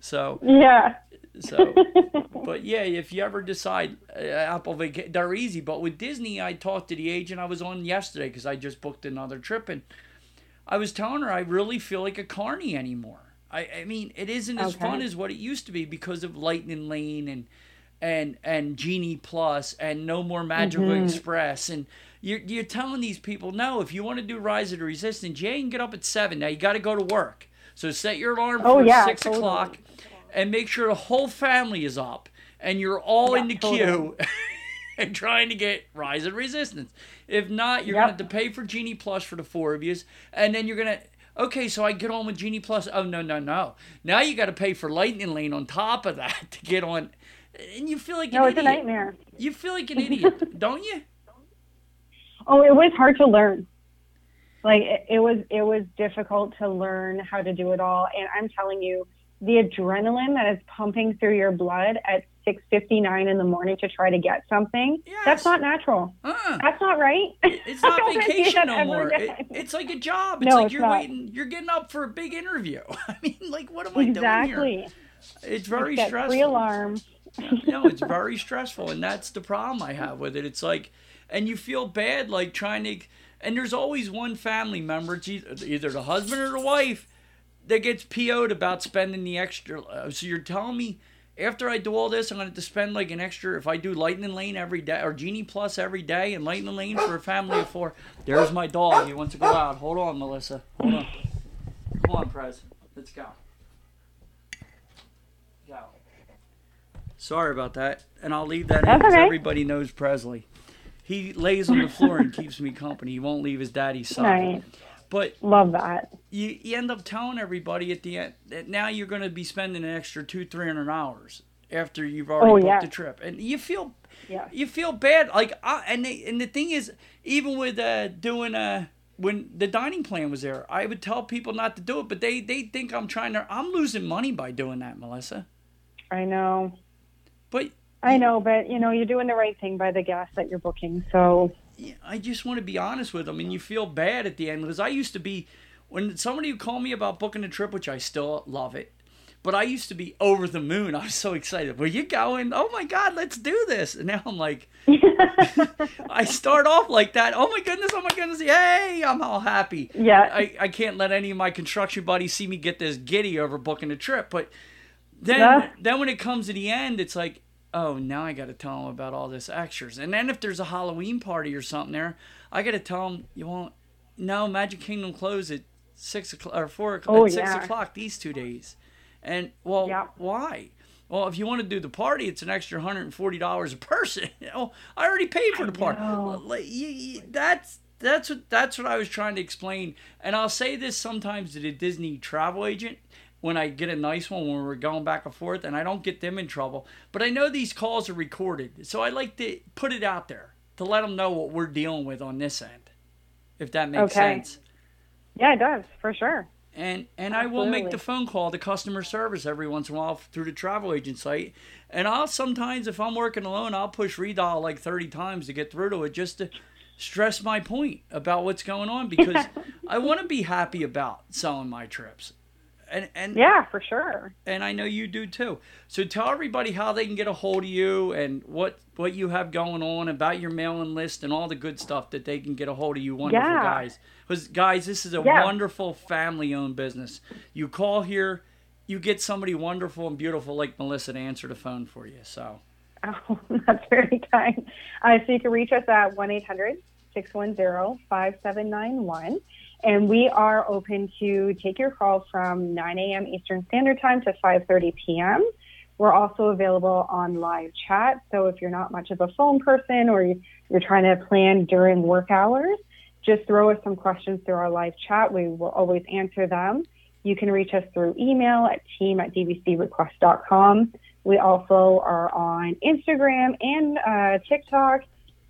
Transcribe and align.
So, 0.00 0.38
yeah. 0.42 0.96
So, 1.40 1.80
but 2.44 2.64
yeah, 2.64 2.82
if 2.82 3.12
you 3.12 3.22
ever 3.24 3.42
decide 3.42 3.96
uh, 4.16 4.20
Apple 4.20 4.74
vacation, 4.74 5.12
they're 5.12 5.34
easy. 5.34 5.60
But 5.60 5.80
with 5.82 5.98
Disney, 5.98 6.40
I 6.40 6.54
talked 6.54 6.88
to 6.88 6.96
the 6.96 7.10
agent 7.10 7.40
I 7.40 7.46
was 7.46 7.62
on 7.62 7.84
yesterday 7.84 8.28
because 8.28 8.46
I 8.46 8.56
just 8.56 8.80
booked 8.80 9.06
another 9.06 9.38
trip, 9.38 9.68
and 9.68 9.82
I 10.66 10.76
was 10.76 10.92
telling 10.92 11.22
her 11.22 11.32
I 11.32 11.40
really 11.40 11.78
feel 11.78 12.02
like 12.02 12.18
a 12.18 12.24
carny 12.24 12.76
anymore. 12.76 13.20
I, 13.50 13.68
I 13.80 13.84
mean, 13.84 14.12
it 14.16 14.30
isn't 14.30 14.58
as 14.58 14.74
Okay. 14.74 14.74
fun 14.74 15.02
as 15.02 15.14
what 15.16 15.30
it 15.30 15.36
used 15.36 15.66
to 15.66 15.72
be 15.72 15.84
because 15.84 16.24
of 16.24 16.36
Lightning 16.36 16.88
Lane 16.88 17.28
and 17.28 17.46
and 18.00 18.36
and 18.44 18.76
Genie 18.76 19.16
Plus 19.16 19.74
and 19.74 20.06
No 20.06 20.22
More 20.22 20.44
Magical 20.44 20.92
Mm-hmm. 20.92 20.94
Express 20.94 21.68
and. 21.68 21.86
You're, 22.20 22.38
you're 22.38 22.64
telling 22.64 23.02
these 23.02 23.18
people 23.18 23.52
no. 23.52 23.82
If 23.82 23.92
you 23.92 24.02
want 24.02 24.16
to 24.18 24.24
do 24.24 24.38
Rise 24.38 24.72
of 24.72 24.78
the 24.78 24.86
Resistance, 24.86 25.42
you 25.42 25.50
can 25.50 25.68
get 25.68 25.82
up 25.82 25.92
at 25.92 26.06
seven. 26.06 26.38
Now 26.38 26.46
you 26.46 26.56
got 26.56 26.72
to 26.72 26.78
go 26.78 26.96
to 26.96 27.04
work, 27.04 27.48
so 27.74 27.90
set 27.90 28.16
your 28.16 28.34
alarm 28.34 28.64
Oh, 28.64 28.80
for 28.82 28.88
yeah, 28.88 29.12
six 29.12 29.26
totally. 29.26 29.26
o'clock, 29.26 29.76
and 30.34 30.50
make 30.50 30.68
sure 30.68 30.88
the 30.88 30.94
whole 30.94 31.28
family 31.28 31.86
is 31.86 31.98
up 31.98 32.28
and 32.60 32.80
you're 32.80 33.00
all 33.00 33.34
Yeah, 33.34 33.36
in 33.36 33.48
the 33.48 33.56
totally. 33.60 34.08
queue 34.08 34.16
and 34.98 35.14
trying 35.16 35.50
to 35.50 35.56
get 35.56 35.84
Rise 35.94 36.24
the 36.24 36.32
Resistance. 36.32 36.92
If 37.28 37.50
not, 37.50 37.86
you're 37.86 37.94
Yep. 37.94 37.96
gonna 37.96 38.12
have 38.12 38.18
to 38.18 38.24
pay 38.24 38.50
for 38.50 38.64
Genie 38.64 38.94
Plus 38.96 39.24
for 39.24 39.36
the 39.36 39.44
four 39.44 39.74
of 39.74 39.82
you, 39.84 39.96
and 40.32 40.54
then 40.54 40.66
you're 40.68 40.78
gonna. 40.78 41.00
Okay, 41.36 41.68
so 41.68 41.84
I 41.84 41.92
get 41.92 42.12
on 42.12 42.26
with 42.26 42.38
Genie 42.38 42.60
Plus. 42.60 42.88
Oh 42.92 43.04
no, 43.04 43.22
no, 43.22 43.40
no! 43.40 43.74
Now 44.04 44.20
you 44.22 44.36
got 44.36 44.46
to 44.46 44.52
pay 44.52 44.74
for 44.74 44.90
Lightning 44.90 45.34
Lane 45.34 45.52
on 45.54 45.66
top 45.66 46.06
of 46.06 46.16
that 46.16 46.46
to 46.52 46.60
get 46.62 46.84
on, 46.84 47.10
and 47.76 47.88
you 47.88 47.98
feel 47.98 48.18
like 48.18 48.34
an 48.34 48.34
No, 48.34 48.46
it's 48.46 48.58
a 48.58 48.62
nightmare. 48.62 49.16
You 49.36 49.52
feel 49.52 49.74
like 49.74 49.90
an 49.90 50.00
idiot, 50.00 50.42
don't 50.58 50.84
you? 50.84 51.02
Oh, 52.46 52.62
it 52.62 52.74
was 52.74 52.92
hard 52.96 53.16
to 53.18 53.26
learn. 53.26 53.66
Like 54.64 54.82
it, 54.82 55.06
it 55.10 55.20
was, 55.20 55.38
it 55.50 55.62
was 55.62 55.84
difficult 55.96 56.54
to 56.58 56.68
learn 56.68 57.20
how 57.20 57.42
to 57.42 57.52
do 57.54 57.72
it 57.72 57.80
all. 57.80 58.08
And 58.16 58.28
I'm 58.36 58.48
telling 58.50 58.82
you, 58.82 59.06
the 59.44 59.54
adrenaline 59.62 60.34
that 60.34 60.52
is 60.54 60.58
pumping 60.66 61.16
through 61.18 61.36
your 61.36 61.52
blood 61.52 61.98
at 62.04 62.24
6:59 62.46 63.26
in 63.28 63.38
the 63.38 63.44
morning 63.44 63.76
to 63.78 63.88
try 63.88 64.10
to 64.10 64.18
get 64.18 64.42
something, 64.48 65.02
Yes. 65.06 65.16
that's 65.24 65.44
not 65.44 65.60
natural. 65.60 66.14
Uh, 66.22 66.58
That's 66.62 66.80
not 66.80 66.98
right. 66.98 67.30
it's 67.42 67.82
not 67.82 67.96
don't 67.98 68.14
wanna 68.14 68.20
do 68.26 68.32
vacation 68.32 68.66
no 68.66 68.84
more. 68.84 69.08
It, 69.12 69.46
it's 69.50 69.72
like 69.72 69.88
a 69.90 69.98
job. 69.98 70.42
It's 70.42 70.50
No, 70.50 70.56
like 70.56 70.64
it's 70.66 70.72
you're 70.74 70.82
not. 70.82 71.00
waiting. 71.00 71.30
You're 71.32 71.46
getting 71.46 71.70
up 71.70 71.90
for 71.90 72.04
a 72.04 72.08
big 72.08 72.34
interview. 72.34 72.80
I 73.08 73.16
mean, 73.22 73.38
like, 73.48 73.70
what 73.72 73.86
am 73.86 73.92
I 73.96 74.04
doing 74.04 74.14
here? 74.14 74.22
exactly. 74.64 74.88
It's 75.42 75.66
very 75.66 75.96
Set 75.96 76.08
stressful. 76.08 76.30
three 76.32 76.42
alarms. 76.42 77.04
no, 77.66 77.86
it's 77.86 78.02
very 78.02 78.36
stressful, 78.36 78.90
and 78.90 79.02
that's 79.02 79.30
the 79.30 79.40
problem 79.40 79.82
I 79.82 79.94
have 79.94 80.18
with 80.20 80.36
it. 80.36 80.44
It's 80.44 80.62
like, 80.62 80.92
and 81.30 81.48
you 81.48 81.56
feel 81.56 81.86
bad 81.86 82.28
like 82.30 82.52
trying 82.52 82.84
to, 82.84 82.98
and 83.40 83.56
there's 83.56 83.72
always 83.72 84.10
one 84.10 84.36
family 84.36 84.80
member, 84.82 85.14
it's 85.14 85.26
either, 85.28 85.54
either 85.64 85.90
the 85.90 86.02
husband 86.02 86.42
or 86.42 86.50
the 86.50 86.60
wife, 86.60 87.08
that 87.66 87.80
gets 87.80 88.04
PO'd 88.04 88.52
about 88.52 88.82
spending 88.82 89.24
the 89.24 89.38
extra. 89.38 89.82
uh, 89.82 90.10
So 90.10 90.26
you're 90.26 90.38
telling 90.38 90.76
me 90.76 90.98
after 91.36 91.68
I 91.68 91.78
do 91.78 91.94
all 91.96 92.08
this, 92.08 92.30
I'm 92.30 92.36
going 92.36 92.46
to 92.46 92.50
have 92.50 92.54
to 92.56 92.62
spend 92.62 92.94
like 92.94 93.10
an 93.10 93.20
extra. 93.20 93.56
If 93.58 93.66
I 93.66 93.76
do 93.76 93.92
Lightning 93.92 94.34
Lane 94.34 94.56
every 94.56 94.80
day 94.80 95.00
or 95.02 95.12
Genie 95.12 95.42
Plus 95.42 95.78
every 95.78 96.02
day, 96.02 96.34
and 96.34 96.44
Lightning 96.44 96.76
Lane 96.76 96.96
for 96.96 97.16
a 97.16 97.20
family 97.20 97.58
of 97.60 97.68
four. 97.68 97.94
There's 98.24 98.52
my 98.52 98.66
dog. 98.66 99.06
He 99.06 99.14
wants 99.14 99.32
to 99.34 99.40
go 99.40 99.46
out. 99.46 99.76
Hold 99.76 99.98
on, 99.98 100.18
Mellissa. 100.18 100.62
Hold 100.80 100.94
on. 100.94 101.06
Come 102.06 102.16
on, 102.16 102.28
Prez. 102.28 102.62
Let's 102.94 103.10
go. 103.10 103.26
Go. 105.66 105.78
Sorry 107.16 107.52
about 107.52 107.74
that, 107.74 108.04
and 108.22 108.34
I'll 108.34 108.46
leave 108.46 108.68
that 108.68 108.86
in 108.86 108.98
because 108.98 109.14
okay. 109.14 109.22
everybody 109.22 109.64
knows 109.64 109.90
Presley. 109.90 110.46
He 111.02 111.32
lays 111.32 111.68
on 111.68 111.78
the 111.78 111.88
floor 111.88 112.18
and 112.18 112.32
keeps 112.32 112.60
me 112.60 112.70
company. 112.70 113.12
He 113.12 113.18
won't 113.18 113.42
leave 113.42 113.60
his 113.60 113.70
daddy's 113.70 114.08
side. 114.08 114.54
Nice. 114.54 114.62
But 115.14 115.36
Love 115.42 115.70
that. 115.70 116.08
you, 116.30 116.58
you 116.60 116.76
end 116.76 116.90
up 116.90 117.04
telling 117.04 117.38
everybody 117.38 117.92
at 117.92 118.02
the 118.02 118.18
end 118.18 118.34
that 118.48 118.68
now 118.68 118.88
you're 118.88 119.06
going 119.06 119.22
to 119.22 119.30
be 119.30 119.44
spending 119.44 119.84
an 119.84 119.94
extra 119.94 120.24
two, 120.24 120.44
three 120.44 120.66
hundred 120.66 120.90
hours 120.90 121.42
after 121.70 122.04
you've 122.04 122.32
already 122.32 122.50
Oh, 122.50 122.54
booked 122.56 122.66
yeah. 122.66 122.80
the 122.80 122.88
trip, 122.88 123.20
and 123.22 123.40
you 123.40 123.56
feel 123.56 123.94
Yeah. 124.28 124.48
you 124.50 124.66
feel 124.66 124.90
bad. 124.90 125.28
Like, 125.28 125.52
I, 125.62 125.84
and 125.86 126.04
the, 126.04 126.26
and 126.26 126.40
the 126.40 126.46
thing 126.48 126.72
is, 126.72 126.90
even 127.22 127.56
with 127.58 127.78
uh, 127.78 128.08
doing 128.08 128.56
uh, 128.56 128.86
when 129.16 129.50
the 129.56 129.68
dining 129.68 130.02
plan 130.02 130.32
was 130.32 130.42
there, 130.42 130.66
I 130.68 130.84
would 130.86 131.00
tell 131.00 131.22
people 131.22 131.52
not 131.52 131.76
to 131.76 131.82
do 131.82 132.00
it, 132.00 132.08
but 132.08 132.20
they 132.20 132.40
they 132.40 132.62
think 132.62 132.92
I'm 132.92 133.06
trying 133.06 133.34
to. 133.34 133.46
I'm 133.48 133.70
losing 133.70 134.02
money 134.06 134.32
by 134.32 134.50
doing 134.50 134.80
that, 134.80 134.98
Mellissa. 134.98 135.46
I 136.10 136.24
know. 136.24 136.76
But 137.50 137.68
I 138.02 138.16
know, 138.16 138.40
but 138.40 138.68
you 138.68 138.80
know, 138.80 138.90
you're 138.90 139.06
doing 139.06 139.28
the 139.28 139.36
right 139.36 139.56
thing 139.60 139.78
by 139.78 139.92
the 139.92 140.02
guests 140.02 140.34
that 140.34 140.48
you're 140.50 140.58
booking. 140.58 141.04
So 141.12 141.52
I 142.04 142.18
just 142.18 142.44
want 142.44 142.58
to 142.58 142.64
be 142.64 142.78
honest 142.78 143.12
with 143.14 143.26
them, 143.26 143.40
and 143.40 143.52
you 143.52 143.58
feel 143.58 143.86
bad 143.86 144.26
at 144.26 144.36
the 144.36 144.50
end 144.50 144.62
because 144.62 144.80
I 144.80 144.88
used 144.88 145.12
to 145.14 145.18
be 145.18 145.46
when 145.88 146.16
somebody 146.16 146.50
would 146.52 146.60
call 146.60 146.80
me 146.80 146.92
about 146.92 147.18
booking 147.18 147.44
a 147.44 147.48
trip, 147.48 147.72
which 147.72 147.88
I 147.88 147.98
still 147.98 148.42
love 148.46 148.74
it. 148.74 148.92
But 149.42 149.54
I 149.54 149.62
used 149.64 149.88
to 149.90 149.94
be 149.94 150.16
over 150.20 150.48
the 150.48 150.60
moon. 150.60 150.94
I 150.94 151.04
was 151.04 151.14
so 151.14 151.34
excited. 151.34 151.78
Were 151.78 151.84
you 151.86 152.04
going? 152.06 152.52
Oh 152.54 152.70
my 152.72 152.84
God, 152.84 153.14
let's 153.14 153.36
do 153.36 153.64
this! 153.68 153.94
And 153.94 154.06
now 154.06 154.22
I'm 154.24 154.38
like, 154.38 154.68
I 156.08 156.24
start 156.24 156.66
off 156.66 156.88
like 156.88 157.12
that. 157.12 157.34
Oh 157.36 157.48
my 157.48 157.60
goodness! 157.60 157.90
Oh 157.94 158.00
my 158.00 158.08
goodness! 158.14 158.40
Yay! 158.40 159.02
I'm 159.06 159.20
all 159.20 159.40
happy. 159.40 159.90
Yeah. 159.94 160.22
I, 160.32 160.54
I 160.58 160.68
can't 160.68 160.96
let 160.96 161.12
any 161.12 161.30
of 161.30 161.36
my 161.36 161.50
construction 161.50 162.04
buddies 162.04 162.32
see 162.32 162.46
me 162.46 162.56
get 162.56 162.78
this 162.78 162.96
giddy 162.96 163.38
over 163.38 163.58
booking 163.58 163.90
a 163.90 163.96
trip. 163.96 164.30
But 164.30 164.50
then 165.20 165.40
Yeah. 165.40 165.68
then 165.78 166.00
when 166.00 166.08
it 166.08 166.18
comes 166.18 166.46
to 166.46 166.52
the 166.54 166.70
end, 166.70 166.98
it's 166.98 167.14
like, 167.16 167.42
oh, 167.74 167.98
now 167.98 168.24
I 168.24 168.32
got 168.32 168.46
to 168.46 168.52
tell 168.54 168.82
them 168.82 168.90
about 168.90 169.12
all 169.12 169.28
this 169.28 169.48
extras. 169.50 169.98
And 169.98 170.12
then 170.14 170.30
if 170.30 170.40
there's 170.40 170.60
a 170.60 170.64
Halloween 170.64 171.20
party 171.20 171.54
or 171.54 171.60
something 171.62 171.92
there, 171.92 172.16
I 172.50 172.62
got 172.62 172.70
to 172.70 172.78
tell 172.78 173.10
them 173.10 173.24
you 173.34 173.46
won't. 173.46 173.72
No, 174.16 174.46
Magic 174.48 174.80
Kingdom 174.80 175.12
closed 175.12 175.50
at 175.50 175.62
six 175.96 176.32
o'clock 176.32 176.54
or 176.54 176.68
four 176.68 176.94
o'clock. 176.94 177.16
Oh, 177.16 177.26
at 177.26 177.32
six 177.32 177.50
yeah. 177.50 177.62
o'clock 177.64 177.92
these 177.94 178.16
two 178.16 178.32
days. 178.32 178.76
And 179.22 179.50
well, 179.64 179.88
Yeah. 179.88 180.06
why? 180.16 180.70
Well, 181.08 181.28
if 181.28 181.36
you 181.36 181.46
want 181.46 181.60
to 181.60 181.66
do 181.66 181.80
the 181.80 181.88
party, 181.88 182.28
it's 182.28 182.40
an 182.42 182.48
extra 182.48 182.80
hundred 182.80 183.02
and 183.02 183.12
forty 183.14 183.38
dollars 183.38 183.72
a 183.72 183.76
person. 183.76 184.30
You 184.40 184.48
oh, 184.54 184.58
know, 184.58 184.72
I 184.96 185.06
already 185.06 185.26
paid 185.26 185.54
for 185.54 185.66
the 185.66 185.72
party. 185.72 186.00
know. 186.00 186.40
You- 186.56 186.88
you- 186.88 187.22
That's 187.28 187.80
that's 187.98 188.28
what 188.30 188.48
that's 188.50 188.78
what 188.78 188.86
I 188.86 188.96
was 188.96 189.08
trying 189.08 189.34
to 189.36 189.40
explain. 189.40 189.94
And 190.20 190.36
I'll 190.36 190.48
say 190.48 190.76
this 190.76 190.96
sometimes 190.96 191.52
to 191.54 191.60
the 191.60 191.72
Disney 191.72 192.18
travel 192.18 192.66
agent 192.66 192.98
when 193.44 193.58
I 193.58 193.68
get 193.68 193.90
a 193.90 193.94
nice 193.94 194.30
one 194.30 194.48
when 194.48 194.64
we're 194.64 194.74
going 194.74 195.04
back 195.04 195.26
and 195.26 195.34
forth, 195.34 195.64
and 195.64 195.76
I 195.76 195.82
don't 195.82 196.02
get 196.02 196.22
them 196.22 196.38
in 196.38 196.46
trouble. 196.46 196.86
But 197.12 197.22
I 197.22 197.28
know 197.28 197.50
these 197.50 197.74
calls 197.74 198.08
are 198.08 198.14
recorded, 198.14 198.86
so 198.86 199.02
I 199.02 199.10
like 199.10 199.36
to 199.36 199.60
put 199.74 199.92
it 199.92 200.02
out 200.02 200.28
there 200.28 200.54
to 200.78 200.84
let 200.84 201.02
them 201.02 201.14
know 201.14 201.28
what 201.28 201.50
we're 201.50 201.66
dealing 201.66 202.06
with 202.06 202.22
on 202.22 202.38
this 202.38 202.62
end, 202.62 202.88
if 203.58 203.70
that 203.72 203.90
makes 203.90 204.12
Okay. 204.12 204.14
sense. 204.14 204.60
yeah, 205.36 205.52
it 205.52 205.58
does 205.58 205.84
for 206.00 206.14
sure. 206.14 206.48
And 206.74 207.06
and 207.18 207.34
I 207.34 207.44
will 207.44 207.66
make 207.66 207.90
the 207.90 207.98
phone 207.98 208.26
call 208.26 208.50
to 208.50 208.56
customer 208.56 209.02
service 209.02 209.44
every 209.44 209.68
once 209.68 209.90
in 209.90 209.94
a 209.94 209.98
while 209.98 210.14
through 210.16 210.44
the 210.44 210.52
travel 210.52 210.94
agent 210.94 211.18
site. 211.18 211.52
And 211.90 212.08
I'll 212.08 212.26
sometimes, 212.26 212.86
if 212.88 212.98
I'm 212.98 213.14
working 213.14 213.44
alone, 213.44 213.74
I'll 213.74 213.90
push 213.90 214.16
redial 214.18 214.62
like 214.62 214.78
30 214.78 215.08
times 215.08 215.46
to 215.48 215.52
get 215.52 215.70
through 215.70 215.90
to 215.90 216.04
it 216.04 216.14
just 216.14 216.38
to 216.38 216.48
stress 216.96 217.42
my 217.42 217.60
point 217.60 218.00
about 218.10 218.44
what's 218.44 218.62
going 218.62 218.88
on 218.88 219.08
because 219.08 219.48
I 219.86 219.98
want 219.98 220.22
to 220.22 220.26
be 220.26 220.42
happy 220.42 220.82
about 220.82 221.24
selling 221.28 221.68
my 221.68 221.84
trips. 221.84 222.32
And 222.90 223.08
and 223.14 223.36
Yeah, 223.36 223.64
for 223.70 223.80
sure. 223.80 224.34
and 224.46 224.64
I 224.64 224.72
know 224.72 224.84
you 224.84 225.06
do 225.06 225.26
too. 225.26 225.58
So 225.88 226.04
tell 226.04 226.28
everybody 226.30 226.72
how 226.72 226.92
they 226.92 227.06
can 227.06 227.14
get 227.14 227.28
a 227.28 227.32
hold 227.32 227.64
of 227.64 227.70
you 227.70 228.12
and 228.12 228.42
what 228.44 228.78
what 228.96 229.14
you 229.14 229.28
have 229.30 229.50
going 229.52 229.82
on 229.82 230.08
about 230.08 230.40
your 230.40 230.50
mailing 230.50 230.94
list 230.94 231.24
and 231.24 231.32
all 231.32 231.48
the 231.48 231.54
good 231.56 231.80
stuff 231.80 232.10
that 232.10 232.24
they 232.24 232.40
can 232.40 232.54
get 232.54 232.68
a 232.68 232.74
hold 232.74 232.96
of 232.96 233.02
you 233.02 233.16
wonderful 233.16 233.58
Yeah. 233.58 233.58
guys. 233.58 233.98
Because 234.26 234.48
guys, 234.48 234.86
this 234.86 235.06
is 235.06 235.14
a 235.14 235.22
Yeah. 235.22 235.42
wonderful 235.42 235.94
family 235.94 236.54
owned 236.54 236.76
business. 236.76 237.20
You 237.54 237.68
call 237.68 238.02
here, 238.02 238.44
you 238.86 238.98
get 238.98 239.20
somebody 239.22 239.54
wonderful 239.54 240.06
and 240.08 240.18
beautiful 240.18 240.56
like 240.56 240.78
Mellissa 240.78 241.12
to 241.14 241.18
answer 241.18 241.48
the 241.48 241.54
phone 241.56 241.86
for 241.86 242.06
you. 242.06 242.20
So 242.24 242.60
Oh, 243.28 243.38
that's 243.66 243.84
very 243.90 244.20
kind. 244.32 244.64
Uh, 245.02 245.18
so 245.26 245.32
you 245.32 245.40
can 245.40 245.50
reach 245.50 245.72
us 245.72 245.84
at 245.88 246.14
1 246.16 246.30
800 246.30 246.76
610 247.14 247.98
5791. 248.10 249.40
And 249.84 250.08
we 250.08 250.30
are 250.30 250.68
open 250.68 251.12
to 251.20 251.54
take 251.62 251.78
your 251.78 251.90
call 251.90 252.24
from 252.30 252.74
9 252.74 252.98
a.m. 252.98 253.26
Eastern 253.26 253.66
Standard 253.66 254.00
Time 254.00 254.22
to 254.22 254.32
5.30 254.42 254.94
p.m. 255.04 255.46
We're 255.98 256.14
also 256.14 256.44
available 256.44 257.06
on 257.10 257.34
live 257.34 257.70
chat. 257.86 258.20
So 258.32 258.46
if 258.46 258.62
you're 258.62 258.70
not 258.70 258.90
much 258.90 259.10
of 259.10 259.20
a 259.20 259.28
phone 259.36 259.60
person 259.60 260.08
or 260.08 260.22
you- 260.22 260.40
you're 260.70 260.80
trying 260.80 261.04
to 261.04 261.22
plan 261.26 261.66
during 261.66 262.02
work 262.02 262.30
hours, 262.30 262.78
just 263.22 263.46
throw 263.46 263.70
us 263.70 263.78
some 263.84 263.94
questions 263.94 264.40
through 264.44 264.54
our 264.54 264.70
live 264.70 264.94
chat. 265.06 265.30
We 265.32 265.48
will 265.48 265.68
always 265.68 266.02
answer 266.10 266.46
them. 266.46 266.84
You 267.22 267.36
can 267.36 267.50
reach 267.50 267.74
us 267.74 267.84
through 267.92 268.14
email 268.18 268.66
at 268.66 268.80
team 268.98 269.20
at 269.20 269.34
dvcrequest.com. 269.34 270.94
We 271.24 271.38
also 271.38 272.00
are 272.04 272.34
on 272.34 272.76
Instagram 272.76 273.56
and 273.60 273.98
uh, 273.98 274.38
TikTok 274.48 275.02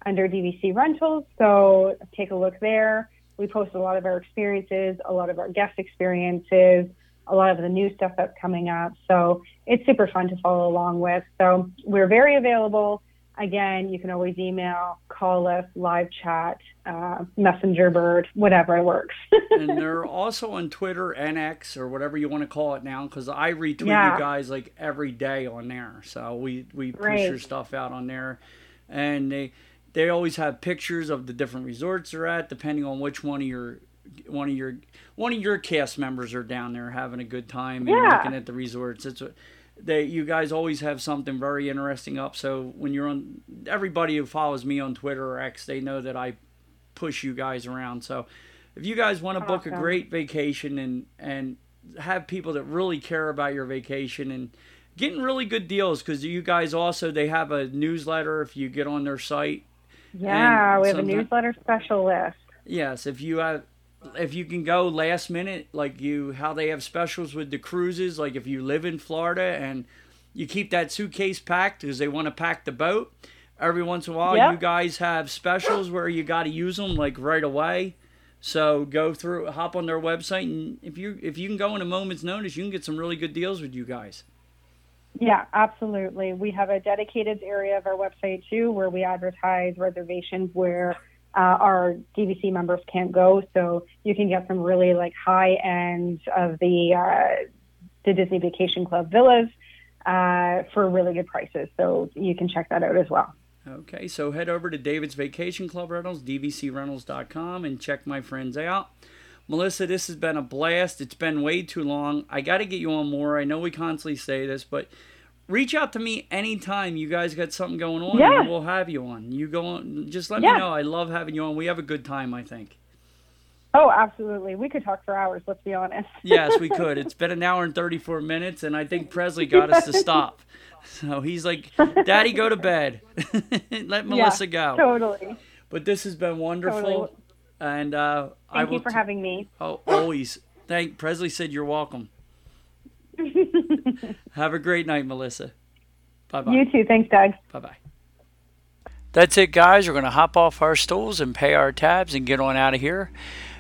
under 0.07 0.29
DVC 0.29 0.75
Rentals. 0.75 1.25
So 1.39 1.97
take 2.17 2.33
a 2.33 2.37
look 2.37 2.59
there. 2.61 3.11
We 3.37 3.47
post 3.47 3.75
a 3.75 3.79
lot 3.79 3.97
of 3.97 4.05
our 4.05 4.17
experiences, 4.17 4.97
a 5.05 5.13
lot 5.13 5.31
of 5.31 5.39
our 5.39 5.49
guest 5.49 5.75
experiences, 5.79 6.87
a 7.27 7.35
lot 7.35 7.51
of 7.51 7.59
the 7.59 7.69
new 7.69 7.95
stuff 7.95 8.13
that's 8.17 8.35
coming 8.41 8.69
up. 8.69 8.93
So 9.09 9.43
it's 9.67 9.85
super 9.87 10.07
fun 10.09 10.29
to 10.29 10.37
follow 10.37 10.69
along 10.69 11.01
with. 11.01 11.25
So 11.39 11.71
we're 11.85 12.07
very 12.07 12.37
available. 12.37 13.03
Again, 13.37 13.89
you 13.89 13.99
can 13.99 14.11
always 14.11 14.39
email, 14.39 15.01
call 15.09 15.49
us, 15.49 15.65
live 15.75 16.09
chat, 16.23 16.59
uh, 16.87 17.25
messenger 17.37 17.91
bird, 17.91 18.29
whatever 18.35 18.81
works. 18.81 19.17
and 19.51 19.71
they're 19.71 20.07
also 20.07 20.53
on 20.53 20.71
Twitter 20.71 21.15
NX, 21.19 21.77
or 21.77 21.89
whatever 21.89 22.17
you 22.17 22.29
want 22.29 22.43
to 22.43 22.47
call 22.47 22.77
it 22.77 22.85
now, 22.85 23.07
because 23.07 23.29
I 23.29 23.53
retweet 23.53 23.87
yeah. 23.87 24.13
you 24.13 24.21
guys 24.21 24.51
like 24.51 24.73
every 24.79 25.11
day 25.11 25.47
on 25.47 25.67
there. 25.67 26.01
So 26.05 26.37
we 26.37 26.67
we 26.73 26.93
push 26.93 27.23
your 27.23 27.41
stuff 27.41 27.75
out 27.75 27.91
on 27.91 28.07
there, 28.07 28.39
and 28.89 29.33
they 29.33 29.53
they 29.95 30.09
always 30.09 30.37
have 30.37 30.61
pictures 30.61 31.09
of 31.09 31.27
the 31.27 31.33
different 31.33 31.65
resorts 31.65 32.11
they're 32.11 32.27
at, 32.27 32.49
depending 32.49 32.85
on 32.85 33.01
which 33.01 33.25
one 33.25 33.41
of 33.41 33.47
your 33.47 33.79
one 34.27 34.51
of 34.51 34.55
your 34.55 34.77
one 35.15 35.33
of 35.33 35.41
your 35.41 35.57
cast 35.57 35.99
members 35.99 36.35
are 36.35 36.43
down 36.43 36.73
there 36.73 36.91
having 36.91 37.21
a 37.21 37.25
good 37.25 37.49
time 37.49 37.89
and 37.89 37.97
yeah. 37.97 38.17
looking 38.17 38.35
at 38.35 38.45
the 38.45 38.53
resorts. 38.53 39.07
It's 39.07 39.21
what 39.21 39.35
they 39.81 40.03
you 40.03 40.25
guys 40.25 40.53
always 40.53 40.81
have 40.81 41.01
something 41.01 41.39
very 41.39 41.71
interesting 41.71 42.19
up. 42.19 42.37
So 42.37 42.73
when 42.77 42.93
you're 42.93 43.09
on, 43.09 43.41
everybody 43.67 44.17
who 44.17 44.27
follows 44.27 44.65
me 44.65 44.81
on 44.81 44.95
Twitter 44.95 45.25
or 45.25 45.41
X, 45.41 45.65
they 45.65 45.81
know 45.81 46.01
that 46.01 46.17
I 46.17 46.35
push 46.95 47.23
you 47.23 47.33
guys 47.33 47.67
around. 47.67 48.03
So 48.03 48.27
if 48.77 48.85
you 48.85 48.97
guys 48.97 49.23
want 49.23 49.39
to 49.39 49.45
book 49.45 49.65
a 49.67 49.71
great 49.71 50.11
vacation 50.11 50.79
and 50.79 51.07
and 51.19 51.57
have 51.99 52.27
people 52.27 52.55
that 52.55 52.65
really 52.65 52.99
care 52.99 53.29
about 53.29 53.55
your 53.55 53.65
vacation 53.65 54.31
and 54.31 54.51
getting 54.97 55.23
really 55.23 55.45
good 55.45 55.69
deals 55.69 56.03
because 56.03 56.25
you 56.25 56.43
guys 56.43 56.75
also 56.75 57.11
they 57.11 57.29
have 57.29 57.53
a 57.53 57.69
newsletter 57.69 58.43
if 58.43 58.57
you 58.57 58.69
get 58.69 58.87
on 58.87 59.05
their 59.05 59.19
site 59.19 59.65
yeah, 60.17 60.79
we 60.79 60.89
have 60.89 60.99
a 60.99 61.03
newsletter 61.03 61.55
special 61.61 62.05
list. 62.05 62.37
Yes, 62.65 63.07
if 63.07 63.21
you 63.21 63.39
have 63.39 63.63
if 64.17 64.35
you 64.35 64.45
can 64.45 64.65
go 64.65 64.89
last 64.89 65.31
minute, 65.31 65.69
like 65.73 66.01
you 66.01 66.33
how 66.33 66.53
they 66.53 66.69
have 66.69 66.83
specials 66.83 67.35
with 67.35 67.51
the 67.51 67.59
cruises, 67.59 68.19
like 68.19 68.37
if 68.37 68.47
you 68.47 68.63
live 68.63 68.85
in 68.85 68.99
Florida 68.99 69.43
and 69.43 69.85
you 70.33 70.47
keep 70.47 70.71
that 70.71 70.93
suitcase 70.93 71.39
packed 71.39 71.83
because 71.83 71.99
they 71.99 72.09
want 72.09 72.27
to 72.27 72.31
pack 72.31 72.65
the 72.65 72.73
boat. 72.73 73.13
Every 73.59 73.85
once 73.85 74.09
in 74.09 74.15
a 74.15 74.17
while, 74.17 74.37
yep. 74.37 74.53
you 74.53 74.59
guys 74.59 74.99
have 74.99 75.31
specials 75.31 75.89
where 75.89 76.09
you 76.09 76.25
got 76.25 76.43
to 76.43 76.51
use 76.51 76.77
them 76.77 76.97
like 76.97 77.17
right 77.19 77.45
away. 77.45 77.95
So 78.41 78.85
go 78.85 79.15
through, 79.15 79.51
hop 79.53 79.77
on 79.77 79.87
their 79.87 80.01
website, 80.01 80.43
and 80.43 80.79
if 80.83 80.99
you 80.99 81.19
if 81.23 81.39
you 81.39 81.49
can 81.49 81.57
go 81.57 81.75
in 81.77 81.81
a 81.81 81.87
moment's 81.87 82.23
notice, 82.23 82.57
you 82.57 82.65
can 82.65 82.71
get 82.71 82.85
some 82.85 82.97
really 82.97 83.17
good 83.17 83.33
deals 83.33 83.63
with 83.63 83.75
you 83.75 83.85
guys. 83.85 84.25
Yeah, 85.21 85.45
absolutely. 85.53 86.33
We 86.33 86.51
have 86.53 86.71
a 86.71 86.81
dedicated 86.81 87.41
area 87.43 87.79
of 87.79 87.87
our 87.87 87.95
website 87.95 88.43
too 88.51 88.73
where 88.73 88.91
we 88.91 89.05
advertise 89.05 89.75
reservations 89.79 90.51
where 90.53 90.97
uh, 91.37 91.41
our 91.41 91.97
DVC 92.17 92.53
members 92.53 92.81
can't 92.93 93.13
go. 93.13 93.43
So 93.55 93.87
you 94.03 94.15
can 94.15 94.29
get 94.29 94.47
some 94.49 94.61
really 94.61 94.95
like 94.95 95.13
high 95.25 95.55
end 95.55 96.21
of 96.37 96.59
the 96.59 96.95
uh, 96.95 97.49
the 98.05 98.13
Disney 98.13 98.39
Vacation 98.39 98.85
Club 98.85 99.11
villas 99.11 99.49
uh, 100.05 100.65
for 100.73 100.89
really 100.91 101.15
good 101.15 101.27
prices. 101.27 101.69
So 101.77 102.11
you 102.15 102.35
can 102.35 102.49
check 102.49 102.69
that 102.71 102.83
out 102.83 102.97
as 102.97 103.09
well. 103.09 103.35
Okay, 103.67 104.09
so 104.09 104.33
head 104.33 104.51
over 104.51 104.69
to 104.69 104.77
David's 104.77 105.15
Vacation 105.15 105.69
Club 105.69 105.91
Rentals, 105.91 106.23
dvcrentals.com, 106.23 107.65
and 107.65 107.81
check 107.81 108.07
my 108.07 108.21
friends 108.21 108.59
out. 108.59 108.91
Mellissa, 109.49 109.87
this 109.87 110.07
has 110.07 110.17
been 110.17 110.37
a 110.37 110.43
blast. 110.43 111.01
It's 111.01 111.15
been 111.15 111.43
way 111.43 111.63
too 111.63 111.85
long. 111.85 112.25
I 112.31 112.41
got 112.41 112.59
to 112.59 112.67
get 112.67 112.81
you 112.81 112.93
on 112.93 113.11
more. 113.11 113.39
I 113.39 113.45
know 113.45 113.59
we 113.59 113.71
constantly 113.71 114.17
say 114.17 114.47
this, 114.47 114.65
but 114.65 114.89
reach 115.49 115.75
out 115.75 115.93
to 115.93 115.99
me 115.99 116.27
anytime 116.31 116.97
you 116.97 117.09
guys 117.09 117.35
got 117.35 117.53
something 117.53 117.79
going 117.79 118.03
on 118.03 118.19
yeah. 118.19 118.41
and 118.41 118.49
we'll 118.49 118.63
have 118.63 118.89
you 118.89 119.07
on. 119.07 119.33
You 119.33 119.49
go 119.49 119.67
on, 119.67 120.11
just 120.11 120.31
let 120.31 120.43
yeah. 120.43 120.55
me 120.55 120.59
know. 120.59 120.69
I 120.69 120.83
love 120.83 121.11
having 121.11 121.35
you 121.35 121.45
on. 121.45 121.57
We 121.57 121.67
have 121.67 121.79
a 121.79 121.83
good 121.83 122.05
time, 122.05 122.33
I 122.33 122.43
think. 122.43 122.79
Oh, 123.75 123.91
absolutely. 123.91 124.55
We 124.55 124.69
could 124.69 124.85
talk 124.85 125.05
for 125.05 125.17
hours, 125.17 125.43
let's 125.47 125.63
be 125.65 125.75
honest. 125.75 126.09
yes, 126.23 126.59
we 126.61 126.69
could. 126.69 126.97
It's 126.97 127.13
been 127.13 127.33
an 127.33 127.43
hour 127.43 127.65
and 127.65 127.75
34 127.75 128.21
minutes, 128.21 128.63
and 128.63 128.77
I 128.77 128.85
think 128.85 129.11
Presley 129.11 129.47
got 129.47 129.73
us 129.73 129.85
to 129.87 129.93
stop. 129.99 130.41
So 130.85 131.21
he's 131.21 131.45
like, 131.45 131.71
Daddy, 132.05 132.33
go 132.33 132.49
to 132.49 132.57
bed. 132.57 133.01
Let 133.17 134.07
Mellissa 134.07 134.41
yeah, 134.41 134.47
go. 134.47 134.77
Totally. 134.77 135.37
But 135.71 135.85
this 135.85 136.05
has 136.05 136.15
been 136.15 136.39
wonderful. 136.39 136.83
Totally. 136.83 137.09
And 137.65 137.95
uh, 137.95 138.29
thank 138.53 138.71
you 138.73 138.79
for 138.79 138.91
t- 138.91 138.95
having 138.95 139.23
me. 139.23 139.49
Oh, 139.59 139.81
always. 139.87 140.39
Thank 140.69 140.99
Presley 140.99 141.31
said 141.31 141.51
you're 141.51 141.65
welcome. 141.65 142.11
Have 144.33 144.53
a 144.53 144.59
great 144.59 144.87
night, 144.87 145.09
Mellissa. 145.09 145.53
Bye 146.29 146.43
bye. 146.43 146.53
You 146.53 146.71
too. 146.71 146.85
Thanks, 146.87 147.09
Doug. 147.09 147.31
Bye 147.53 147.61
bye. 147.61 147.77
That's 149.13 149.39
it, 149.39 149.47
guys. 149.47 149.87
We're 149.89 149.95
going 149.95 150.05
to 150.05 150.11
hop 150.11 150.37
off 150.37 150.61
our 150.61 150.77
stools 150.77 151.23
and 151.23 151.35
pay 151.35 151.55
our 151.55 151.73
tabs 151.73 152.15
and 152.15 152.27
get 152.27 152.39
on 152.39 152.55
out 152.55 152.75
of 152.75 152.83
here. 152.83 153.11